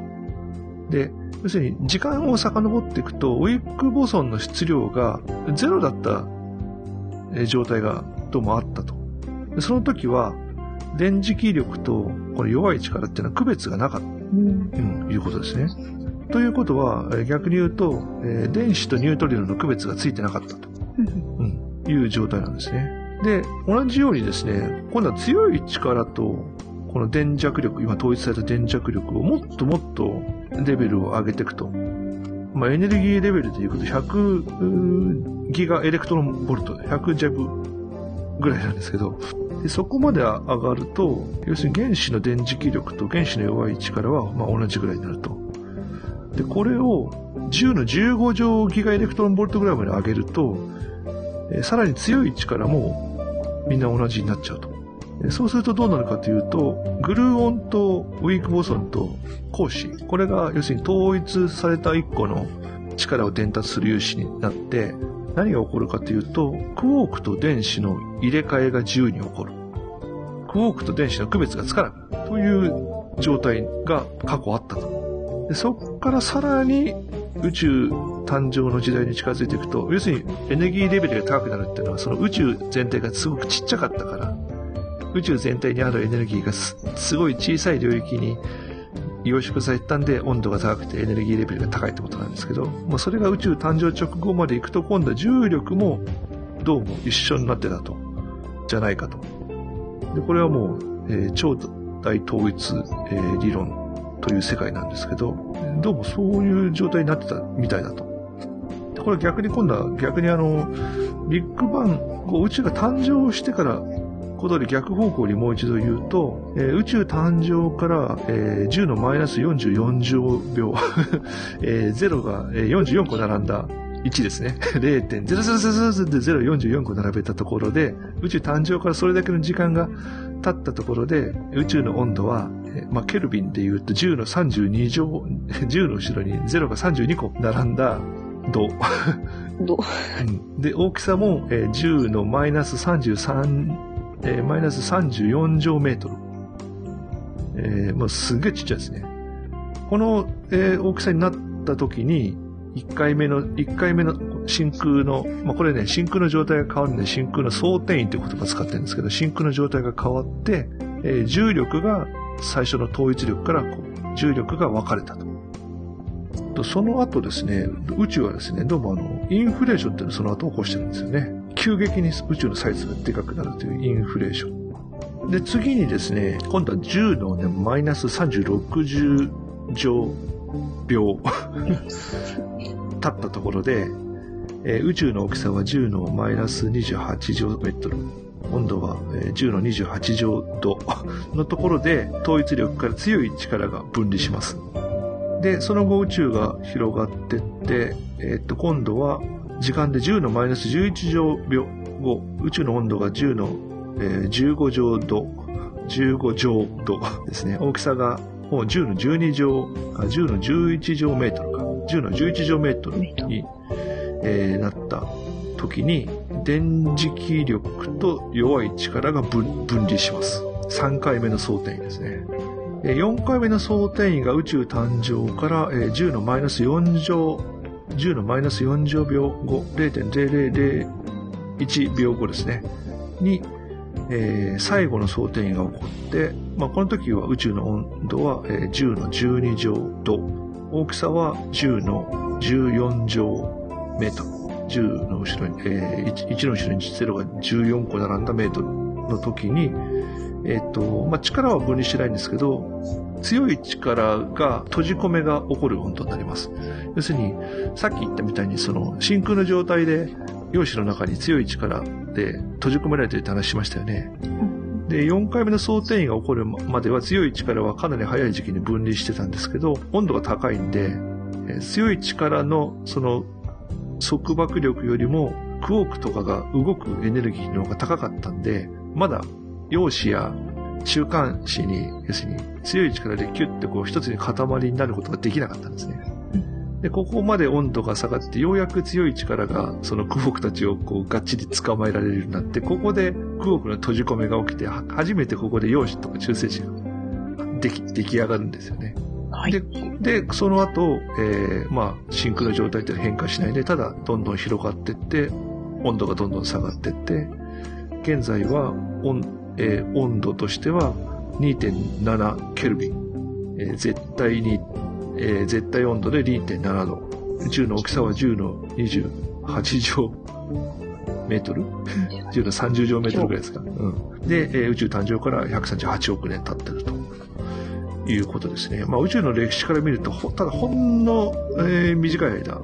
[0.90, 1.12] で、
[1.42, 5.20] 要するに時間を遡っていくと、ウィックボソンの質量が
[5.54, 6.26] ゼロだった
[7.44, 8.94] 状態がどうもあったと。
[9.58, 10.34] その時は、
[10.96, 14.06] 電磁気力とこの弱い力っていうのは区別がなかった。
[14.06, 14.70] うん、
[15.04, 15.68] うん、いうことですね。
[16.32, 20.68] ということは、逆に言うと、えー、電子とニュートリノの区別がついてなかったと、
[20.98, 22.90] うん、いう状態なんですね。
[23.22, 26.44] で、同じようにですね、今度は強い力と、
[26.92, 30.22] この電弱力、今統一された電弱力をもっともっと
[30.64, 31.70] レベルを上げていくと。
[32.56, 39.18] まあ、エネルギーレベルでいうと100ギガエレクトロンボルト、100ジャブぐらいなんですけど、
[39.62, 45.36] でそこまで上がると、要するに原子の電磁気力と原子の弱い力はまあ同じぐらいになると。
[46.34, 47.10] で、これを
[47.50, 50.56] 10の15乗ギガエレクトロンボルトぐらいまで上げると、
[51.52, 53.20] えさらに強い力も
[53.68, 54.75] みんな同じになっちゃうと。
[55.30, 59.16] そうするとどうなるかというと、グルーオンとウィークボソンと
[59.52, 62.46] 光子、これが要するに統一された1個の
[62.96, 64.94] 力を伝達する粒子になって、
[65.34, 69.52] 何が起こるかというと、クォークと電子の入れ替えが自由に起こる。
[70.48, 72.72] クォークと電子の区別がつかなくるという
[73.20, 75.46] 状態が過去あったと。
[75.48, 76.94] でそこからさらに
[77.42, 77.88] 宇宙
[78.26, 84.36] 誕生の時代に近づいていくと、要するにエネルギーレベルが高くなるっていうのは、その宇宙全体がすごくちっちゃかったから、
[85.18, 88.36] 宇宙全体にあるエネルギーがすごい小さい領域に
[89.24, 96.00] 凝縮されたんで温度が高くてエネルギーレベルが高いってことなんですけど、もうそれが宇宙誕生直後まで行くと今度は重力も
[96.62, 97.96] どうも一緒になってたと、
[98.68, 99.18] じゃないかと。
[100.14, 100.78] で、これはもう、
[101.08, 101.56] えー、超
[102.02, 105.36] 大統一、えー、理論という世界なんですけど、
[105.80, 108.04] どうもそういう状態になってたみたいだと。
[109.02, 110.68] これ逆に今度は逆にあの、
[111.28, 113.80] ビッグバンこう、宇宙が誕生してから
[114.36, 120.74] ことで逆方向にもう一度言うと、えー、宇宙誕生から、えー、10のマイナス44乗秒、
[121.62, 123.66] えー、0が44個並んだ
[124.04, 124.56] 1ですね。
[124.74, 125.16] 0.000で
[126.18, 129.88] 044個並べたところで、宇宙誕生からそれだけの時間が
[130.42, 132.48] 経ったところで、宇宙の温度は、
[132.90, 137.98] まあ、ケルビンで言うと10の32乗、 10の後ろに0が32個並んだ
[138.52, 138.68] 度。
[139.60, 139.78] 度。
[140.58, 143.95] で、大きさも、えー、10のマイナス33、
[144.26, 146.14] えー、マイナス34乗メートル。
[147.58, 149.04] えー、もうすげえちっちゃいですね。
[149.88, 151.34] この、えー、大きさになっ
[151.64, 152.36] た時に、
[152.74, 160.68] 1回目の、1回目の真空の、まあ、これね、真空の状態が変わるんで、真空の相転移という言葉使ってるんですけど、真空の状態が変わって、
[161.04, 162.08] えー、重力が
[162.42, 165.24] 最初の統一力からこう重力が分かれたと。
[166.56, 171.45] とその後ですね、宇宙はですね、どうもあの、インフレーションっていうのをその後起こしてるんですよね。
[171.56, 175.30] 急激に宇宙のサイズがでかくなるというインフレーション。
[175.30, 180.14] で、次にですね、今度は10のね、マイナス3060乗
[180.86, 181.18] 秒
[183.00, 183.88] 経ったところで、
[184.64, 187.96] えー、宇宙の大きさは10のマイナス28乗メートル。
[188.52, 188.96] 温度は
[189.34, 190.78] 10の28乗度
[191.34, 194.56] のところで統一力から強い力が分離します。
[195.42, 199.20] で、その後宇宙が広がってって、えー、っと、今度は
[199.60, 201.66] 時間で10のマイナス11乗秒
[202.00, 203.48] 後、宇宙の温度が10の、
[203.98, 205.26] えー、15乗度
[205.88, 207.56] 15乗度ですね。
[207.60, 208.20] 大きさが
[208.50, 211.64] もう10の12乗、あ10の11乗メートルか。
[211.88, 213.44] 10の11乗メートルに、
[214.22, 215.06] えーなった
[215.56, 216.08] 時に、
[216.44, 220.42] 電磁気力と弱い力が分分離します。
[220.68, 222.24] 3回目の総転移ですね。
[222.84, 227.40] えー4回目の総転移が宇宙誕生から、えー10のマイナス4乗、
[227.90, 232.62] 10のマイナス40秒後、0.0001秒後ですね。
[233.20, 233.42] に、
[234.10, 240.14] えー最後の総転移が起こって、まあ、この時は宇宙の温度は、えー10の12乗度、
[240.72, 244.30] 大きさは10の14乗メートル。
[244.68, 249.70] 10の後ろに、えー 1, 1の後ろに0が14個並んだメートルの時に、
[250.46, 252.82] えっ、と、まあ、力は分離してないんですけど、
[253.22, 256.50] 強い力が閉じ込めが起こる温度になります。
[256.94, 257.34] 要するに、
[257.74, 260.08] さっき言ったみたいに、その、真空の状態で、
[260.52, 261.80] 陽子の中に強い力
[262.14, 264.12] で閉じ込められてるって話しましたよね。
[264.88, 270.92] で、4回目の総転移が起こるまでは強い力はかなり早い時期に分離してたんですけど、温度が高いんで、
[271.48, 273.24] えー強い力のその
[274.00, 275.32] 束縛力よりも
[275.62, 279.22] クォークとかが動くエネルギーの方が高かったんで、まだ
[279.70, 280.32] 陽子や
[280.84, 284.34] 中間子に、要するに強い力でキュッてこう一つに塊
[284.70, 286.00] になることができなかったんですね。
[286.82, 296.66] で、ここまで温度が下がって、ようやく強い力が、そのクォークたちをこう、がっちり捕まえられるようになって、ここでクォークの閉じ込めが起きて、は初めてここで陽子とか中性子が
[297.60, 298.94] でき、出来上がるんですよね。
[299.32, 299.52] はい。
[299.52, 299.62] で、
[300.22, 305.30] で、その後、えー、まあ、真空の状態って変化しないで、ただ、どんどん広がってって、
[305.82, 307.28] 温度がどんどん下がってって、
[308.02, 308.72] 現在は、
[309.02, 309.22] 温、
[309.58, 310.92] えー温度としては
[311.40, 314.58] 2.7ケルビン、えー絶対に、
[315.18, 317.06] えー絶対温度で2.7度。
[317.46, 320.10] 宇宙の大きさは10の28乗
[321.28, 323.60] メートル ?10 の30乗メートルぐらいですか。
[323.60, 324.28] うん。
[324.28, 326.94] で、えー宇宙誕生から138億年経ってると。
[328.08, 328.84] いうことですね。
[328.84, 332.60] まあ宇宙の歴史から見ると、ほただほんの、えー短い間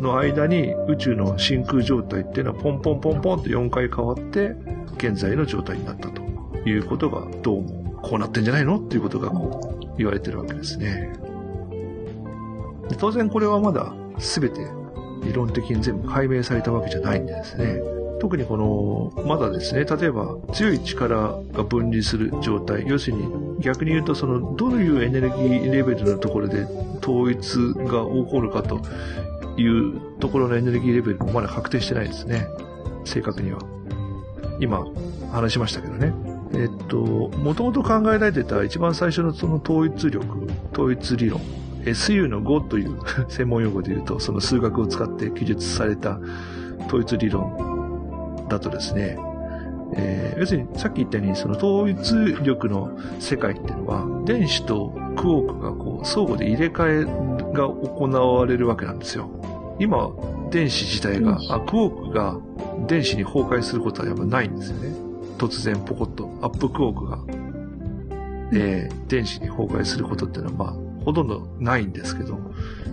[0.00, 4.54] の間に宇宙の真空状態っていうのはポンポンポンポンと4回変わって、
[4.96, 6.22] 現在の状態になったと
[6.68, 11.12] いうことが、どうもこうなってんじゃないのっていうことがこう言われてるわけですね。
[12.88, 14.60] で当然これはまだ全て
[15.24, 17.80] 理論的に全部解明されたわけじゃないんでですね。
[18.20, 26.66] 特にこの、まだですね、例えば強い力が分離する状態、要するに逆に言うとその、どういうエネルギーレベルのところで
[27.00, 27.38] 統一
[27.84, 28.80] が起こるかと
[29.58, 32.46] いうところのエネルギーレベルもまだ確定してないですね。
[33.04, 33.58] 正確には。
[34.60, 34.84] 今、
[35.32, 36.12] 話しましたけどね。
[36.54, 41.40] えっと、もともと考えられてた一番最初のその統一力、統一理論、
[41.84, 42.98] SU の5という
[43.28, 46.18] 専門用語で言うと、その数学を使って記述された
[46.86, 49.18] 統一理論だとですね、
[49.94, 52.14] えー要するにさっき言ったようにその統一
[52.44, 57.02] 力の世界っていうのは電子とクォークがこう相互で入れ替
[57.37, 59.28] えが行われるわけなんですよ。
[59.78, 60.10] 今、
[60.50, 62.36] 電子自体が、あ、クォークが
[62.86, 64.94] 電子に崩壊することはやっぱないんですよね。
[65.36, 67.18] 突然ポコッとアップクォークが、
[68.52, 72.50] えー電子に崩壊することっていうのはまあほとんどないんですけど、ま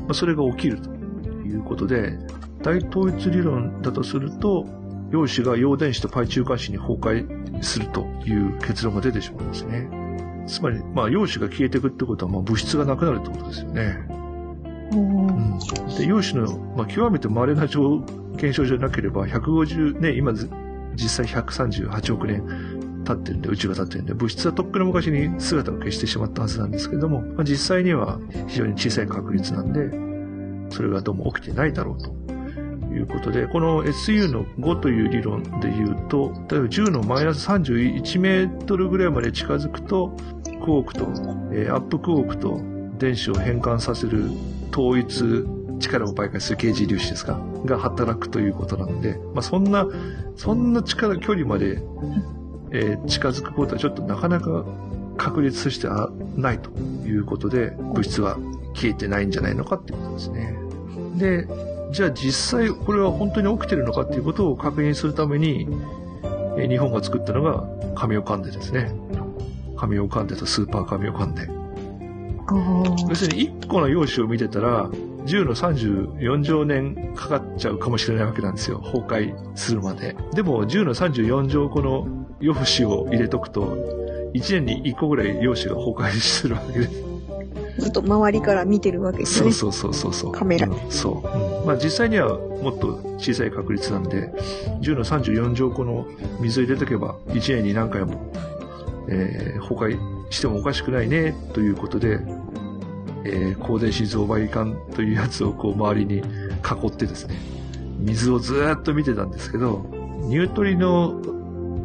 [0.10, 2.18] あ、それが起きるということで、
[2.62, 4.66] 大統一理論だとすると、
[5.12, 9.90] 陽子が陽電子とパイ中間子に崩壊するという結論が出てしまうんですね。
[10.48, 14.25] つまり、まあ、陽子が消えていくってことは、まあ、物質がなくなるってことですよね。
[15.98, 18.04] で陽子の、まあ、極めて稀な状
[18.36, 20.34] 現象じゃなければ、150ね、今
[20.96, 22.44] 実際138億年
[23.06, 32.14] 経ってるんで、宇宙が経ってるんで、物質はとっくの昔に姿を消してしまったはずなんですけども、まあ、実際には非常に小さい確率なんで、それがどうも起きてないだろうと。
[32.96, 41.02] いうことで、この SU の5という理論で言うと、例えば10のマイナス31メートルぐらいまで近づくと、クォークと、
[41.52, 42.62] えーアップクォークと
[42.98, 44.30] 電子を変換させる
[44.72, 45.46] 統一
[45.80, 47.40] 力を媒介する KG 粒子ですか？
[47.66, 49.88] が働くということなので、まあ、そんな、
[50.36, 51.82] そんな力、距離まで、
[52.72, 54.66] えー近づくことはちょっとなかなか
[55.18, 56.70] 確率としてはないと
[57.08, 58.38] いうことで、物質は
[58.74, 60.58] 消えてないんじゃないのかっていうことですね。
[61.18, 61.48] で、
[61.92, 65.68] じゃあ実際これは本当に起きてるのかっていうことを確認するために、
[66.58, 67.66] えー日本が作ったのが
[67.96, 68.92] 神尾カンデですね。
[69.78, 71.50] 神尾カンデとスーパー神尾カンデ。
[73.10, 74.90] 要するに1個の用紙を見てたら、
[75.26, 78.80] 10の34乗年かかっちゃうかもしれないわけなんですよ。
[78.80, 79.00] 崩
[79.32, 80.16] 壊するまで。
[80.34, 82.08] でも、10の34乗個の
[82.40, 83.76] 用紙を入れとくと、
[84.36, 87.06] 1年に1個ぐらい用紙が崩壊するわけです。
[87.80, 89.52] ずっと周りから見てるわけですね。
[89.52, 90.32] そうそうそうそうそう。
[90.32, 91.28] カメラうんそう。
[91.28, 94.32] うんまあ実際にはもっと小さい確率なんで、
[94.82, 96.06] 10の34乗個の
[96.40, 98.32] 水を入れとけば、1年に何回も
[99.10, 102.20] えー崩壊してもおかしくないね、ということで、
[103.24, 106.22] えー光電子増倍管というやつをこう周りに囲
[106.88, 107.36] ってですね、
[108.00, 109.86] 水をずっと見てたんですけど、
[110.24, 111.14] ニュートリノ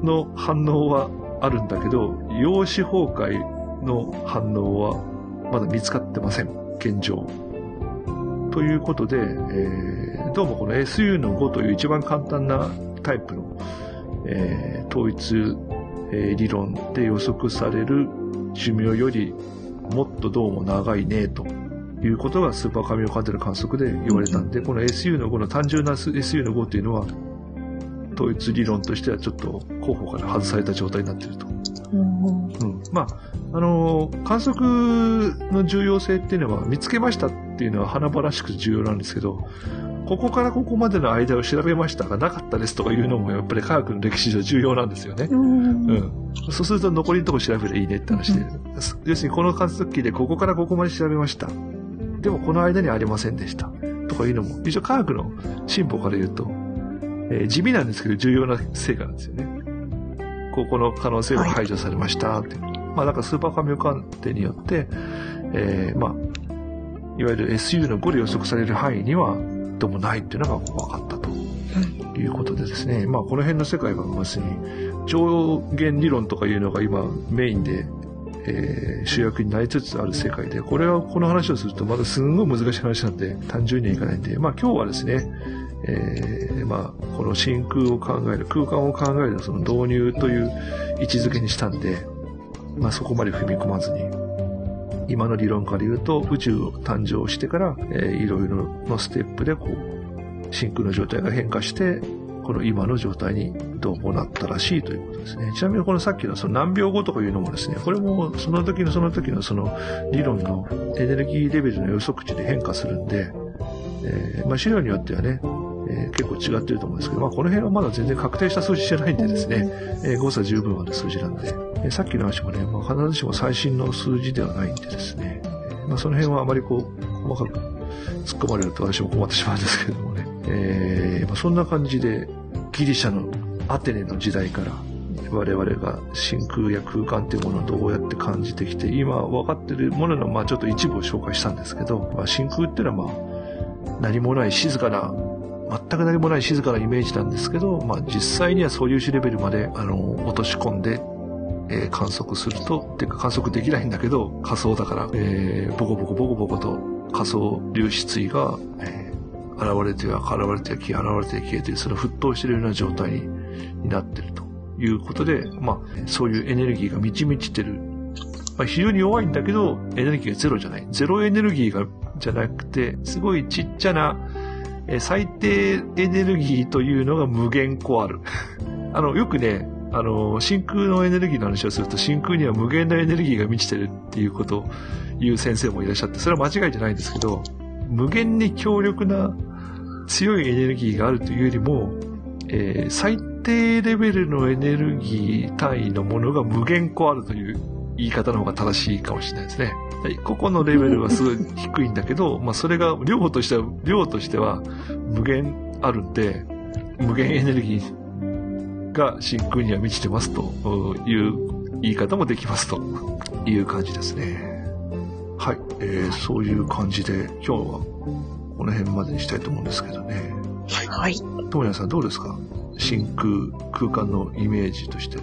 [0.03, 1.09] の反応は
[1.41, 3.39] あるんだけど、陽子崩壊
[3.85, 6.49] の反応はまだ見つかってません、
[6.79, 7.27] 現状。
[8.53, 10.01] ということで、えー
[10.33, 12.71] どうもこの SU の5という一番簡単な
[13.03, 13.57] タイプの、
[14.27, 15.57] えー統一、
[16.13, 18.09] えー理論で予測される
[18.55, 19.35] 寿命より
[19.95, 21.45] もっとどうも長いね、と
[22.03, 27.07] いうことがスーパーカミオカンテの観測で言われたんで、この SU の5の単純な SU の5っていうのは、
[28.15, 31.47] 統一理論としてはちょっと候補から外された状態になっていると。
[31.93, 32.83] うんうん。
[32.93, 39.49] まあ、あのー観測の重要性っていうのは見つけましたっていうのは華々しく重要なんですけど、
[40.07, 45.29] ここからここまでの間を調べましたがなかったですとかいうのもやっぱり科学の歴史上重要なんですよね。
[45.31, 46.13] うんうん。
[46.51, 48.45] そうすると残りのとこ調べればいいねって話で。
[49.05, 51.49] 要するにこの観測器でここからここまで調べました。
[52.21, 53.71] でもこの間にはありませんでした。
[54.09, 55.31] とかいうのも、一応科学の
[55.67, 56.51] 進歩から言うと、
[57.31, 59.47] えー地味なんですけど重要な成果なんですよね。
[60.53, 62.63] ここの可能性が排除されましたっていう。
[62.97, 64.89] まあだからスーパーカミオカンテによって、
[65.55, 66.15] えーまあ、
[67.19, 69.37] いわゆる SU の5で予測される範囲には
[69.81, 71.29] どうもないっていうのが分かったと
[72.19, 72.27] い。
[72.27, 73.07] うことでですね。
[73.07, 74.47] まあこの辺の世界はまさに
[75.07, 77.87] 上限理論とかいうのが今メインで、
[78.45, 85.27] えー主役になりつつある世界で、これはこの話をするとまだすんごい難しい話なんで、単純にはいかないんで、まあ今日はですね、
[85.85, 90.53] えーまあこの真空を考える、空間を考えるその導入という
[91.01, 92.07] 位置づけにしたんで、
[92.79, 94.01] まあそこまで踏み込まずに、
[95.11, 102.01] 今の理論から言うと宇宙を誕生してから、えーいろいろのステップでこう、真空の状態が変化して、
[102.45, 105.53] この今の状態にどうもなったらしいということですね。
[105.57, 109.77] ちなみにこのさっきのその何秒後とかいうのもですね、これもその時のその時のその
[110.13, 110.67] 理論の
[110.97, 113.33] エネルギーレベルの予測値で変化するんで、
[114.05, 115.41] えーまあ資料によってはね、
[115.91, 119.69] えー結構違ってると思うんですけど、まあこの辺はまだ全然確定した数字じゃないんでですね、
[120.05, 127.59] えー誤差十分ある数字なんで、えーさっきの話もね、まあ必ずしも最新の数字ではないんでですね、えーまあその辺はあまりこう、細かく
[128.25, 132.29] 突っ込まれると私も困ってしまうんですけれどもね、えーまあそんな感じで、
[132.73, 133.29] ギリシャの
[133.69, 134.73] アテネの時代から
[135.31, 143.13] 我々が真空や空間っていうものをどうやって感じてきて、今分かってるものの、まあちょっと一部を紹介したんですけど、まあ真空っていうのは
[143.87, 145.13] まあ何もない静かな、
[145.71, 151.01] 全く何もない静かなイメージなんですけど、まあ実際には素粒子レベルまで、あの、落とし込んで、
[151.69, 156.79] えー観測すると、っていうか観測できないんだけど、仮想だから、えーボコボコボコボコと
[157.13, 159.11] 仮想粒子対が、えー
[159.61, 164.43] 現れては現れては消え、現れては消えて、その沸騰しているような状態になっていると
[164.79, 167.75] いうことで、まあ、そういうエネルギーが満ち満ちてる。
[168.57, 170.87] まあ、非常に弱いんだけど、エネルギーがゼロじゃない。
[170.91, 171.87] ゼロエネルギーが、
[172.19, 174.17] じゃなくて、すごいちっちゃな、
[174.91, 178.21] え最低エネルギーというのが無限個ある。
[178.93, 184.71] あの、よくね、あの、真空のエネルギーの話をすると、真空には無限なエネルギーが満ちてるっていうことを
[185.21, 187.43] 言う先生もいらっしゃって、それは間違いじゃないんですけど、
[187.89, 189.35] 無限に強力な
[190.07, 191.93] 強いエネルギーがあるというよりも、
[192.49, 197.59] えー最低レベルのエネルギー単位のものが無限個あるという
[198.01, 199.73] 言い方の方が正しいかもしれないですね。
[200.03, 204.63] はい個々のレベルはすごい低いんだけど、 まあそれが量としては、量としては
[205.15, 206.45] 無限あるんで、
[206.99, 210.53] 無限エネルギーが真空には満ちてますと
[211.07, 212.81] いう言い方もできますと
[213.47, 214.65] いう感じですね。
[215.39, 217.57] はい、えーそういう感じで今日は
[218.59, 220.35] この辺までにしたいと思うんですけどね。
[220.89, 221.15] はい。
[221.51, 222.39] ともやさんどうですか？
[222.79, 223.29] 真空、
[223.73, 225.17] 空間のイメージとして。
[225.19, 225.21] う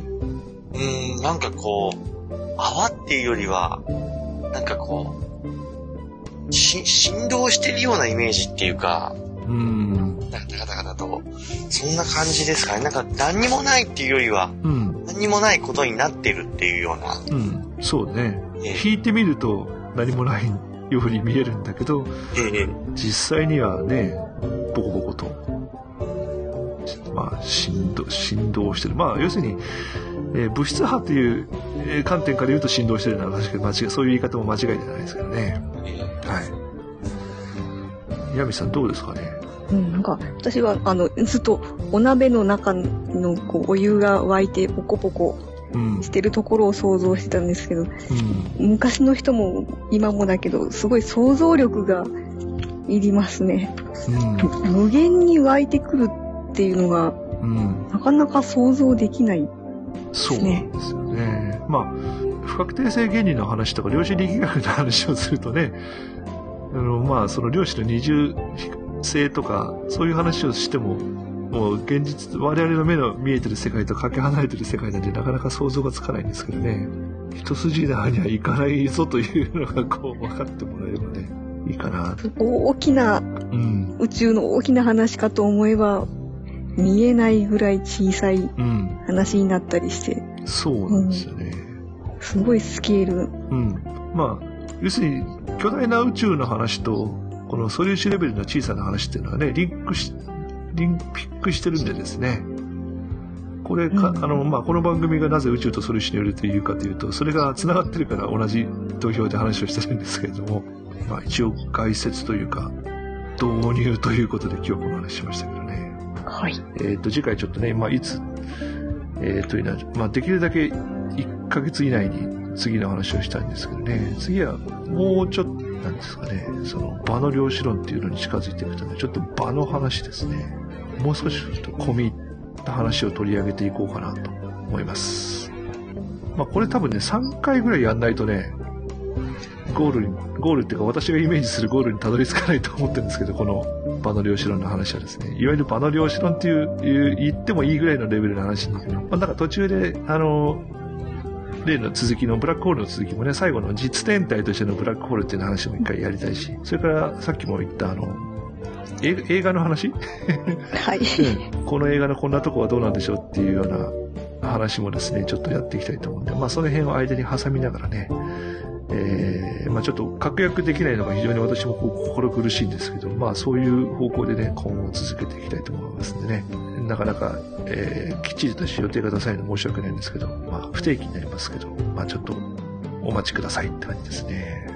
[0.73, 2.16] ーん、なんかこう、
[2.57, 3.81] 泡っていうよりは、
[4.53, 5.21] なんかこ
[6.49, 9.15] う、し、振動してるようなイメージっていうか、
[9.47, 10.19] うーん。
[10.29, 11.21] なんかダカダカだと、
[11.69, 12.83] そんな感じですかね。
[12.83, 15.05] なんか何にもないっていうよりは、うん。
[15.05, 17.37] 何にもないことになってるっていうような。
[17.37, 17.75] うん。
[17.81, 18.41] そうね。
[18.63, 20.47] え引いてみると何もない
[20.89, 22.05] ように見えるんだけど、
[22.35, 24.15] ええ実際にはね、
[24.75, 25.25] ボコボコと、
[27.13, 28.95] まあ、振動、振動してる。
[28.95, 29.57] まあ、要するに、
[30.35, 31.47] えー物質波という
[31.87, 35.61] えー観点から言うと振動してるのは確かに間違い、そういう言い方も間違いじゃないですけどね。
[35.85, 36.41] えは
[38.33, 38.37] い。
[38.37, 39.21] ヤミさんどうですかね？
[39.71, 41.59] うん、なんか、私は、あの、ずっと
[41.91, 45.37] お鍋の中の、こう、お湯が沸いて、ポコポコ
[45.73, 46.01] うん。
[46.01, 48.69] してるところを想像してたんですけど、うん。
[48.69, 52.05] 昔の人も今もだけど、すごい想像力が
[52.87, 53.75] いりますね。
[54.07, 54.11] う
[54.67, 54.71] ん。
[54.71, 56.09] 無限に湧いてくる
[56.57, 57.13] っていうのが、
[57.43, 57.87] うん。
[57.89, 59.47] なかなか想像できない。
[60.11, 61.21] そうなんですよね。
[61.21, 61.61] ね。
[61.69, 61.93] まあ、
[62.47, 65.71] 不確定性原理の話とか量子力学の話をするとね、
[66.73, 68.33] あの、まあ、その量子の二重
[69.03, 76.87] 性とか、そういう話をしても、もう現実、我々の目の見えてる世界とかけ離れてる世界なんでなかなか想像がつかないんですけどね。
[77.35, 81.29] 一筋縄にはいかないぞというのがこう分かってもらえればね、
[81.67, 82.17] いいかな。
[82.39, 83.21] 大きな、う
[83.55, 83.95] ん。
[83.99, 86.07] 宇宙の大きな話かと思えば、
[86.77, 88.99] 見えないぐらい小さいうん。
[89.07, 91.51] 話になったりして、そうなんですよね。
[92.19, 93.29] すごいスケール。
[93.49, 93.81] うん。
[94.13, 94.47] まあ、
[94.81, 95.25] 要するに、
[95.59, 97.15] 巨大な宇宙の話と、
[97.49, 100.13] この素粒子レベルの小さな話っていうのはね、リンクし、
[100.73, 102.43] リンピックしてるんでですね。
[103.63, 108.67] これか、うんあの、まあ、この番組がなぜ宇宙と素粒子によるというかというと、それが繋がってるから同じ
[108.99, 110.63] 土俵で話をしてるんですけれども、
[111.09, 112.71] まあ、一応概説というか、
[113.41, 115.86] 導入ということで今日この話しましたけどね。
[116.29, 116.53] はい。
[116.81, 118.21] えっ、と、次回ちょっとね、まあ、いつ、
[119.21, 130.57] えっ、というのは、まあ、できるだけ1ヶ月以内に次の話をしたいんですけどね、次はもうちょっと、なんですかね、その場の量子論っていうのに近づいていくため、ちょっと場の話ですね。
[131.01, 135.51] もう少しちょっと込み入った話を取り上げていこうかなと思います。
[136.35, 138.53] まあ、これ多分ね、3回ぐらいやんないとね、
[139.73, 140.07] ゴールに、
[140.39, 143.65] ゴールっていうか私がイメージするゴールにたどり着かないと思ってるんですけど、この
[144.07, 150.63] 場の量子論の話はですね、いわゆる場の量子論っていう、言ってもいいぐらいのレベルの話に、まあ、なんか途中で、あの、
[151.65, 158.15] 例の続きのブラックホールの続きもね、最後の実天体としてのブラックホールっていう話も一回やりたいし、それからさっきも言ったあの、
[159.01, 159.91] 映画の話？
[159.91, 160.99] はい。
[161.67, 163.67] この映画のこんなとこはどうなんでしょうっていうよう
[164.41, 168.09] な話もですね、ちょっとやっていきたいと思うんで、まあその辺を間に挟みながらね、
[168.89, 176.45] えー、まあちょっと確約できないのが非常に私も心苦しいんですけど、まあそういう方向でね、今後続けていきたいと思いますんでね、
[176.87, 182.33] なかなか、えー、きっちりとした予定が出さないの申し訳ないんですけど、まあ不定期になりますけど、まあちょっと
[183.03, 184.69] お待ちくださいって感じですね。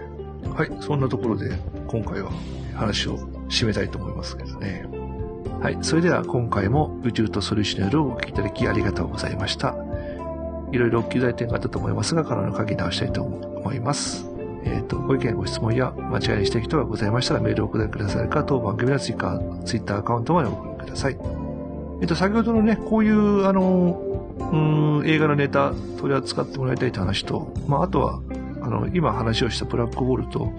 [0.53, 1.57] はい、そんなところで
[1.87, 2.31] 今回は
[2.75, 3.17] 話を
[3.49, 4.85] 締めたいと思いますけどね。
[5.61, 5.77] はい。
[5.81, 9.90] それでは今回も宇宙とソリューショナルをお聞きいただきありがとうございました。
[10.71, 14.25] いろいろお気づい点があったと思いますが、からの書き直したいと思います。
[14.63, 21.17] えっ、と、ご意見、ご質問や間違いにしたい人がございましたらメールをお送りくださるか、当番組のツイッター、ツイッターアカウントまでお送りください。
[22.01, 24.01] えっ、と、先ほどのね、こういう、あの、
[24.39, 28.21] うん、映画のネタ取り扱ってもらいたいって話と、まあ、あとは、
[28.61, 30.51] あの、今話をしたブラックホールと、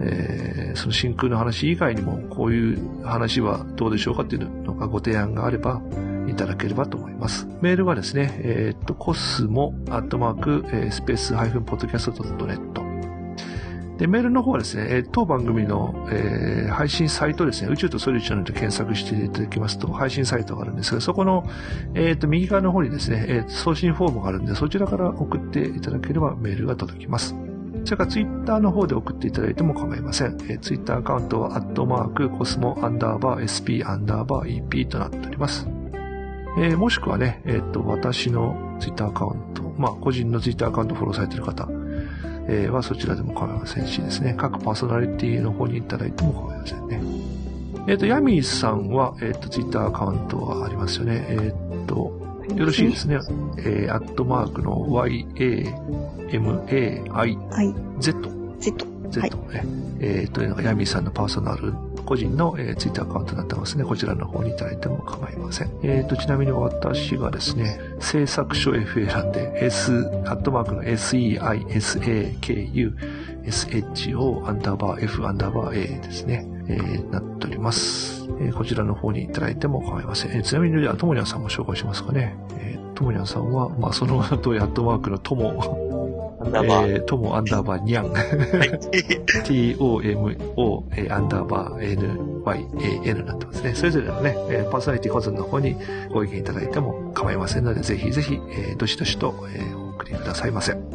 [0.00, 5.82] えーその真空の話以外にも、こういう話はどうでしょうかっていうのがご提案があれば、
[6.30, 7.46] いただければと思います。
[7.60, 12.90] メールはですね、えーっと、コスモアットマーク、えースペースハイフンポッドキャスト .net。
[13.98, 21.44] で、メールの方はですね、えー当番組の、えー配信サイトですね、宇宙とソリューションで検索していただきますと、配信サイトがあるんですが、そこの、
[21.94, 27.34] えーと、右側の方にですね、えー送信フォームがあるんで、そちらから送っていただければメールが届きます。
[27.84, 30.38] それからツイッターの方で送っていただいても構いません。
[30.48, 35.79] えー、ツイッターアカウントは、アットマーク、コスモアンダーバー SP アンダーバー EP となっております。
[36.58, 41.68] えーもしくはね、えっ、と、私のツイッターアカウント、まあ、個人のツイッターアカウントフォローされている方、
[42.48, 47.00] えーはそちらでも構いませんしですね、各パーソナリティの方にいただいても構いませんね。
[47.86, 51.24] えっ、と、ヤミーさんは、えっ、と、ツイッターアカウントはありますよね。
[51.28, 52.12] えっ、と、
[52.56, 53.18] よろしいですね。
[53.58, 56.70] えー、アットマークの YAMAIZ。
[57.10, 57.38] はい。
[58.00, 58.20] Z。
[59.10, 59.64] Z はいね、
[60.00, 61.74] えーというのがヤミーさんのパーソナル
[62.10, 63.84] 個人の、えー、ツイッターアカウントになってますね。
[63.84, 65.70] こちらの方にいただいても構いません。
[65.84, 69.92] えーと、ちなみに私がですね、制作所 FA なんで、S、
[70.26, 72.92] アットマークの SEISAKU、
[73.44, 76.48] SHO アンダーバー F アンダーバー A ですね。
[76.68, 78.24] えーなっております。
[78.40, 80.32] えーこちらの方にいただいても構いません。
[80.32, 82.36] えーちなみに、じゃあ、ともにゃんさんも紹介しますかね。
[82.58, 85.99] えーともにゃんさんは、まあ、そのままとアットマークのとも、
[86.40, 88.10] なんだまあ、えー、ともアンダーバーにゃん。
[88.10, 88.22] はい。
[89.44, 90.00] tomo
[90.96, 93.74] えーアンダーバー nyan になってますね。
[93.74, 95.76] それぞれのね、えーパーソナリティ個人の方に
[96.10, 100.72] ご意見いただいても構いませんので、ぜひぜひ、えーどしどしと、えーお送りくださいませ。
[100.72, 100.86] はい、よ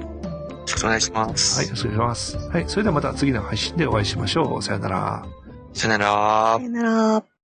[0.61, 1.63] ろしくお願いします。
[1.63, 2.49] よろしくお願いします。
[2.49, 4.63] はい、それではまた次の配信でお会いしましょう。
[4.63, 5.25] さよなら。
[5.73, 6.63] さよならさ。
[6.63, 6.83] よな
[7.19, 7.34] ら。